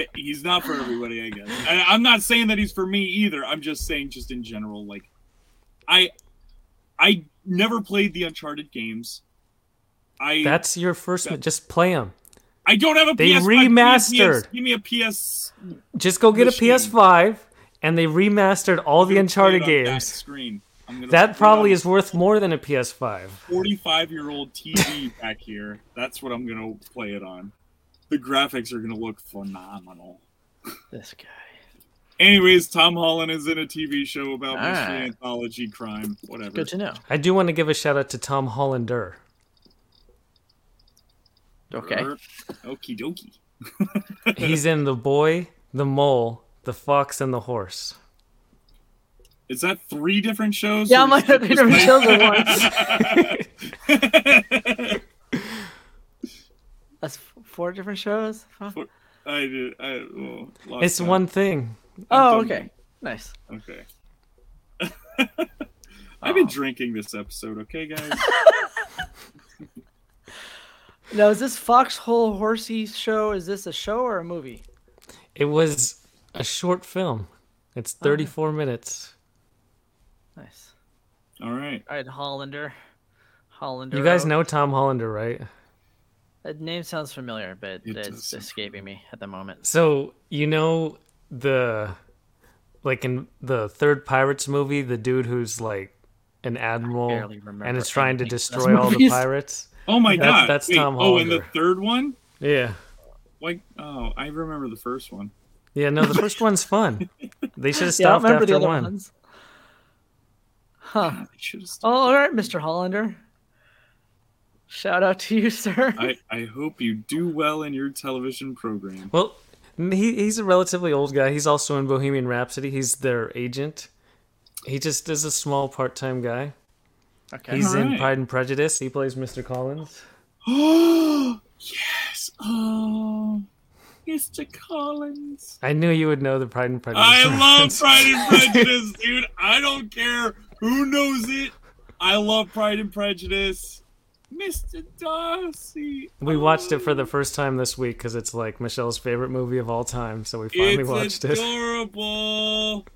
It, 0.00 0.08
he's 0.16 0.42
not 0.42 0.64
for 0.64 0.72
everybody, 0.72 1.20
I 1.20 1.28
guess. 1.28 1.46
I, 1.68 1.84
I'm 1.88 2.02
not 2.02 2.22
saying 2.22 2.46
that 2.46 2.56
he's 2.56 2.72
for 2.72 2.86
me 2.86 3.02
either. 3.04 3.44
I'm 3.44 3.60
just 3.60 3.86
saying, 3.86 4.08
just 4.08 4.30
in 4.30 4.42
general, 4.42 4.86
like, 4.86 5.02
I, 5.86 6.08
I 6.98 7.26
never 7.44 7.82
played 7.82 8.14
the 8.14 8.22
Uncharted 8.22 8.72
games. 8.72 9.20
I 10.18 10.42
That's 10.42 10.74
your 10.78 10.94
first. 10.94 11.28
Just 11.40 11.68
play 11.68 11.92
them. 11.92 12.14
I 12.66 12.76
don't 12.76 12.96
have 12.96 13.08
a 13.08 13.14
They 13.14 13.30
PS5. 13.30 13.34
Give 13.34 13.46
me 13.46 13.56
a 13.56 13.68
remastered. 13.68 14.42
PS 14.42 14.48
Give 14.52 14.62
me 14.64 14.72
a 14.72 14.78
PS. 14.78 15.52
Just 15.96 16.20
go 16.20 16.30
get 16.32 16.46
a 16.46 16.50
PS5, 16.52 17.36
and 17.82 17.98
they 17.98 18.06
remastered 18.06 18.82
all 18.84 19.04
the 19.04 19.18
Uncharted 19.18 19.62
play 19.62 19.80
it 19.80 19.84
That, 19.84 19.90
games. 19.92 20.06
screen. 20.06 20.62
I'm 20.88 20.96
gonna 21.00 21.06
That 21.08 21.26
put 21.28 21.30
it 21.36 21.38
probably 21.38 21.70
on 21.70 21.74
is 21.74 21.84
worth 21.84 22.12
more 22.14 22.38
than 22.40 22.52
a 22.52 22.58
PS5. 22.58 23.28
45 23.28 24.10
year 24.12 24.30
old 24.30 24.52
TV 24.52 25.10
back 25.20 25.40
here. 25.40 25.80
That's 25.96 26.22
what 26.22 26.32
I'm 26.32 26.46
gonna 26.46 26.74
play 26.92 27.12
it 27.12 27.22
on. 27.22 27.52
The 28.10 28.18
graphics 28.18 28.72
are 28.72 28.78
gonna 28.80 28.94
look 28.96 29.20
phenomenal. 29.20 30.20
This 30.90 31.14
guy. 31.18 31.24
Anyways, 32.20 32.68
Tom 32.68 32.94
Holland 32.94 33.32
is 33.32 33.48
in 33.48 33.58
a 33.58 33.66
TV 33.66 34.06
show 34.06 34.34
about 34.34 34.54
mystery 34.60 34.68
Alright. 34.94 35.02
anthology 35.02 35.66
crime, 35.68 36.16
whatever. 36.28 36.50
Good 36.52 36.68
to 36.68 36.76
know. 36.76 36.94
I 37.10 37.16
do 37.16 37.34
want 37.34 37.48
to 37.48 37.52
give 37.52 37.68
a 37.68 37.74
shout 37.74 37.96
out 37.96 38.10
to 38.10 38.18
Tom 38.18 38.48
Hollander. 38.48 39.16
Okay. 41.74 41.96
Okie 42.64 42.96
dokie. 42.98 43.32
He's 44.38 44.64
in 44.66 44.84
The 44.84 44.94
Boy, 44.94 45.48
The 45.72 45.84
Mole, 45.86 46.42
The 46.64 46.72
Fox, 46.72 47.20
and 47.20 47.32
The 47.32 47.40
Horse. 47.40 47.94
Is 49.48 49.60
that 49.60 49.78
three 49.88 50.20
different 50.20 50.54
shows? 50.54 50.90
Yeah, 50.90 51.00
or 51.00 51.04
I'm 51.04 51.10
like 51.10 51.24
is 51.24 51.30
it 51.30 51.38
three 51.40 51.48
just 51.54 51.62
different 51.62 51.82
shows 51.82 52.06
at 53.88 53.88
like- 54.88 55.02
That's 57.00 57.18
four 57.42 57.72
different 57.72 57.98
shows. 57.98 58.44
Huh? 58.58 58.70
I 59.26 59.40
did. 59.40 59.74
I, 59.80 60.06
well, 60.68 60.80
It's 60.82 60.98
count. 60.98 61.08
one 61.10 61.26
thing. 61.26 61.76
Oh, 62.10 62.42
done. 62.42 62.44
okay. 62.52 62.70
Nice. 63.00 63.32
Okay. 63.52 63.82
I've 66.22 66.34
been 66.36 66.46
drinking 66.46 66.92
this 66.94 67.14
episode, 67.14 67.58
okay, 67.62 67.86
guys? 67.86 68.12
Now, 71.14 71.28
is 71.28 71.38
this 71.38 71.58
Foxhole 71.58 72.38
Horsey 72.38 72.86
show? 72.86 73.32
Is 73.32 73.44
this 73.44 73.66
a 73.66 73.72
show 73.72 74.00
or 74.00 74.18
a 74.18 74.24
movie? 74.24 74.62
It 75.34 75.44
was 75.44 76.00
a 76.34 76.42
short 76.42 76.86
film. 76.86 77.28
It's 77.76 77.92
34 77.92 78.50
minutes. 78.52 79.14
Nice. 80.36 80.72
All 81.42 81.52
right. 81.52 81.82
All 81.90 81.96
right, 81.96 82.06
Hollander. 82.06 82.72
Hollander. 83.48 83.98
You 83.98 84.02
guys 84.02 84.24
know 84.24 84.42
Tom 84.42 84.70
Hollander, 84.70 85.10
right? 85.12 85.42
That 86.44 86.60
name 86.60 86.82
sounds 86.82 87.12
familiar, 87.12 87.58
but 87.60 87.82
It 87.84 87.96
it's 87.96 88.28
sound 88.28 88.42
escaping 88.42 88.82
me 88.82 89.02
at 89.12 89.20
the 89.20 89.26
moment. 89.26 89.66
So, 89.66 90.14
you 90.30 90.46
know 90.46 90.96
the 91.30 91.90
like 92.84 93.04
in 93.04 93.28
the 93.42 93.68
third 93.68 94.06
Pirates 94.06 94.48
movie, 94.48 94.80
the 94.80 94.96
dude 94.96 95.26
who's 95.26 95.60
like 95.60 95.94
an 96.42 96.56
admiral 96.56 97.30
and 97.62 97.76
is 97.76 97.88
trying 97.88 98.18
to 98.18 98.24
destroy 98.24 98.76
all 98.76 98.90
the 98.90 99.08
pirates? 99.08 99.68
Oh 99.88 99.98
my 100.00 100.16
That's- 100.16 100.32
god. 100.42 100.48
that's 100.48 100.68
Wait, 100.68 100.76
Tom 100.76 100.96
Oh, 100.98 101.16
and 101.18 101.30
the 101.30 101.42
third 101.54 101.78
one? 101.80 102.14
Yeah. 102.40 102.74
Like, 103.40 103.60
oh, 103.78 104.12
I 104.16 104.26
remember 104.28 104.68
the 104.68 104.76
first 104.76 105.12
one. 105.12 105.30
Yeah, 105.74 105.90
no, 105.90 106.04
the 106.04 106.14
first 106.14 106.40
one's 106.40 106.62
fun. 106.64 107.08
They 107.56 107.72
should 107.72 107.86
have 107.86 107.98
Yeah, 107.98 108.08
I 108.08 108.10
stopped 108.18 108.24
remember 108.24 108.46
the 108.46 108.54
other 108.56 108.68
one. 108.68 108.82
ones. 108.84 109.10
Huh. 110.78 111.10
God, 111.10 111.28
should 111.38 111.60
have. 111.60 111.70
Oh, 111.82 111.90
all 111.90 112.14
right, 112.14 112.32
Mr. 112.32 112.60
Hollander. 112.60 113.16
Shout 114.66 115.02
out 115.02 115.18
to 115.20 115.36
you, 115.36 115.50
sir. 115.64 115.94
I, 115.98 116.16
I 116.30 116.44
hope 116.44 116.80
you 116.80 116.94
do 116.94 117.28
well 117.28 117.62
in 117.62 117.74
your 117.74 117.88
television 117.90 118.54
program. 118.54 119.08
Well, 119.12 119.36
he, 119.76 120.14
he's 120.14 120.38
a 120.38 120.44
relatively 120.44 120.92
old 120.92 121.14
guy. 121.14 121.32
He's 121.32 121.46
also 121.46 121.78
in 121.78 121.86
Bohemian 121.86 122.28
Rhapsody. 122.28 122.70
He's 122.70 122.96
their 122.96 123.32
agent. 123.34 123.88
He 124.66 124.78
just 124.78 125.08
is 125.08 125.24
a 125.24 125.30
small 125.30 125.68
part-time 125.68 126.20
guy. 126.22 126.52
Okay. 127.32 127.56
He's 127.56 127.72
in 127.74 127.82
Alright. 127.82 127.98
Pride 127.98 128.18
and 128.18 128.28
Prejudice. 128.28 128.78
He 128.78 128.88
plays 128.88 129.14
Mr. 129.14 129.44
Collins. 129.44 130.02
Oh, 130.46 131.40
yes. 131.58 132.30
Oh, 132.40 133.42
Mr. 134.06 134.50
Collins. 134.52 135.58
I 135.62 135.72
knew 135.72 135.90
you 135.90 136.08
would 136.08 136.22
know 136.22 136.38
the 136.38 136.46
Pride 136.46 136.70
and 136.70 136.82
Prejudice. 136.82 137.06
I 137.06 137.24
love. 137.38 137.78
Pride 137.78 138.06
and 138.06 138.28
Prejudice, 138.28 138.92
dude. 139.00 139.26
I 139.38 139.60
don't 139.60 139.90
care 139.90 140.34
who 140.60 140.86
knows 140.86 141.28
it. 141.28 141.52
I 142.00 142.16
love 142.16 142.52
Pride 142.52 142.80
and 142.80 142.92
Prejudice. 142.92 143.82
Mr. 144.34 144.84
Darcy. 144.98 146.10
We 146.20 146.36
watched 146.36 146.72
it 146.72 146.78
for 146.80 146.94
the 146.94 147.02
oh. 147.02 147.06
first 147.06 147.34
time 147.34 147.56
this 147.58 147.76
week 147.76 147.98
because 147.98 148.14
it's 148.14 148.32
like 148.34 148.60
Michelle's 148.60 148.98
favorite 148.98 149.28
movie 149.30 149.58
of 149.58 149.70
all 149.70 149.84
time. 149.84 150.24
So 150.24 150.40
we 150.40 150.48
finally 150.48 150.80
It's 150.80 150.88
watched 150.88 151.24
it. 151.24 151.32
adorable. 151.32 152.86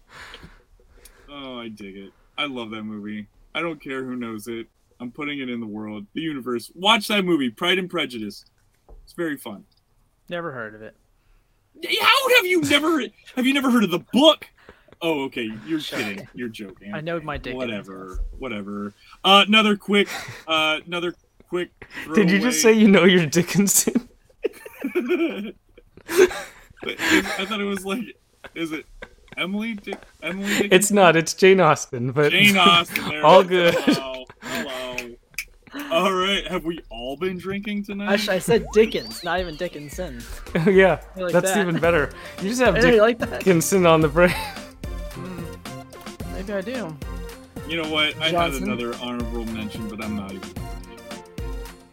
Oh, 1.29 1.59
I 1.59 1.69
dig 1.69 1.97
it. 1.97 2.13
I 2.39 2.47
love 2.47 2.71
that 2.71 2.85
movie. 2.85 3.29
I 3.57 3.63
don't 3.63 3.83
care 3.83 4.05
who 4.05 4.17
knows 4.17 4.49
it. 4.49 4.67
I'm 5.01 5.11
putting 5.11 5.41
it 5.41 5.49
in 5.49 5.61
the 5.61 5.67
world, 5.67 6.07
the 6.13 6.21
universe. 6.21 6.71
Watch 6.75 7.09
that 7.09 7.25
movie, 7.25 7.49
Pride 7.49 7.79
and 7.79 7.89
Prejudice. 7.89 8.45
It's 9.03 9.15
very 9.15 9.39
fun. 9.39 9.65
Never 10.29 10.53
heard 10.53 10.75
of 10.75 10.83
it. 10.83 10.95
How 12.01 12.37
have 12.37 12.47
you 12.47 12.61
never 12.63 13.01
have 13.35 13.47
you 13.47 13.55
never 13.55 13.71
heard 13.71 13.85
of 13.85 13.91
the 13.91 14.05
book? 14.13 14.47
Oh, 15.01 15.25
okay. 15.25 15.51
You're 15.67 15.81
kidding. 15.81 16.29
You're 16.35 16.51
joking. 16.51 16.95
I 16.95 17.01
know 17.01 17.19
my 17.21 17.39
dick. 17.39 17.57
Whatever. 17.57 18.19
Whatever. 18.39 18.93
Uh, 19.25 19.45
another 19.47 19.77
quick, 19.77 20.09
uh, 20.47 20.81
another 20.87 21.15
quick. 21.49 21.71
Did 22.15 22.31
you 22.31 22.39
just 22.39 22.61
say 22.61 22.73
you 22.73 22.89
know 22.89 23.05
your 23.05 23.25
Dickinson? 23.25 24.09
I 24.95 25.55
thought 27.45 27.61
it 27.61 27.65
was 27.65 27.87
like, 27.87 28.17
is 28.55 28.73
it 28.73 28.85
Emily? 29.37 29.75
Dick, 29.75 29.99
Emily? 30.23 30.47
Dickinson? 30.47 30.73
It's 30.73 30.91
not. 30.91 31.17
It's 31.17 31.35
Jane 31.35 31.61
Austen. 31.61 32.13
But 32.13 32.33
Jane 32.33 32.57
Austen. 32.59 33.09
There 33.09 33.25
All 33.25 33.45
good. 33.45 33.75
Hello. 33.75 34.25
Hello. 34.43 34.97
All 35.91 36.13
right. 36.13 36.47
Have 36.49 36.65
we 36.65 36.81
all 36.91 37.17
been 37.17 37.37
drinking 37.37 37.85
tonight? 37.85 38.13
Actually, 38.15 38.37
I 38.37 38.39
said 38.39 38.67
Dickens, 38.73 39.23
not 39.23 39.41
even 39.41 39.57
Dickinson. 39.57 40.23
yeah, 40.67 41.01
like 41.17 41.33
that's 41.33 41.53
that. 41.53 41.61
even 41.61 41.79
better. 41.79 42.11
You 42.41 42.49
just 42.49 42.61
have 42.63 42.77
Hey, 42.77 42.95
you 42.95 43.03
like 43.03 43.19
that? 43.19 43.41
Dickinson 43.41 43.85
on 43.85 44.01
the 44.01 44.09
brain. 44.09 44.31
Hmm, 44.31 45.45
maybe 46.35 46.53
I 46.55 46.61
do. 46.63 46.97
You 47.69 47.83
know 47.83 47.91
what? 47.91 48.17
I 48.21 48.31
Johnson? 48.31 48.69
had 48.69 48.79
another 48.79 48.97
honorable 49.03 49.45
mention, 49.47 49.87
but 49.89 50.03
I'm 50.03 50.17
not 50.17 50.33
even. 50.33 50.49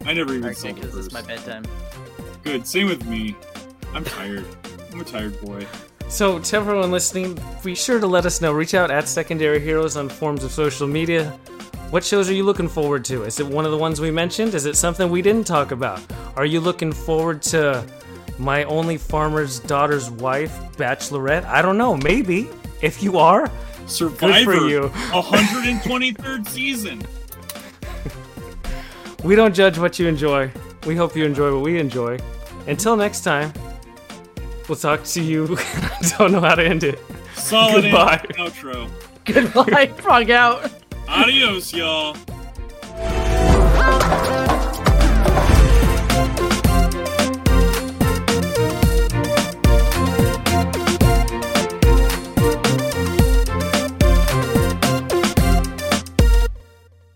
I 0.06 0.12
never 0.14 0.30
even 0.32 0.44
Alright, 0.44 0.56
saw 0.56 0.68
the 0.68 0.74
because 0.74 0.96
it's 0.96 1.12
my 1.12 1.22
bedtime. 1.22 1.64
Good. 2.42 2.66
Same 2.66 2.86
with 2.88 3.04
me. 3.06 3.36
I'm 3.92 4.04
tired. 4.04 4.46
I'm 4.92 5.00
a 5.00 5.04
tired 5.04 5.38
boy. 5.42 5.66
So, 6.08 6.38
to 6.38 6.56
everyone 6.56 6.90
listening, 6.92 7.38
be 7.64 7.74
sure 7.74 7.98
to 7.98 8.06
let 8.06 8.24
us 8.24 8.40
know. 8.40 8.52
Reach 8.52 8.74
out 8.74 8.90
at 8.90 9.08
Secondary 9.08 9.58
Heroes 9.58 9.96
on 9.96 10.08
forms 10.08 10.44
of 10.44 10.52
social 10.52 10.86
media. 10.86 11.30
What 11.90 12.04
shows 12.04 12.30
are 12.30 12.34
you 12.34 12.44
looking 12.44 12.68
forward 12.68 13.04
to? 13.06 13.24
Is 13.24 13.40
it 13.40 13.46
one 13.46 13.64
of 13.64 13.72
the 13.72 13.78
ones 13.78 14.00
we 14.00 14.10
mentioned? 14.10 14.54
Is 14.54 14.64
it 14.66 14.76
something 14.76 15.10
we 15.10 15.22
didn't 15.22 15.46
talk 15.46 15.72
about? 15.72 16.00
Are 16.36 16.44
you 16.46 16.60
looking 16.60 16.92
forward 16.92 17.42
to 17.42 17.84
My 18.38 18.64
Only 18.64 18.96
Farmer's 18.96 19.58
Daughter's 19.60 20.10
Wife, 20.10 20.52
Bachelorette? 20.76 21.44
I 21.46 21.62
don't 21.62 21.78
know. 21.78 21.96
Maybe. 21.96 22.48
If 22.80 23.02
you 23.02 23.18
are, 23.18 23.50
Survivor. 23.86 24.68
you. 24.68 24.82
123rd 25.10 26.46
season. 26.48 27.02
we 29.24 29.34
don't 29.34 29.54
judge 29.54 29.78
what 29.78 29.98
you 29.98 30.06
enjoy. 30.06 30.50
We 30.86 30.94
hope 30.96 31.16
you 31.16 31.24
enjoy 31.24 31.52
what 31.54 31.62
we 31.62 31.78
enjoy. 31.78 32.18
Until 32.66 32.96
next 32.96 33.22
time, 33.22 33.52
we'll 34.68 34.76
talk 34.76 35.04
to 35.04 35.22
you. 35.22 35.56
I 35.58 36.12
don't 36.18 36.32
know 36.32 36.40
how 36.40 36.54
to 36.54 36.64
end 36.64 36.84
it. 36.84 36.98
Solid 37.34 37.82
Goodbye. 37.82 38.18
outro. 38.34 38.88
Goodbye, 39.24 39.86
frog 40.02 40.30
out. 40.30 40.70
Adios, 41.08 41.72
y'all. 41.72 42.16